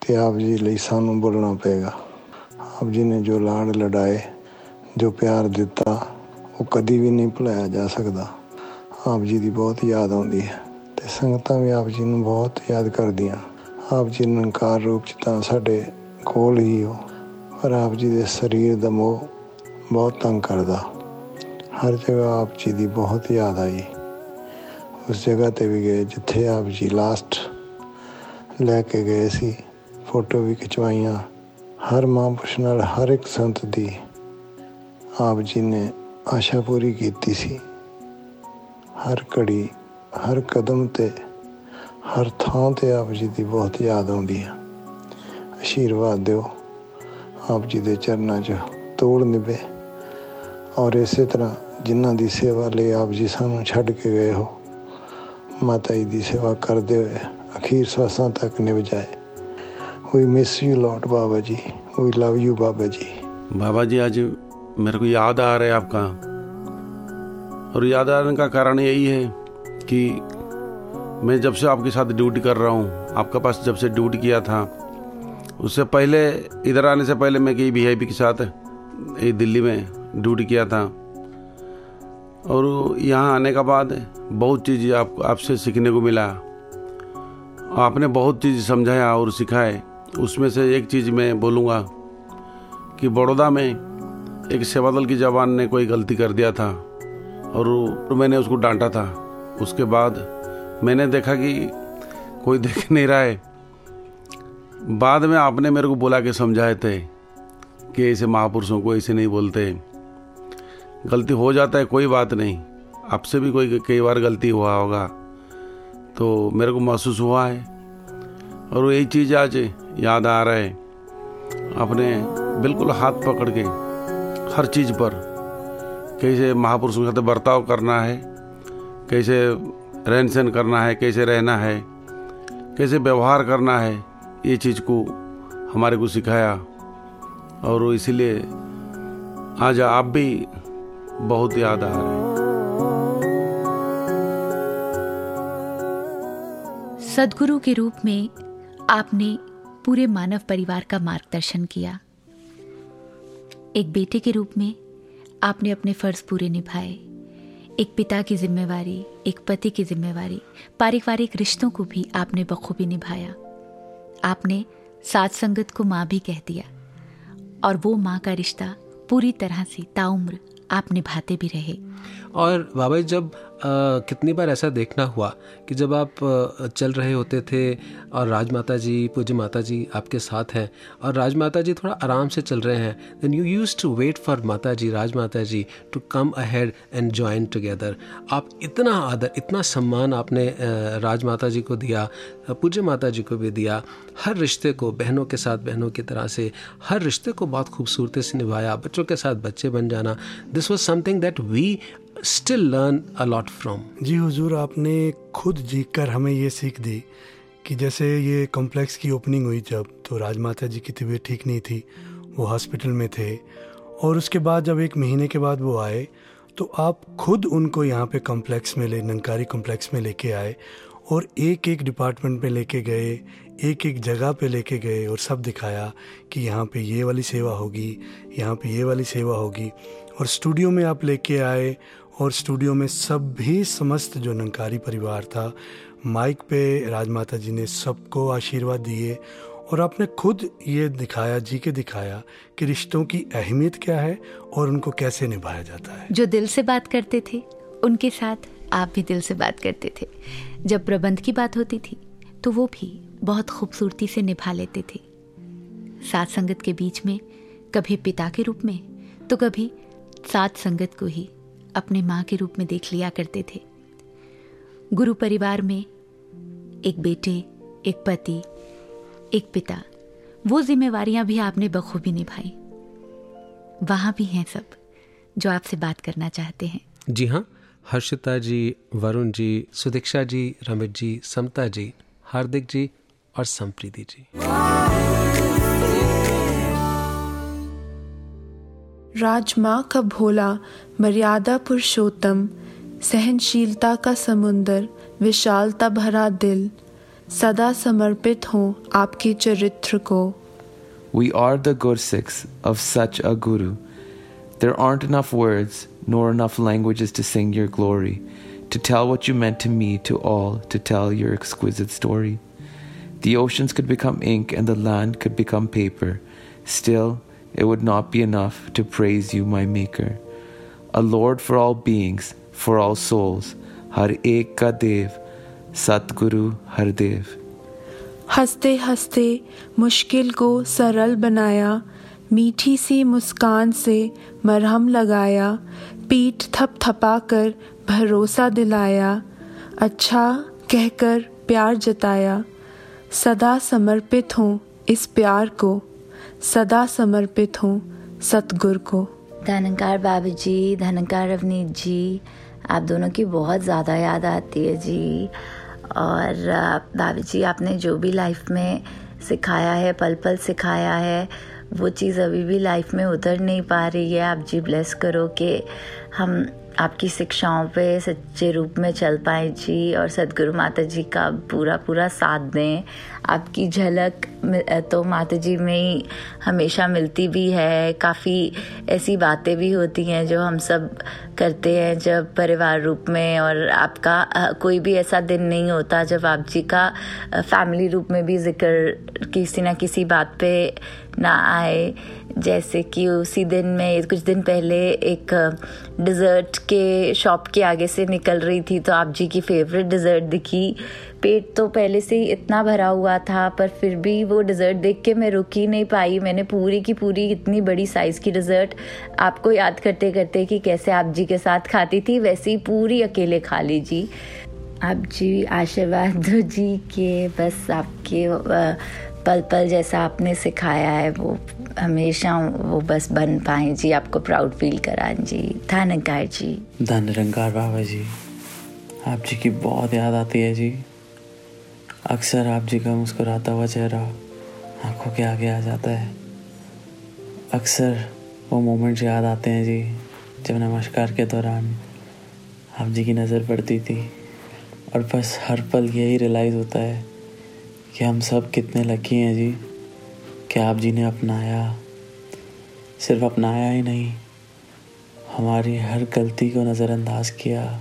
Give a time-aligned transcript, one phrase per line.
[0.00, 1.92] ਤੇ ਆਪ ਜੀ ਲਈ ਸਾਨੂੰ ਬੋਲਣਾ ਪਏਗਾ।
[2.60, 4.20] ਆਪ ਜੀ ਨੇ ਜੋ ਲਾੜ ਲੜਾਏ,
[4.96, 6.06] ਜੋ ਪਿਆਰ ਦਿੱਤਾ,
[6.60, 8.28] ਉਹ ਕਦੀ ਵੀ ਨਹੀਂ ਭੁਲਾਇਆ ਜਾ ਸਕਦਾ।
[9.06, 10.60] ਆਪ ਜੀ ਦੀ ਬਹੁਤ ਯਾਦ ਆਉਂਦੀ ਹੈ
[10.96, 13.36] ਤੇ ਸੰਗਤਾਂ ਵੀ ਆਪ ਜੀ ਨੂੰ ਬਹੁਤ ਯਾਦ ਕਰਦੀਆਂ।
[13.92, 15.84] ਆਪ ਜੀ ਨਿਰੰਕਾਰ ਰੂਪ ਚ ਤਾਂ ਸਾਡੇ
[16.24, 16.96] ਕੋਲ ਹੀ ਹੋ,
[17.62, 19.28] ਪਰ ਆਪ ਜੀ ਦੇ ਸਰੀਰ ਦਾ ਮੋਹ
[19.92, 20.84] ਬਹੁਤ ਤੰਗ ਕਰਦਾ।
[21.78, 23.82] ਹਰ ਜਗ੍ਹਾ ਆਪ ਜੀ ਦੀ ਬਹੁਤ ਯਾਦ ਆਈ।
[25.10, 27.38] ਉਸ ਜਗ੍ਹਾ ਤੇ ਵੀ ਗਏ ਜਿੱਥੇ ਆਪ ਜੀ ਲਾਸਟ
[28.60, 29.56] ਲੈ ਕੇ ਗਏ ਸੀ।
[30.06, 31.18] ਫੋਟੋ ਵੀ ਖਿਚਵਾਈਆਂ।
[31.78, 33.96] ਹਰ ਮਹਾਂਪੁਰਸ਼ ਨਾਲ ਹਰ ਇੱਕ ਸੰਤ ਦੀ
[35.20, 35.92] ਆਪ ਜੀ ਨੇ
[36.34, 37.60] ਆਸ਼ਾ ਪੂਰੀ ਕੀਤੀ ਸੀ।
[39.08, 39.68] ਹਰ ਘੜੀ,
[40.18, 41.10] ਹਰ ਕਦਮ ਤੇ
[42.05, 44.53] ਹਰ ਥਾਂ ਤੇ ਆਪ ਜੀ ਦੀ ਬਹੁਤ ਯਾਦ ਆਉਂਦੀ ਹੈ
[45.53, 46.43] ਆਸ਼ੀਰਵਾਦ ਦਿਓ
[47.49, 48.57] ਆਪ ਜੀ ਦੇ ਚਰਨਾਂ 'ਚ
[48.97, 49.57] ਤੋੜ ਨਿਭੇ
[50.77, 51.53] ਔਰ ਇਸੇ ਤਰ੍ਹਾਂ
[51.85, 54.47] ਜਿਨ੍ਹਾਂ ਦੀ ਸੇਵਾ ਲਈ ਆਪ ਜੀ ਸਾਨੂੰ ਛੱਡ ਕੇ ਗਏ ਹੋ
[55.63, 57.19] ਮਾਤਾ ਜੀ ਦੀ ਸੇਵਾ ਕਰਦੇ ਹੋਏ
[57.57, 59.05] ਅਖੀਰ ਸਵਾਸਾਂ ਤੱਕ ਨਿਭ ਜਾਏ
[60.15, 61.55] we miss you lot Baba ji
[61.95, 63.05] we love you Baba ji
[63.57, 64.19] Baba ji आज
[64.79, 66.03] मेरे को याद आ रहा है आपका
[67.71, 69.23] और याद आने का कारण यही है
[69.83, 70.01] कि
[71.24, 74.40] मैं जब से आपके साथ ड्यूटी कर रहा हूँ, आपके पास जब से ड्यूटी किया
[74.40, 74.88] था,
[75.60, 76.30] उससे पहले,
[76.66, 78.34] इधर आने से पहले मैं कई वी के साथ,
[79.22, 80.84] ये दिल्ली में ड्यूटी किया था।
[82.46, 86.26] और यहाँ आने के बाद बहुत चीज़ आप, आपसे सीखने को मिला।
[87.76, 89.82] आपने बहुत चीज़ समझाया और सिखाए।
[90.20, 91.86] उसमें से एक चीज़ मैं बोलूँगा
[93.00, 93.70] कि बड़ौदा में
[94.52, 96.70] एक सेवादल की जवान ने कोई गलती कर दिया था।
[97.54, 97.68] और
[98.12, 99.24] मैंने उसको डांटा था।
[99.62, 100.37] उसके बाद
[100.84, 101.70] मैंने देखा कि
[102.44, 103.42] कोई देख नहीं रहा है।
[104.82, 106.98] बाद में आपने मेरे को बुला के समझाए थे
[107.96, 109.80] कि ऐसे महापुरुषों को ऐसे नहीं बोलते।
[111.06, 112.62] गलती हो जाता है, कोई बात नहीं।
[113.10, 115.06] आपसे भी कोई कई बार गलती हुआ होगा।
[116.18, 117.78] तो मेरे को महसूस हुआ है।
[118.72, 119.56] और वो यही चीज़ आज
[119.98, 120.72] याद आ रहा है।
[121.76, 122.24] अपने
[122.60, 123.60] बिल्कुल हाथ पकड़ के
[124.56, 125.28] हर चीज़ पर।
[126.20, 128.22] कैसे महापुरुषों के साथ बर्ताव करना है,
[129.10, 129.54] कैसे
[130.06, 131.84] रहन सहन करना है, कैसे रहना है,
[132.78, 134.04] कैसे व्यवहार करना है,
[134.46, 135.02] ये चीज़ को
[135.74, 136.66] हमारे को सिखाया।
[137.64, 138.38] और इसीलिए
[139.60, 140.46] आज आप भी
[141.20, 142.28] बहुत याद आ रहे हैं।
[147.16, 148.28] सदगुरु के रूप में
[148.90, 149.38] आपने
[149.84, 151.98] पूरे मानव परिवार का मार्गदर्शन किया।
[153.76, 154.74] एक बेटे के रूप में
[155.42, 157.07] आपने अपने फ़र्ज़ पूरे निभाए।
[157.80, 160.40] एक पिता की जिम्मेवारी, एक पति की जिम्मेवारी,
[160.80, 163.30] पारिवारिक रिश्तों को भी आपने बखूबी निभाया।
[164.24, 164.64] आपने
[165.04, 166.64] सात संगत को माँ भी कह दिया
[167.64, 168.74] और वो माँ का रिश्ता
[169.10, 170.38] पूरी तरह से ताउम्र
[170.70, 171.78] आप निभाते भी रहे।
[172.38, 175.28] और बाबा जब आ, कितनी बार ऐसा देखना हुआ
[175.68, 176.14] कि जब आप
[176.76, 177.62] चल रहे होते थे
[178.12, 180.70] और राजमाता जी पूज्य माता जी आपके साथ हैं
[181.02, 184.42] और राजमाता जी थोड़ा आराम से चल रहे हैं then you use to wait for
[184.42, 187.96] Mata ji Rajmata ji to come ahead and join together
[188.30, 190.56] आप इतना आदर इतना सम्मान आपने
[191.00, 192.08] राजमाता जी को दिया
[192.50, 193.82] पूज्य माता जी को भी दिया
[194.24, 196.50] हर रिश्ते को बहनों के साथ बहनों की तरह से
[196.88, 200.16] हर रिश्ते को बहुत खूबसूरती से निभाया बच्चों के साथ बच्चे बन जाना.
[200.52, 201.78] This was something that we
[202.24, 207.02] still learn a lot from जी हुजूर, आपने खुद जी कर हमें ये सीख दी
[207.66, 211.60] कि जैसे ये कॉम्प्लेक्स की ओपनिंग हुई जब तो राजमाता जी की तबीयत ठीक नहीं
[211.60, 211.82] थी,
[212.36, 213.36] वो हॉस्पिटल में थे,
[214.02, 216.06] और उसके बाद जब एक महीने के बाद वो आए
[216.58, 220.54] तो आप खुद उनको यहाँ पे कॉम्प्लेक्स में ले, नंकारी कॉम्प्लेक्स में लेके आए,
[221.10, 223.20] और एक एक डिपार्टमेंट में लेके गए
[223.64, 225.92] एक एक जगह पे लेके गए, और सब दिखाया
[226.32, 227.98] कि यहाँ पे ये वाली सेवा होगी,
[228.38, 229.70] यहाँ पे ये वाली सेवा होगी,
[230.20, 231.76] और स्टूडियो में आप लेके आए
[232.18, 235.52] और स्टूडियो में सब भी समस्त जो नंकारी परिवार था,
[236.06, 239.14] माइक पे राजमाता जी ने सबको आशीर्वाद दिए
[239.72, 242.22] और आपने खुद ये दिखाया, जी के दिखाया
[242.58, 244.18] कि रिश्तों की अहमियत क्या है
[244.52, 247.42] और उनको कैसे निभाया जाता है। जो दिल से बात करते थे,
[247.84, 250.08] उनके साथ आप भी दिल से बात करते थे।
[250.60, 251.96] जब प्रबंध की बात होती थी
[252.44, 252.92] तो वो भी
[253.22, 255.00] बहुत खूबसूरती से निभा लेते थे।
[256.02, 257.18] सात संगत के बीच में,
[257.74, 258.78] कभी पिता के रूप में
[259.30, 259.70] तो कभी
[260.32, 261.28] सात संगत को ही।
[261.80, 263.60] अपने माँ के रूप में देख लिया करते थे।
[264.94, 265.80] गुरु परिवार में
[266.84, 267.36] एक बेटे,
[267.86, 268.38] एक पति,
[269.34, 269.82] एक पिता,
[270.46, 272.52] वो जिम्मेवारियाँ भी आपने बखूबी निभाई।
[273.82, 274.64] वहाँ भी हैं सब
[275.38, 277.46] जो आपसे बात करना चाहते हैं। जी हाँ
[277.90, 281.92] हर्षिता जी, वरुण जी, सुदीक्षा जी रमित जी, समता जी,
[282.24, 282.90] हार्दिक जी
[283.34, 284.26] और संप्रीति जी।
[289.20, 290.48] राजमा का भोला
[291.00, 292.46] मर्यादा पुरुषोत्तम
[293.02, 294.88] सहनशीलता का समुंदर
[295.20, 296.70] विशालता भरा दिल
[297.40, 298.62] सदा समर्पित हो
[298.94, 300.20] आपके चरित्र को
[301.14, 303.76] We are the Gursikhs of such a Guru.
[304.60, 308.20] There aren't enough words nor enough languages to sing your glory,
[308.70, 312.38] to tell what you meant to me, to all, to tell your exquisite story.
[313.22, 316.20] The oceans could become ink and the land could become paper.
[316.64, 317.20] Still,
[317.58, 320.10] it would not be enough to praise you, my Maker.
[320.94, 323.54] A Lord for all beings, for all souls,
[323.90, 325.18] Har Ek Ka Dev,
[325.72, 327.26] Satguru Hardev.
[328.36, 329.26] हँसते हँसते
[329.78, 331.70] मुश्किल को सरल बनाया
[332.32, 333.98] मीठी सी मुस्कान से
[334.46, 335.48] मरहम लगाया
[336.10, 337.54] पीठ थप थपा कर
[337.88, 339.10] भरोसा दिलाया
[339.86, 340.24] अच्छा
[340.70, 342.42] कहकर प्यार जताया
[343.22, 345.72] सदा समर्पित हूँ इस प्यार को
[346.42, 349.02] सदा समर्पित हूँ सतगुर को।
[349.46, 352.20] धनकार बाबू जी, धनकार रवनीत जी,
[352.70, 355.26] आप दोनों की बहुत ज़्यादा याद आती है जी।
[355.96, 356.34] और
[356.96, 358.82] बाबू जी, आपने जो भी लाइफ में
[359.28, 361.28] सिखाया है पल पल सिखाया है,
[361.72, 365.26] वो चीज़ अभी भी लाइफ में उतर नहीं पा रही है। आप जी ब्लेस करो
[365.38, 365.62] कि
[366.18, 366.40] हम
[366.78, 371.76] आपकी शिक्षाओं पे सच्चे रूप में चल पाए जी और सदगुरु माता जी का पूरा
[371.86, 372.82] पूरा साथ दें।
[373.26, 374.26] आपकी झलक
[374.90, 376.04] तो माता जी में ही
[376.44, 378.52] हमेशा मिलती भी है। काफ़ी
[378.88, 380.88] ऐसी बातें भी होती हैं जो हम सब
[381.38, 386.26] करते हैं जब परिवार रूप में और आपका कोई भी ऐसा दिन नहीं होता जब
[386.26, 386.88] आप जी का
[387.34, 390.52] फैमिली रूप में भी ज़िक्र किसी ना किसी बात पे
[391.18, 391.92] ना आए।
[392.38, 395.34] जैसे कि उसी दिन में, कुछ दिन पहले एक
[396.00, 400.24] डिज़र्ट के शॉप के आगे से निकल रही थी तो आप जी की फेवरेट डिज़र्ट
[400.24, 400.74] दिखी।
[401.22, 405.00] पेट तो पहले से ही इतना भरा हुआ था, पर फिर भी वो डिज़र्ट देख
[405.04, 408.74] के मैं रुक ही नहीं पाई। मैंने पूरी की पूरी इतनी बड़ी साइज़ की डिज़र्ट
[409.18, 413.00] आपको याद करते करते कि कैसे आप जी के साथ खाती थी, वैसे ही पूरी
[413.02, 414.08] अकेले खा लीजिए।
[414.82, 418.26] आप जी आशीर्वाद दो जी के, बस आपके
[419.28, 421.38] पल पल जैसा आपने सिखाया है, वो
[421.78, 427.50] हमेशा वो बस बन पाए जी। आपको प्राउड फील करा जी। धनकार जी। धन रंगार
[427.50, 428.02] बाबा जी।
[429.06, 430.84] आप जी की बहुत याद आती है जी।
[432.06, 434.00] अक्सर आप जी का मुस्कुराता हुआ चेहरा
[434.84, 436.08] आँखों के आगे आ जाता है।
[437.54, 438.04] अक्सर
[438.52, 439.82] वो मोमेंट्स याद आते हैं जी,
[440.46, 441.74] जब नमस्कार के दौरान
[442.78, 444.00] आप जी की नज़र पड़ती थी।
[444.94, 447.07] और बस हर पल यही रियलाइज़ होता है
[447.98, 449.50] कि हम सब कितने लकी हैं जी,
[450.52, 451.76] कि आप जी ने अपनाया।
[452.98, 454.12] सिर्फ़ अपनाया ही नहीं,
[455.36, 457.80] हमारी हर गलती को नज़रअंदाज किया,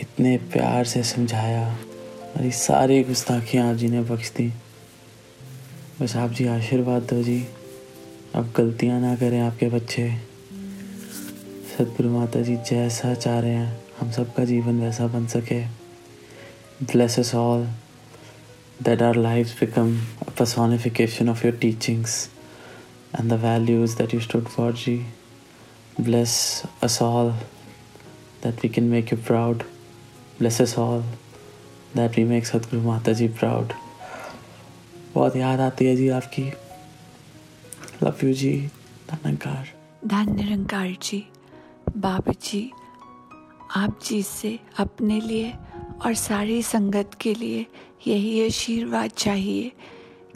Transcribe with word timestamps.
इतने 0.00 0.36
प्यार 0.36 0.84
से 0.84 1.02
समझाया, 1.02 1.66
हमारी 1.66 2.50
सारी 2.50 3.02
गुस्ताखियाँ 3.02 3.70
आप 3.70 3.76
जी 3.76 3.88
ने 3.88 4.00
बख्श 4.00 4.30
दी। 4.30 4.52
बस 6.02 6.16
आप 6.16 6.30
जी 6.30 6.46
आशीर्वाद 6.46 7.02
दो 7.02 7.22
जी 7.22 7.46
अब 8.34 8.52
गलतियाँ 8.56 9.00
ना 9.00 9.16
करें 9.16 9.40
आपके 9.40 9.66
बच्चे। 9.66 10.14
सतगुरु 11.78 12.10
माता 12.10 12.40
जी 12.40 12.56
जैसा 12.56 13.14
चाह 13.14 13.40
रहे 13.40 13.50
हैं, 13.50 13.80
हम 14.00 14.10
सबका 14.10 14.44
जीवन 14.44 14.80
वैसा 14.80 15.06
बन 15.06 15.26
सके। 15.26 15.60
Bless 16.84 17.34
all 17.34 17.89
that 18.81 19.01
our 19.01 19.13
lives 19.13 19.53
become 19.59 20.01
a 20.27 20.31
personification 20.31 21.29
of 21.29 21.43
your 21.43 21.53
teachings 21.53 22.29
and 23.13 23.31
the 23.31 23.37
values 23.37 23.95
that 23.95 24.13
you 24.13 24.19
stood 24.19 24.49
for, 24.49 24.71
Ji. 24.73 25.05
Bless 25.97 26.65
us 26.81 26.99
all 27.01 27.33
that 28.41 28.61
we 28.61 28.69
can 28.69 28.89
make 28.89 29.11
you 29.11 29.17
proud. 29.17 29.63
Bless 30.39 30.59
us 30.59 30.77
all 30.77 31.03
that 31.93 32.15
we 32.17 32.25
make 32.25 32.43
Sadhguru 32.43 32.83
Mata 32.83 33.15
Ji 33.15 33.27
proud. 33.29 33.73
बहुत 35.13 35.35
याद 35.35 35.59
आती 35.61 35.85
है 35.85 35.95
जी 35.95 36.07
आपकी 36.09 36.43
love 38.03 38.23
you 38.23 38.33
जी 38.39 38.51
धनकार 39.11 39.67
धन 40.13 40.35
निरंकार 40.35 40.87
जी 41.03 41.23
बाबू 42.05 42.31
जी 42.47 42.59
आप 43.75 43.99
जी 44.05 44.21
से 44.23 44.57
अपने 44.79 45.19
लिए 45.21 45.53
और 46.05 46.13
सारी 46.23 46.61
संगत 46.63 47.11
के 47.21 47.33
लिए 47.33 47.65
यही 48.06 48.46
आशीर्वाद 48.46 49.10
चाहिए 49.10 49.72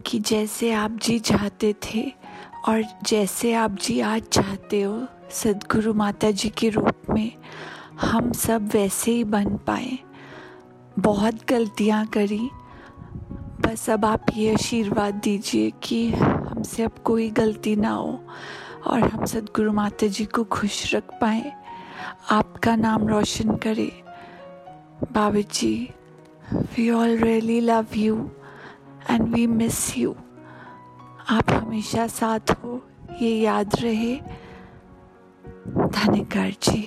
कि 0.06 0.18
जैसे 0.18 0.72
आप 0.72 0.90
जी 0.90 1.18
चाहते 1.18 1.74
थे 1.84 2.12
और 2.68 2.84
जैसे 3.02 3.52
आप 3.54 3.70
जी 3.70 4.00
आज 4.00 4.22
चाहते 4.22 4.82
हो, 4.82 5.06
सदगुरु 5.30 5.94
माता 5.94 6.30
जी 6.30 6.48
के 6.48 6.68
रूप 6.68 7.02
में 7.10 7.32
हम 8.00 8.32
सब 8.32 8.68
वैसे 8.68 9.10
ही 9.10 9.24
बन 9.24 9.56
पाए। 9.56 9.98
बहुत 10.98 11.34
गलतियाँ 11.48 12.06
करी। 12.06 12.50
बस 13.60 13.90
अब 13.90 14.04
आप 14.04 14.26
ये 14.34 14.54
आशीर्वाद 14.54 15.14
दीजिए 15.14 15.72
कि 15.82 16.10
हमसे 16.10 16.82
अब 16.82 16.92
कोई 17.04 17.30
गलती 17.30 17.76
ना 17.76 17.90
हो 17.90 18.24
और 18.86 19.00
हम 19.00 19.24
सदगुरु 19.24 19.72
माता 19.72 20.06
जी 20.06 20.24
को 20.24 20.44
खुश 20.44 20.94
रख 20.94 21.04
पाए। 21.20 21.52
आपका 22.30 22.76
नाम 22.76 23.08
रोशन 23.08 23.56
करें। 23.56 23.92
Baba 25.12 25.40
ji 25.40 25.90
we 26.53 26.90
all 26.90 27.16
really 27.16 27.61
love 27.61 27.86
you 27.97 28.16
and 29.11 29.22
we 29.34 29.47
miss 29.47 29.97
you 29.99 30.14
आप 31.30 31.51
हमेशा 31.51 32.07
साथ 32.07 32.51
हो, 32.51 32.80
ये 33.22 33.30
याद 33.40 33.76
रहे। 33.80 34.16
धन्यकार 35.68 36.51
जी। 36.62 36.86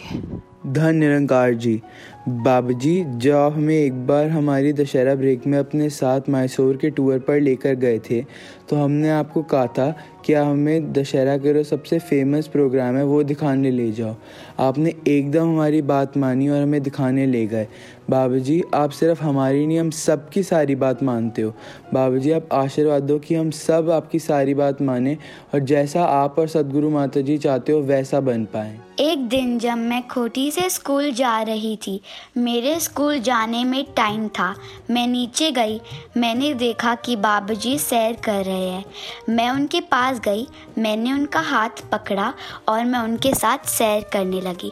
धन 0.67 0.95
निरंकार 0.95 1.53
जी। 1.53 1.81
बाबा 2.29 2.71
जी 2.71 3.03
जब 3.07 3.35
आप 3.35 3.53
हमें 3.53 3.75
एक 3.75 4.05
बार 4.07 4.29
हमारी 4.29 4.73
दशहरा 4.73 5.15
ब्रेक 5.15 5.47
में 5.47 5.57
अपने 5.59 5.89
साथ 5.89 6.29
मैसूर 6.29 6.77
के 6.77 6.89
टूर 6.89 7.19
पर 7.19 7.39
लेकर 7.39 7.75
गए 7.75 7.99
थे 7.99 8.21
तो 8.69 8.75
हमने 8.75 9.09
आपको 9.09 9.43
कहा 9.43 9.67
था 9.67 9.93
कि 10.27 10.33
आप 10.33 10.47
हमें 10.47 10.93
दशहरा 10.93 11.37
के 11.37 11.51
रोज 11.53 11.65
सबसे 11.65 11.99
फ़ेमस 11.99 12.47
प्रोग्राम 12.47 12.95
है, 12.95 13.03
वो 13.03 13.23
दिखाने 13.23 13.71
ले 13.71 13.91
जाओ। 13.91 14.15
आपने 14.59 14.93
एकदम 15.07 15.43
हमारी 15.43 15.81
बात 15.81 16.17
मानी 16.17 16.49
और 16.49 16.61
हमें 16.61 16.83
दिखाने 16.83 17.25
ले 17.25 17.45
गए। 17.47 17.67
बाबा 18.09 18.37
जी 18.37 18.63
आप 18.73 18.89
सिर्फ़ 18.89 19.23
हमारी 19.23 19.67
नहीं 19.67 19.79
हम 19.79 19.89
सब 19.89 20.29
की 20.29 20.43
सारी 20.43 20.75
बात 20.75 21.03
मानते 21.03 21.41
हो। 21.41 21.53
बाबा 21.93 22.17
जी 22.17 22.31
आप 22.31 22.49
आशीर्वाद 22.51 23.03
दो 23.03 23.19
कि 23.19 23.35
हम 23.35 23.51
सब 23.51 23.89
आपकी 23.89 24.19
सारी 24.19 24.53
बात 24.53 24.81
माने 24.81 25.17
और 25.53 25.59
जैसा 25.59 26.03
आप 26.03 26.39
और 26.39 26.47
सदगुरु 26.47 26.89
माता 26.89 27.21
जी 27.21 27.37
चाहते 27.37 27.71
हो, 27.71 27.81
वैसा 27.81 28.19
बन 28.19 28.45
पाए। 28.45 28.86
एक 28.99 29.27
दिन 29.29 29.57
जब 29.59 29.77
मैं 29.77 30.07
खोटी 30.07 30.51
से 30.51 30.69
स्कूल 30.69 31.11
जा 31.11 31.41
रही 31.41 31.75
थी, 31.87 32.01
मेरे 32.37 32.79
स्कूल 32.79 33.19
जाने 33.19 33.63
में 33.63 33.83
टाइम 33.97 34.27
था। 34.27 34.55
मैं 34.89 35.05
नीचे 35.07 35.51
गई, 35.51 35.79
मैंने 36.17 36.53
देखा 36.53 36.95
कि 36.95 37.15
बाबूजी 37.15 37.77
सैर 37.79 38.13
कर 38.23 38.45
रहे 38.45 38.69
हैं। 38.69 38.85
मैं 39.29 39.49
उनके 39.49 39.81
पास 39.81 40.19
गई, 40.19 40.47
मैंने 40.77 41.13
उनका 41.13 41.39
हाथ 41.39 41.69
पकड़ा 41.91 42.33
और 42.67 42.85
मैं 42.85 42.99
उनके 42.99 43.33
साथ 43.33 43.67
सैर 43.67 44.05
करने 44.13 44.41
लगी। 44.41 44.71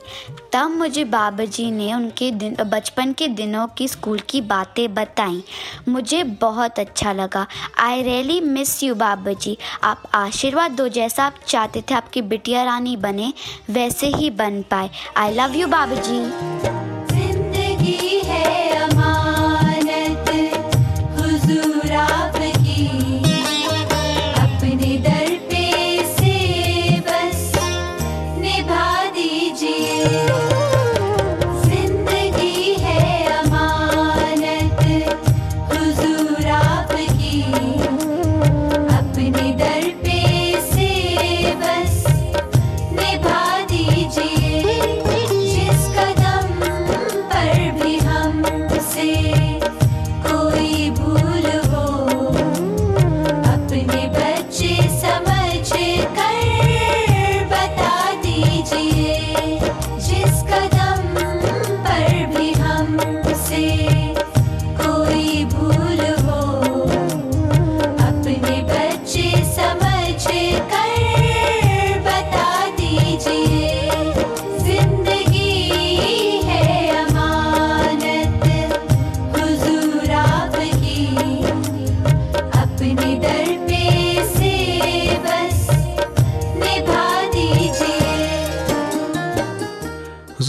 तब 0.54 0.70
मुझे 0.70 1.04
बाबूजी 1.04 1.70
ने 1.72 1.94
उनके 1.94 2.32
दिन, 2.32 2.56
बचपन 2.64 3.14
के 3.14 3.28
दिनों 3.28 3.68
की 3.68 3.88
स्कूल 3.88 4.20
की 4.20 4.42
बातें 4.42 4.94
बताई। 4.94 5.44
मुझे 5.88 6.24
बहुत 6.24 6.80
अच्छा 6.80 7.14
लगा। 7.14 7.46
I 7.80 8.02
really 8.02 8.42
miss 8.42 8.84
you 8.84 8.96
Babu 8.96 9.34
ji 9.34 9.58
आप 9.84 10.04
आशीर्वाद 10.14 10.72
दो 10.72 10.88
जैसा 10.90 11.26
आप 11.26 11.40
चाहते 11.48 11.82
थे 11.82 11.96
आपकी 11.96 12.22
बिटिया 12.22 12.64
रानी 12.64 12.98
बने, 12.98 13.34
वैसे 13.70 14.14
ही 14.16 14.30
बन 14.40 14.62
पाए। 14.72 14.90
आई 15.18 15.34
लव 15.34 15.56
यू 15.56 15.68
बाबू 15.68 15.96
जी 16.08 16.20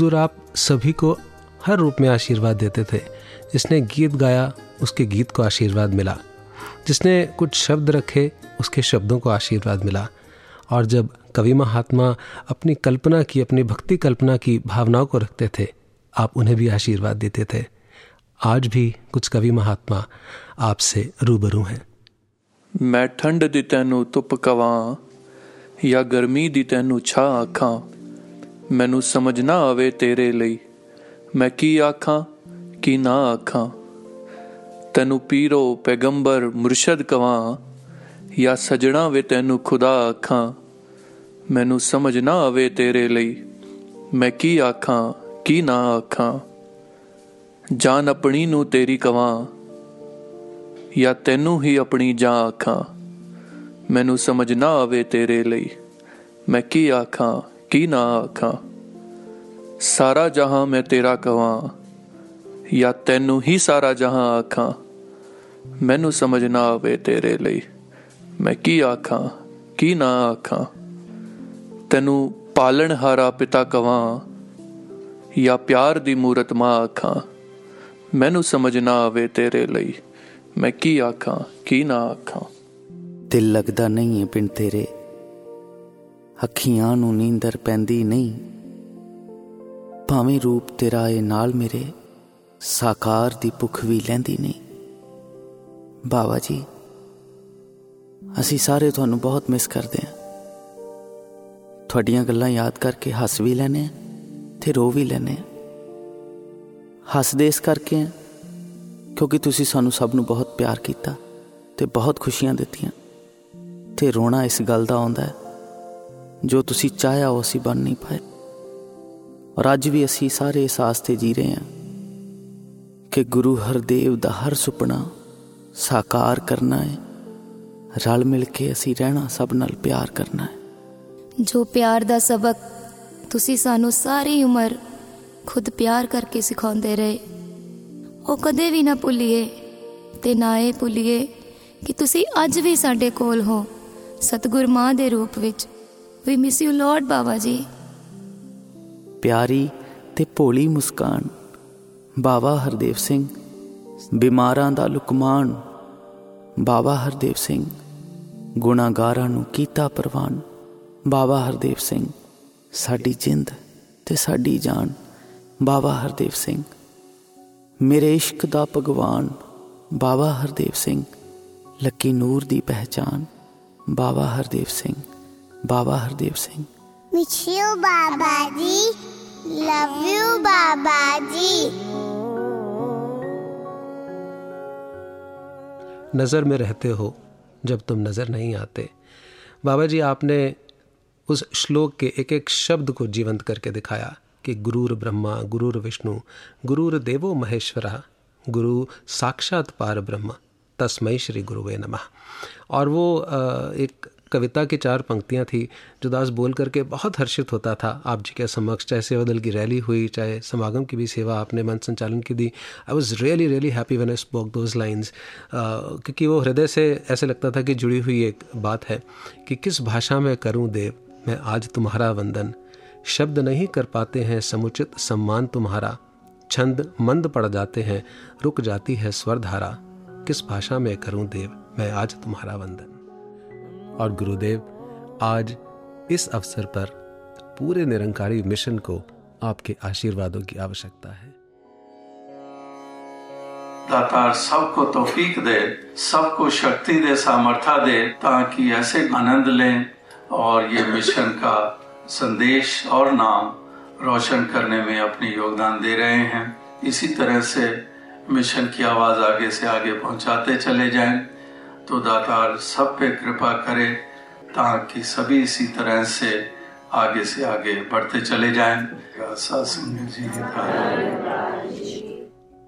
हुजूर 0.06 0.20
आप 0.20 0.36
सभी 0.54 0.92
को 0.92 1.18
हर 1.66 1.76
रूप 1.76 1.96
में 2.00 2.08
आशीर्वाद 2.08 2.56
देते 2.56 2.84
थे। 2.84 2.98
जिसने 3.52 3.80
गीत 3.80 4.10
गाया, 4.10 4.52
उसके 4.82 5.06
गीत 5.06 5.30
को 5.30 5.42
आशीर्वाद 5.42 5.94
मिला। 5.94 6.18
जिसने 6.86 7.26
कुछ 7.38 7.54
शब्द 7.54 7.90
रखे, 7.90 8.32
उसके 8.60 8.82
शब्दों 8.82 9.18
को 9.18 9.30
आशीर्वाद 9.30 9.84
मिला। 9.84 10.08
और 10.70 10.86
जब 10.86 11.08
कवि 11.34 11.52
महात्मा 11.52 12.16
अपनी 12.48 12.74
कल्पना 12.74 13.22
की, 13.22 13.40
अपनी 13.40 13.62
भक्ति 13.62 13.96
कल्पना 13.96 14.36
की 14.36 14.58
भावनाओं 14.66 15.06
को 15.06 15.18
रखते 15.18 15.50
थे, 15.58 15.66
आप 16.18 16.36
उन्हें 16.36 16.56
भी 16.56 16.68
आशीर्वाद 16.68 17.16
देते 17.16 17.44
थे। 17.44 17.64
आज 18.44 18.66
भी 18.66 18.96
कुछ 19.12 19.28
कवि 19.28 19.50
महात्मा 19.50 20.06
आपसे 20.58 21.12
रूबरू 21.22 21.62
हैं। 21.62 21.86
मैं 22.82 23.08
ठंड 23.08 23.52
दी 23.52 23.62
तेनू 23.62 24.04
तुप 24.04 24.34
कवा, 24.34 24.96
या 25.84 26.02
गर्मी 26.02 26.48
दी 26.48 26.62
तेनू 26.62 27.00
छा 27.00 27.22
आखा। 27.22 27.88
ਮੈਨੂੰ 28.72 29.02
ਸਮਝ 29.02 29.40
ਨਾ 29.40 29.58
ਆਵੇ 29.58 29.90
ਤੇਰੇ 29.90 30.32
ਲਈ। 30.32 30.58
ਮੈਂ 31.36 31.50
ਕੀ 31.50 31.78
ਆਖਾਂ, 31.78 32.22
ਕੀ 32.82 32.96
ਨਾ 32.96 33.14
ਆਖਾਂ? 33.14 33.70
ਤੈਨੂੰ 34.94 35.20
ਪੀਰੋ, 35.20 35.74
ਪੈਗੰਬਰ, 35.74 36.50
ਮੁਰਸ਼ਦ 36.54 37.02
ਕਵਾਂ 37.02 37.56
ਜਾਂ 38.38 38.56
ਸਜਣਾ 38.56 39.08
ਵੇ 39.08 39.22
ਤੈਨੂੰ 39.22 39.58
ਖੁਦਾ 39.58 40.08
ਆਖਾਂ? 40.08 40.52
ਮੈਨੂੰ 41.50 41.80
ਸਮਝ 41.80 42.18
ਨਾ 42.18 42.32
ਆਵੇ 42.32 42.68
ਤੇਰੇ 42.68 43.08
ਲਈ। 43.08 43.42
ਮੈਂ 44.14 44.30
ਕੀ 44.30 44.58
ਆਖਾਂ, 44.58 45.12
ਕੀ 45.44 45.62
ਨਾ 45.62 45.96
ਆਖਾਂ? 45.96 46.38
ਜਾਨ 47.76 48.08
ਆਪਣੀ 48.08 48.46
ਨੂੰ 48.46 48.66
ਤੇਰੀ 48.66 48.96
ਕਵਾਂ 48.96 49.46
ਜਾਂ 50.98 51.14
ਤੈਨੂੰ 51.14 51.62
ਹੀ 51.62 51.76
ਆਪਣੀ 51.76 52.12
ਜਾਂ 52.12 52.32
ਆਖਾਂ? 52.32 52.82
ਮੈਨੂੰ 53.92 54.18
ਸਮਝ 54.18 54.52
ਨਾ 54.52 54.68
ਆਵੇ 54.68 55.02
ਤੇਰੇ 55.02 55.44
ਲਈ। 55.44 55.68
ਮੈਂ 56.48 56.62
ਕੀ 56.62 56.88
ਆਖਾਂ 56.88 57.55
ਕੀ 57.70 57.86
ਨਾ 57.86 58.16
ਆਖਾਂ? 58.16 58.52
ਸਾਰਾ 59.80 60.28
ਜਹਾਂ 60.28 60.66
ਮੈਂ 60.66 60.82
ਤੇਰਾ 60.82 61.16
ਕਵਾਂ, 61.16 61.68
ਜਾਂ 62.76 62.92
ਤੈਨੂੰ 62.92 63.42
ਹੀ 63.48 63.58
ਸਾਰਾ 63.58 63.92
ਜਹਾਂ 63.92 64.38
ਆਖਾਂ? 64.38 64.72
ਮੈਨੂੰ 65.82 66.12
ਸਮਝ 66.12 66.44
ਨਾ 66.44 66.60
ਆਵੇ 66.60 66.96
ਤੇਰੇ 66.96 67.38
ਲਈ। 67.38 67.62
ਮੈਂ 68.40 68.54
ਕੀ 68.54 68.80
ਆਖਾਂ, 68.80 69.28
ਕੀ 69.78 69.94
ਨਾ 69.94 70.26
ਆਖਾਂ? 70.26 70.64
ਤੈਨੂੰ 71.90 72.34
ਪਾਲਣ 72.54 72.92
ਹਾਰਾ 72.92 73.30
ਪਿਤਾ 73.30 73.64
ਕਵਾਂ, 73.64 74.20
ਜਾਂ 75.42 75.58
ਪਿਆਰ 75.58 75.98
ਦੀ 75.98 76.14
ਮੂਰਤ 76.14 76.52
ਮਾਂ 76.52 76.76
ਆਖਾਂ? 76.76 77.20
ਮੈਨੂੰ 78.14 78.42
ਸਮਝ 78.42 78.78
ਨਾ 78.78 78.92
ਆਵੇ 78.92 79.28
ਤੇਰੇ 79.28 79.66
ਲਈ। 79.66 79.92
ਮੈਂ 80.58 80.70
ਕੀ 80.70 80.98
ਆਖਾਂ, 80.98 81.40
ਕੀ 81.64 81.84
ਨਾ 81.84 82.04
ਆਖਾਂ? 82.04 82.40
ਦਿਲ 83.28 83.52
ਲੱਗਦਾ 83.52 83.88
ਨਹੀਂ 83.88 84.20
ਹੈ 84.20 84.26
ਪਿੰਡ 84.26 84.48
ਤੇਰੇ। 84.48 84.86
ਅੱਖੀਆਂ 86.44 86.96
ਨੂੰ 86.96 87.16
ਨੀਂਦਰ 87.16 87.56
ਪੈਂਦੀ 87.56 88.04
ਨਹੀਂ। 88.04 88.34
ਭਾਵੇਂ 90.08 90.40
ਰੂਪ 90.40 90.68
ਤੇਰਾ 90.68 91.08
ਏ 91.08 91.20
ਨਾਲ 91.20 91.54
ਮੇਰੇ 91.54 91.84
ਸਾਕਾਰ 92.60 93.34
ਦੀ 93.40 93.50
ਭੁੱਖ 93.60 93.84
ਵੀ 93.84 94.00
ਲੈਂਦੀ 94.00 94.36
ਨਹੀਂ। 94.40 94.54
ਬਾਬਾ 96.06 96.38
ਜੀ, 96.38 96.64
ਅਸੀਂ 98.40 98.58
ਸਾਰੇ 98.58 98.90
ਤੁਹਾਨੂੰ 98.90 99.18
ਬਹੁਤ 99.18 99.50
ਮਿਸ 99.50 99.66
ਕਰਦੇ 99.66 99.98
ਹਾਂ। 100.06 100.12
ਤੁਹਾਡੀਆਂ 101.88 102.24
ਗੱਲਾਂ 102.24 102.48
ਯਾਦ 102.48 102.78
ਕਰਕੇ 102.78 103.12
ਹੱਸ 103.12 103.40
ਵੀ 103.40 103.54
ਲੈਨੇ 103.54 103.84
ਆ 103.84 103.88
ਤੇ 104.60 104.72
ਰੋ 104.72 104.90
ਵੀ 104.90 105.04
ਲੈਨੇ 105.04 105.32
ਆ 105.32 105.42
ਹੱਸਦੇ 107.18 107.46
ਇਸ 107.46 107.60
ਕਰਕੇ 107.60 108.02
ਆ 108.02 108.10
ਕਿਉਂਕਿ 109.16 109.38
ਤੁਸੀਂ 109.38 109.64
ਸਾਨੂੰ 109.64 109.92
ਸਭ 109.92 110.10
ਨੂੰ 110.14 110.24
ਬਹੁਤ 110.24 110.54
ਪਿਆਰ 110.58 110.78
ਕੀਤਾ 110.78 111.14
ਤੇ 111.76 111.86
ਬਹੁਤ 111.86 112.20
ਖੁਸ਼ੀਆਂ 112.20 112.54
ਦਿੱਤੀਆਂ 112.54 112.90
ਤੇ 113.96 114.10
ਰੋਣਾ 114.10 114.44
ਇਸ 114.44 114.62
ਗੱਲ 114.62 114.84
ਦਾ 114.84 114.94
ਆਉਂਦਾ 114.94 115.22
ਹੈ 115.22 115.34
ਜੋ 116.46 116.62
ਤੁਸੀਂ 116.62 116.90
ਚਾਹਿਆ 116.90 117.28
ਉਹ 117.28 117.40
ਅਸੀਂ 117.40 117.60
ਬਣ 117.60 117.76
ਨਹੀਂ 117.76 117.96
ਪਾਏ। 117.96 118.18
ਔਰ 119.58 119.72
ਅੱਜ 119.74 119.88
ਵੀ 119.88 120.04
ਅਸੀਂ 120.04 120.28
ਸਾਰੇ 120.28 120.64
ਇਸ 120.64 120.80
ਆਸ 120.80 121.00
ਤੇ 121.00 121.16
ਜੀ 121.16 121.32
ਰਹੇ 121.34 121.52
ਹਾਂ 121.52 121.64
ਕਿ 123.10 123.24
ਗੁਰੂ 123.24 123.56
ਹਰਦੇਵ 123.56 124.16
ਦਾ 124.16 124.30
ਹਰ 124.30 124.54
ਸੁਪਨਾ 124.54 125.04
ਸਾਕਾਰ 125.74 126.40
ਕਰਨਾ 126.40 126.82
ਹੈ, 126.82 126.96
ਰਲ 128.06 128.24
ਮਿਲ 128.24 128.44
ਕੇ 128.44 128.72
ਅਸੀਂ 128.72 128.94
ਰਹਿਣਾ 129.00 129.26
ਸਭ 129.28 129.48
ਨਾਲ 129.54 129.74
ਪਿਆਰ 129.82 130.10
ਕਰਨਾ 130.10 130.42
ਹੈ। 130.42 130.48
ਜੋ 131.40 131.64
ਪਿਆਰ 131.64 132.04
ਦਾ 132.04 132.18
ਸਬਕ 132.18 132.56
ਤੁਸੀਂ 133.30 133.56
ਸਾਨੂੰ 133.56 133.92
ਸਾਰੀ 133.92 134.42
ਉਮਰ 134.42 134.74
ਖੁਦ 135.46 135.70
ਪਿਆਰ 135.70 136.06
ਕਰਕੇ 136.06 136.40
ਸਿਖਾਉਂਦੇ 136.40 136.96
ਰਹੇ, 136.96 137.18
ਉਹ 138.28 138.36
ਕਦੇ 138.36 138.70
ਵੀ 138.70 138.82
ਨਾ 138.82 138.94
ਭੁੱਲੀਏ 138.94 139.46
ਤੇ 140.22 140.34
ਨਾ 140.34 140.58
ਇਹ 140.58 140.72
ਭੁੱਲੀਏ 140.72 141.26
ਕਿ 141.86 141.92
ਤੁਸੀਂ 141.92 142.24
ਅੱਜ 142.44 142.60
ਵੀ 142.60 142.76
ਸਾਡੇ 142.76 143.10
ਕੋਲ 143.10 143.42
ਹੋ, 143.42 143.64
ਸਤਿਗੁਰ 144.20 144.66
ਮਾਂ 144.66 144.92
ਦੇ 144.94 145.08
ਰੂਪ 145.10 145.38
ਵਿੱਚ। 145.38 145.66
We 146.26 146.36
miss 146.36 146.62
you 146.62 146.72
lord 146.72 147.04
Baba 147.04 147.38
ji 147.38 147.64
ਪਿਆਰੀ 149.22 149.68
ਤੇ 150.16 150.24
ਭੋਲੀ 150.36 150.68
ਮੁਸਕਾਨ 150.68 151.22
ਬਾਬਾ 152.18 152.56
ਹਰਦੇਵ 152.56 152.94
ਸਿੰਘ, 152.94 153.26
ਬਿਮਾਰਾਂ 154.14 154.72
ਦਾ 154.72 154.86
ਲੁਕਮਾਨ 154.86 155.54
ਬਾਬਾ 156.60 156.94
ਹਰਦੇਵ 156.96 157.32
ਸਿੰਘ, 157.36 157.64
ਗੁਨਾਹਗਾਰਾਂ 158.58 159.28
ਨੂੰ 159.28 159.44
ਕੀਤਾ 159.44 159.88
ਪ੍ਰਵਾਨ 159.88 160.40
ਬਾਬਾ 161.08 161.40
ਹਰਦੇਵ 161.48 161.74
ਸਿੰਘ, 161.78 162.06
ਸਾਡੀ 162.72 163.14
ਜਿੰਦ 163.20 163.50
ਤੇ 164.06 164.14
ਸਾਡੀ 164.14 164.58
ਜਾਨ 164.58 164.92
ਬਾਬਾ 165.62 165.94
ਹਰਦੇਵ 165.94 166.30
ਸਿੰਘ। 166.34 166.62
ਮੇਰੇ 167.82 168.14
ਇਸ਼ਕ 168.14 168.46
ਦਾ 168.46 168.66
ਭਗਵਾਨ 168.76 169.28
ਬਾਬਾ 169.94 170.32
ਹਰਦੇਵ 170.32 170.72
ਸਿੰਘ, 170.74 171.02
ਲੱਕੀ 171.84 172.12
ਨੂਰ 172.12 172.44
ਦੀ 172.44 172.60
ਪਹਿਚਾਨ 172.60 173.24
Baba 173.90 174.26
Hardev 174.26 174.66
Singh. 174.68 174.94
Baba 175.64 175.96
Hardev 175.96 176.32
Singh. 176.34 176.64
Miss 177.12 177.48
you 177.48 177.74
Baba 177.76 178.48
ji 178.50 178.78
love 179.60 179.94
you 180.06 180.38
Baba 180.38 181.18
ji 181.18 181.70
नज़र 186.14 186.44
में 186.44 186.56
रहते 186.58 186.88
हो 186.88 187.14
जब 187.64 187.80
तुम 187.88 187.98
नज़र 187.98 188.28
नहीं 188.28 188.54
आते। 188.54 188.88
बाबा 189.64 189.86
जी 189.86 190.00
आपने 190.00 190.54
उस 191.28 191.44
श्लोक 191.54 191.96
के 191.96 192.12
एक 192.18 192.32
एक 192.32 192.50
शब्द 192.50 192.90
को 192.90 193.06
जीवंत 193.06 193.42
करके 193.42 193.70
दिखाया 193.70 194.14
कि 194.44 194.54
गुरुर 194.54 194.94
ब्रह्मा 194.94 195.40
गुरुर 195.44 195.78
विष्णु 195.78 196.18
गुरुर 196.66 196.98
देवो 196.98 197.32
महेश्वरा 197.34 198.02
गुरु 198.44 198.84
साक्षात 199.12 199.70
पार 199.70 200.00
ब्रह्म 200.00 200.34
तस्मय 200.78 201.18
श्री 201.18 201.42
गुरुवे 201.42 201.76
नमः। 201.76 202.00
और 202.70 202.88
वो 202.88 203.06
एक 203.76 204.06
कविता 204.36 204.64
की 204.64 204.76
चार 204.78 205.02
पंक्तियाँ 205.02 205.44
थी 205.44 205.68
जो 206.02 206.10
दास 206.10 206.28
बोल 206.30 206.52
करके 206.54 206.82
बहुत 206.88 207.18
हर्षित 207.18 207.52
होता 207.52 207.74
था। 207.74 207.90
आप 208.06 208.22
जी 208.22 208.32
के 208.36 208.46
समक्ष, 208.46 208.86
चाहे 208.86 209.02
सेवा 209.02 209.24
दल 209.24 209.38
की 209.38 209.50
रैली 209.50 209.78
हुई, 209.78 210.06
चाहे 210.08 210.40
समागम 210.42 210.84
की 210.84 210.96
भी 210.96 211.06
सेवा 211.06 211.38
आपने 211.40 211.62
मन 211.62 211.78
संचालन 211.78 212.20
की 212.20 212.34
दी 212.34 212.46
I 212.88 212.94
was 212.94 213.14
really 213.14 213.46
really 213.46 213.70
happy 213.70 213.96
when 213.96 214.10
I 214.10 214.16
spoke 214.16 214.52
those 214.52 214.76
lines 214.76 215.12
क्योंकि 215.54 216.26
वो 216.26 216.38
हृदय 216.40 216.66
से 216.66 216.84
ऐसे 217.10 217.26
लगता 217.26 217.50
था 217.50 217.62
कि 217.62 217.74
जुड़ी 217.74 217.98
हुई 218.00 218.22
एक 218.24 218.44
बात 218.56 218.84
है 218.84 219.00
कि 219.48 219.56
किस 219.56 219.80
भाषा 219.82 220.18
में 220.20 220.36
करूँ 220.36 220.68
देव, 220.70 220.92
मैं 221.28 221.38
आज 221.44 221.68
तुम्हारा 221.68 222.10
वंदन। 222.12 222.52
शब्द 223.04 223.38
नहीं 223.38 223.66
कर 223.66 223.84
पाते 223.84 224.22
हैं, 224.24 224.40
समुचित 224.40 224.98
सम्मान 224.98 225.46
तुम्हारा। 225.46 225.96
छंद 226.50 226.92
मंद 227.00 227.28
पड़ 227.28 227.46
जाते 227.46 227.82
हैं, 227.82 228.02
रुक 228.44 228.60
जाती 228.60 228.94
है 228.94 229.12
स्वर 229.12 229.38
धारा। 229.38 229.76
किस 230.26 230.44
भाषा 230.44 230.78
में 230.78 230.96
करूँ 230.96 231.26
देव, 231.28 231.56
मैं 231.78 231.90
आज 231.92 232.14
तुम्हारा 232.14 232.56
वंदन। 232.56 232.95
और 234.00 234.12
गुरुदेव, 234.12 234.62
आज 235.22 235.56
इस 236.10 236.28
अवसर 236.28 236.64
पर 236.64 236.86
पूरे 237.58 237.86
निरंकारी 237.86 238.42
मिशन 238.42 238.78
को 238.78 239.02
आपके 239.42 239.76
आशीर्वादों 239.84 240.40
की 240.40 240.56
आवश्यकता 240.56 241.08
है। 241.08 241.28
दातार, 243.90 244.32
सबको 244.32 244.84
तौफीक 244.84 245.38
दे, 245.44 245.90
सबको 245.96 246.50
शक्ति 246.50 246.92
दे 246.92 247.16
सामर्थ्य 247.16 247.86
दे, 247.86 248.08
ताकि 248.08 248.72
ऐसे 248.72 249.08
आनंद 249.14 249.46
लें 249.46 249.86
और 250.32 250.74
ये 250.74 250.84
मिशन 250.86 251.28
का 251.28 251.80
संदेश 252.08 252.86
और 252.86 253.12
नाम 253.12 253.54
रोशन 254.04 254.44
करने 254.44 254.82
में 254.82 255.00
अपनी 255.00 255.28
योगदान 255.28 255.80
दे 255.80 255.96
रहे 255.96 256.16
हैं। 256.16 256.56
इसी 256.84 257.08
तरह 257.08 257.40
से 257.40 257.88
मिशन 258.30 258.66
की 258.66 258.82
आवाज़ 258.82 259.20
आगे 259.20 259.50
से 259.50 259.66
आगे 259.66 259.92
पहुंचाते 259.92 260.56
चले 260.56 260.90
जाएँ। 260.90 261.35
तो 261.88 262.00
दातार 262.00 262.56
सब 262.56 262.98
पे 262.98 263.10
कृपा 263.10 263.52
करे 263.52 263.90
ताकि 264.50 265.02
सभी 265.02 265.42
इसी 265.42 265.66
तरह 265.66 266.04
से 266.04 266.50
आगे 266.92 267.24
से 267.24 267.44
आगे 267.44 267.74
बढ़ते 267.74 268.20
चले 268.20 268.52
जाएँ। 268.52 268.86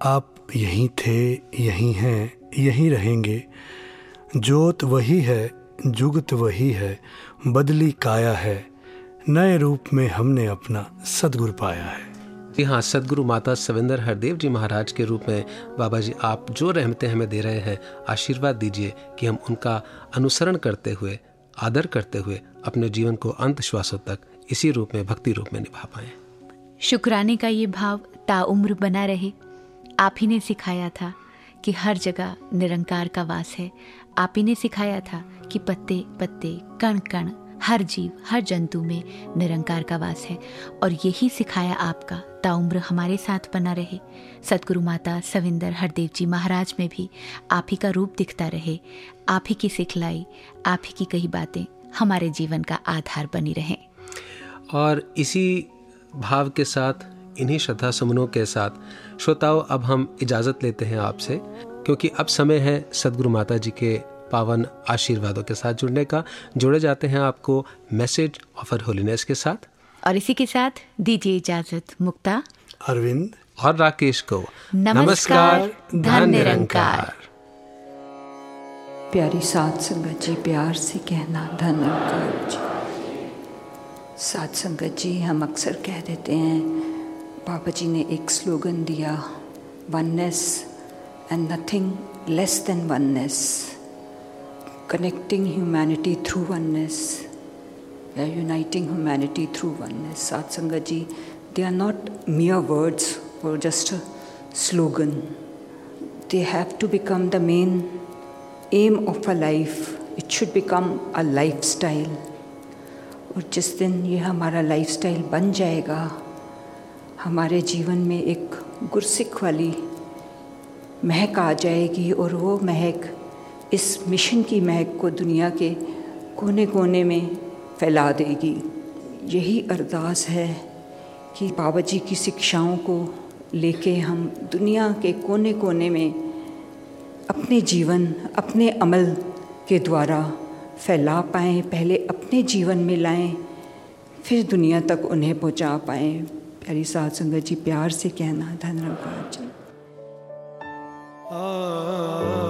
आप 0.03 0.35
यहीं 0.55 0.89
थे, 0.89 1.33
यहीं 1.59 1.93
हैं, 1.93 2.33
यहीं 2.57 2.91
रहेंगे। 2.91 3.43
जोत 4.37 4.83
वही 4.83 5.21
है, 5.21 5.51
जुगत 5.87 6.33
वही 6.33 6.71
है, 6.71 6.99
बदली 7.47 7.91
काया 7.91 8.31
है। 8.31 8.67
नए 9.29 9.57
रूप 9.57 9.83
में 9.93 10.07
हमने 10.07 10.45
अपना 10.45 10.91
सदगुरु 11.03 11.53
पाया 11.53 11.83
है। 11.83 12.08
हाँ 12.63 12.81
सदगुरु 12.81 13.23
माता 13.23 13.55
सविंदर 13.55 13.99
हरदेव 13.99 14.37
जी 14.37 14.49
महाराज 14.49 14.91
के 14.91 15.05
रूप 15.05 15.23
में 15.29 15.45
बाबा 15.79 15.99
जी 15.99 16.13
आप 16.21 16.51
जो 16.51 16.71
रहमतें 16.71 17.07
हमें 17.07 17.29
दे 17.29 17.41
रहे 17.41 17.59
हैं, 17.59 17.79
आशीर्वाद 18.09 18.55
दीजिए 18.55 18.93
कि 19.19 19.25
हम 19.25 19.37
उनका 19.49 19.81
अनुसरण 20.15 20.55
करते 20.55 20.91
हुए, 20.91 21.19
आदर 21.59 21.85
करते 21.85 22.17
हुए 22.17 22.41
अपने 22.65 22.89
जीवन 22.89 23.15
को 23.15 23.29
अंत 23.29 23.61
श्वासों 23.61 23.97
तक 23.97 24.19
इसी 24.51 24.71
रूप 24.71 24.89
में, 24.95 25.05
भक्ति 25.05 25.31
रूप 25.31 25.47
में 25.53 25.59
निभा 25.59 25.83
पाए। 25.83 26.11
शुक्राने 26.81 27.35
का 27.35 27.47
ये 27.47 27.67
भाव 27.67 27.99
ताउम्र 28.27 28.73
बना 28.73 29.05
रहे। 29.05 29.31
आप 29.99 30.15
ही 30.21 30.27
ने 30.27 30.39
सिखाया 30.39 30.89
था 30.89 31.13
कि 31.65 31.71
हर 31.71 31.97
जगह 31.97 32.35
निरंकार 32.53 33.07
का 33.07 33.23
वास 33.23 33.55
है। 33.59 33.71
आप 34.17 34.33
ही 34.37 34.43
ने 34.43 34.55
सिखाया 34.55 34.99
था 34.99 35.23
कि 35.51 35.59
पत्ते 35.59 36.03
पत्ते, 36.19 36.59
कण 36.81 36.99
कण, 36.99 37.29
हर 37.63 37.81
जीव, 37.81 38.11
हर 38.29 38.41
जंतु 38.41 38.83
में 38.83 39.03
निरंकार 39.37 39.83
का 39.83 39.97
वास 39.97 40.25
है। 40.29 40.37
और 40.83 40.93
यही 40.93 41.29
सिखाया 41.29 41.73
आपका 41.73 42.21
ताउम्र 42.43 42.77
हमारे 42.77 43.17
साथ 43.17 43.39
बना 43.53 43.73
रहे। 43.73 43.99
सतगुरु 44.43 44.81
माता, 44.81 45.19
सविंदर, 45.19 45.71
हरदेव 45.71 46.09
जी 46.15 46.25
महाराज 46.25 46.73
में 46.79 46.89
भी 46.89 47.09
आप 47.51 47.67
ही 47.71 47.77
का 47.77 47.89
रूप 47.89 48.13
दिखता 48.17 48.47
रहे। 48.47 48.79
आप 49.29 49.43
ही 49.49 49.55
की 49.55 49.69
सिखलाई, 49.69 50.25
आप 50.65 50.81
ही 50.85 50.93
की 50.97 51.05
कही 51.05 51.27
बातें 51.27 51.65
हमारे 51.99 52.29
जीवन 52.29 52.63
का 52.63 52.75
आधार 52.75 53.29
बनी 53.33 53.53
रहें। 53.53 53.77
और 54.73 55.13
इसी 55.17 55.65
भाव 56.15 56.49
के 56.49 56.65
साथ, 56.65 56.93
इन्हीं 57.39 57.57
श्रद्धा 57.57 57.91
सुमनों 57.91 58.27
के 58.27 58.45
साथ, 58.45 58.69
श्रोताओं, 59.19 59.63
अब 59.69 59.83
हम 59.83 60.17
इजाज़त 60.21 60.63
लेते 60.63 60.85
हैं 60.85 60.97
आपसे, 60.97 61.39
क्योंकि 61.43 62.07
अब 62.07 62.25
समय 62.25 62.57
है 62.57 62.89
सदगुरु 62.93 63.29
माता 63.29 63.57
जी 63.57 63.71
के 63.71 63.99
पावन 64.31 64.65
आशीर्वादों 64.89 65.43
के 65.43 65.53
साथ 65.55 65.73
जुड़ने 65.73 66.05
का। 66.05 66.23
जुड़े 66.57 66.79
जाते 66.79 67.07
हैं 67.07 67.19
आपको 67.19 67.65
मैसेज 67.93 68.39
ऑफ़र 68.57 68.81
होलीनेस 68.81 69.23
के 69.23 69.35
साथ। 69.35 69.67
और 70.09 70.15
इसी 70.15 70.33
के 70.33 70.45
साथ 70.45 70.71
दीजिए 71.01 71.35
इजाज़त 71.37 71.95
मुक्ता। 72.01 72.43
अरविंद। 72.89 73.35
और 73.65 73.75
राकेश 73.75 74.21
को 74.21 74.43
नमस्कार, 74.75 75.69
धन 75.95 76.29
निरंकार। 76.29 77.13
प्यारी 79.11 79.39
सात 79.39 79.81
संगत 79.81 80.21
जी 80.21 80.35
प्यार 80.35 80.73
से 80.73 80.99
कहना 80.99 81.57
धन 81.61 81.75
निरंकार 81.75 82.49
जी। 82.49 83.27
सात 84.23 84.55
संगत 84.55 84.95
जी 84.99 85.21
हम 85.21 85.43
अक्सर 85.43 85.73
कह 85.73 86.01
देते 86.01 86.35
हैं 86.35 86.59
बाबा 87.47 87.71
जी 87.71 87.87
ने 87.87 88.05
एक 88.11 88.31
स्लोगन 88.31 88.83
दिया 88.83 89.23
oneness 89.89 90.65
and 91.31 91.51
nothing 91.51 91.93
less 92.29 92.63
than 92.67 92.87
oneness 92.89 93.39
connecting 94.89 95.47
humanity 95.47 96.15
through 96.15 96.45
oneness 96.45 97.28
या 98.17 98.25
यूनाइटिंग 98.25 98.89
ह्यूमैनिटी 98.89 99.45
थ्रू 99.55 99.69
वननेस 99.81 100.29
सात 100.29 100.51
संगत 100.51 100.85
जी 100.89 101.05
they 101.55 101.63
are 101.63 101.71
not 101.71 102.09
mere 102.29 102.61
words 102.69 103.17
or 103.43 103.57
just 103.57 103.91
a 103.91 104.01
slogan. 104.53 105.35
They 106.29 106.41
have 106.41 106.77
to 106.79 106.87
become 106.87 107.29
the 107.29 107.39
main 107.39 107.99
aim 108.71 109.07
of 109.07 109.27
a 109.27 109.33
life. 109.33 109.97
It 110.17 110.31
should 110.31 110.53
become 110.53 110.99
a 111.15 111.23
lifestyle. 111.23 112.15
और 113.35 113.43
जिस 113.53 113.77
दिन 113.79 114.05
ये 114.05 114.17
हमारा 114.17 114.61
lifestyle 114.61 115.21
बन 115.31 115.51
जाएगा, 115.51 115.99
हमारे 117.23 117.61
जीवन 117.71 117.97
में 118.07 118.21
एक 118.21 118.59
गुरसिख 118.93 119.41
वाली 119.43 119.73
महक 121.05 121.39
आ 121.39 121.51
जाएगी 121.53 122.11
और 122.11 122.35
वो 122.35 122.57
महक 122.63 123.09
इस 123.73 124.07
मिशन 124.07 124.43
की 124.43 124.61
महक 124.61 124.97
को 125.01 125.09
दुनिया 125.09 125.49
के 125.61 125.69
कोने 126.37 126.65
कोने 126.65 127.03
में 127.03 127.21
फैला 127.79 128.11
देगी। 128.11 128.55
यही 129.37 129.59
अरदास 129.71 130.27
है 130.29 130.47
कि 131.37 131.47
बाबा 131.47 131.79
जी 131.79 131.99
की 131.99 132.15
शिक्षाओं 132.15 132.77
को 132.77 133.13
लेके 133.53 133.95
हम 133.95 134.25
दुनिया 134.51 134.91
के 134.91 135.11
कोने 135.11 135.53
कोने 135.53 135.89
में 135.89 136.13
अपने 137.29 137.61
जीवन, 137.61 138.05
अपने 138.37 138.69
अमल 138.69 139.05
के 139.67 139.79
द्वारा 139.79 140.33
फैला 140.77 141.21
पाएँ, 141.21 141.61
पहले 141.61 141.97
अपने 141.97 142.43
जीवन 142.43 142.77
में 142.77 142.97
लाएँ, 142.97 143.37
फिर 144.23 144.43
दुनिया 144.43 144.81
तक 144.81 145.05
उन्हें 145.05 145.39
पहुँचा 145.39 145.77
पाएँ। 145.77 146.21
प्यारी 146.63 146.83
साध 146.83 147.11
संगत 147.11 147.45
जी, 147.45 147.55
प्यार 147.55 147.89
से 147.89 148.09
कहना 148.09 148.57
धन्यवाद 148.63 149.31
जी। 149.33 149.49
मेरा 151.31 152.48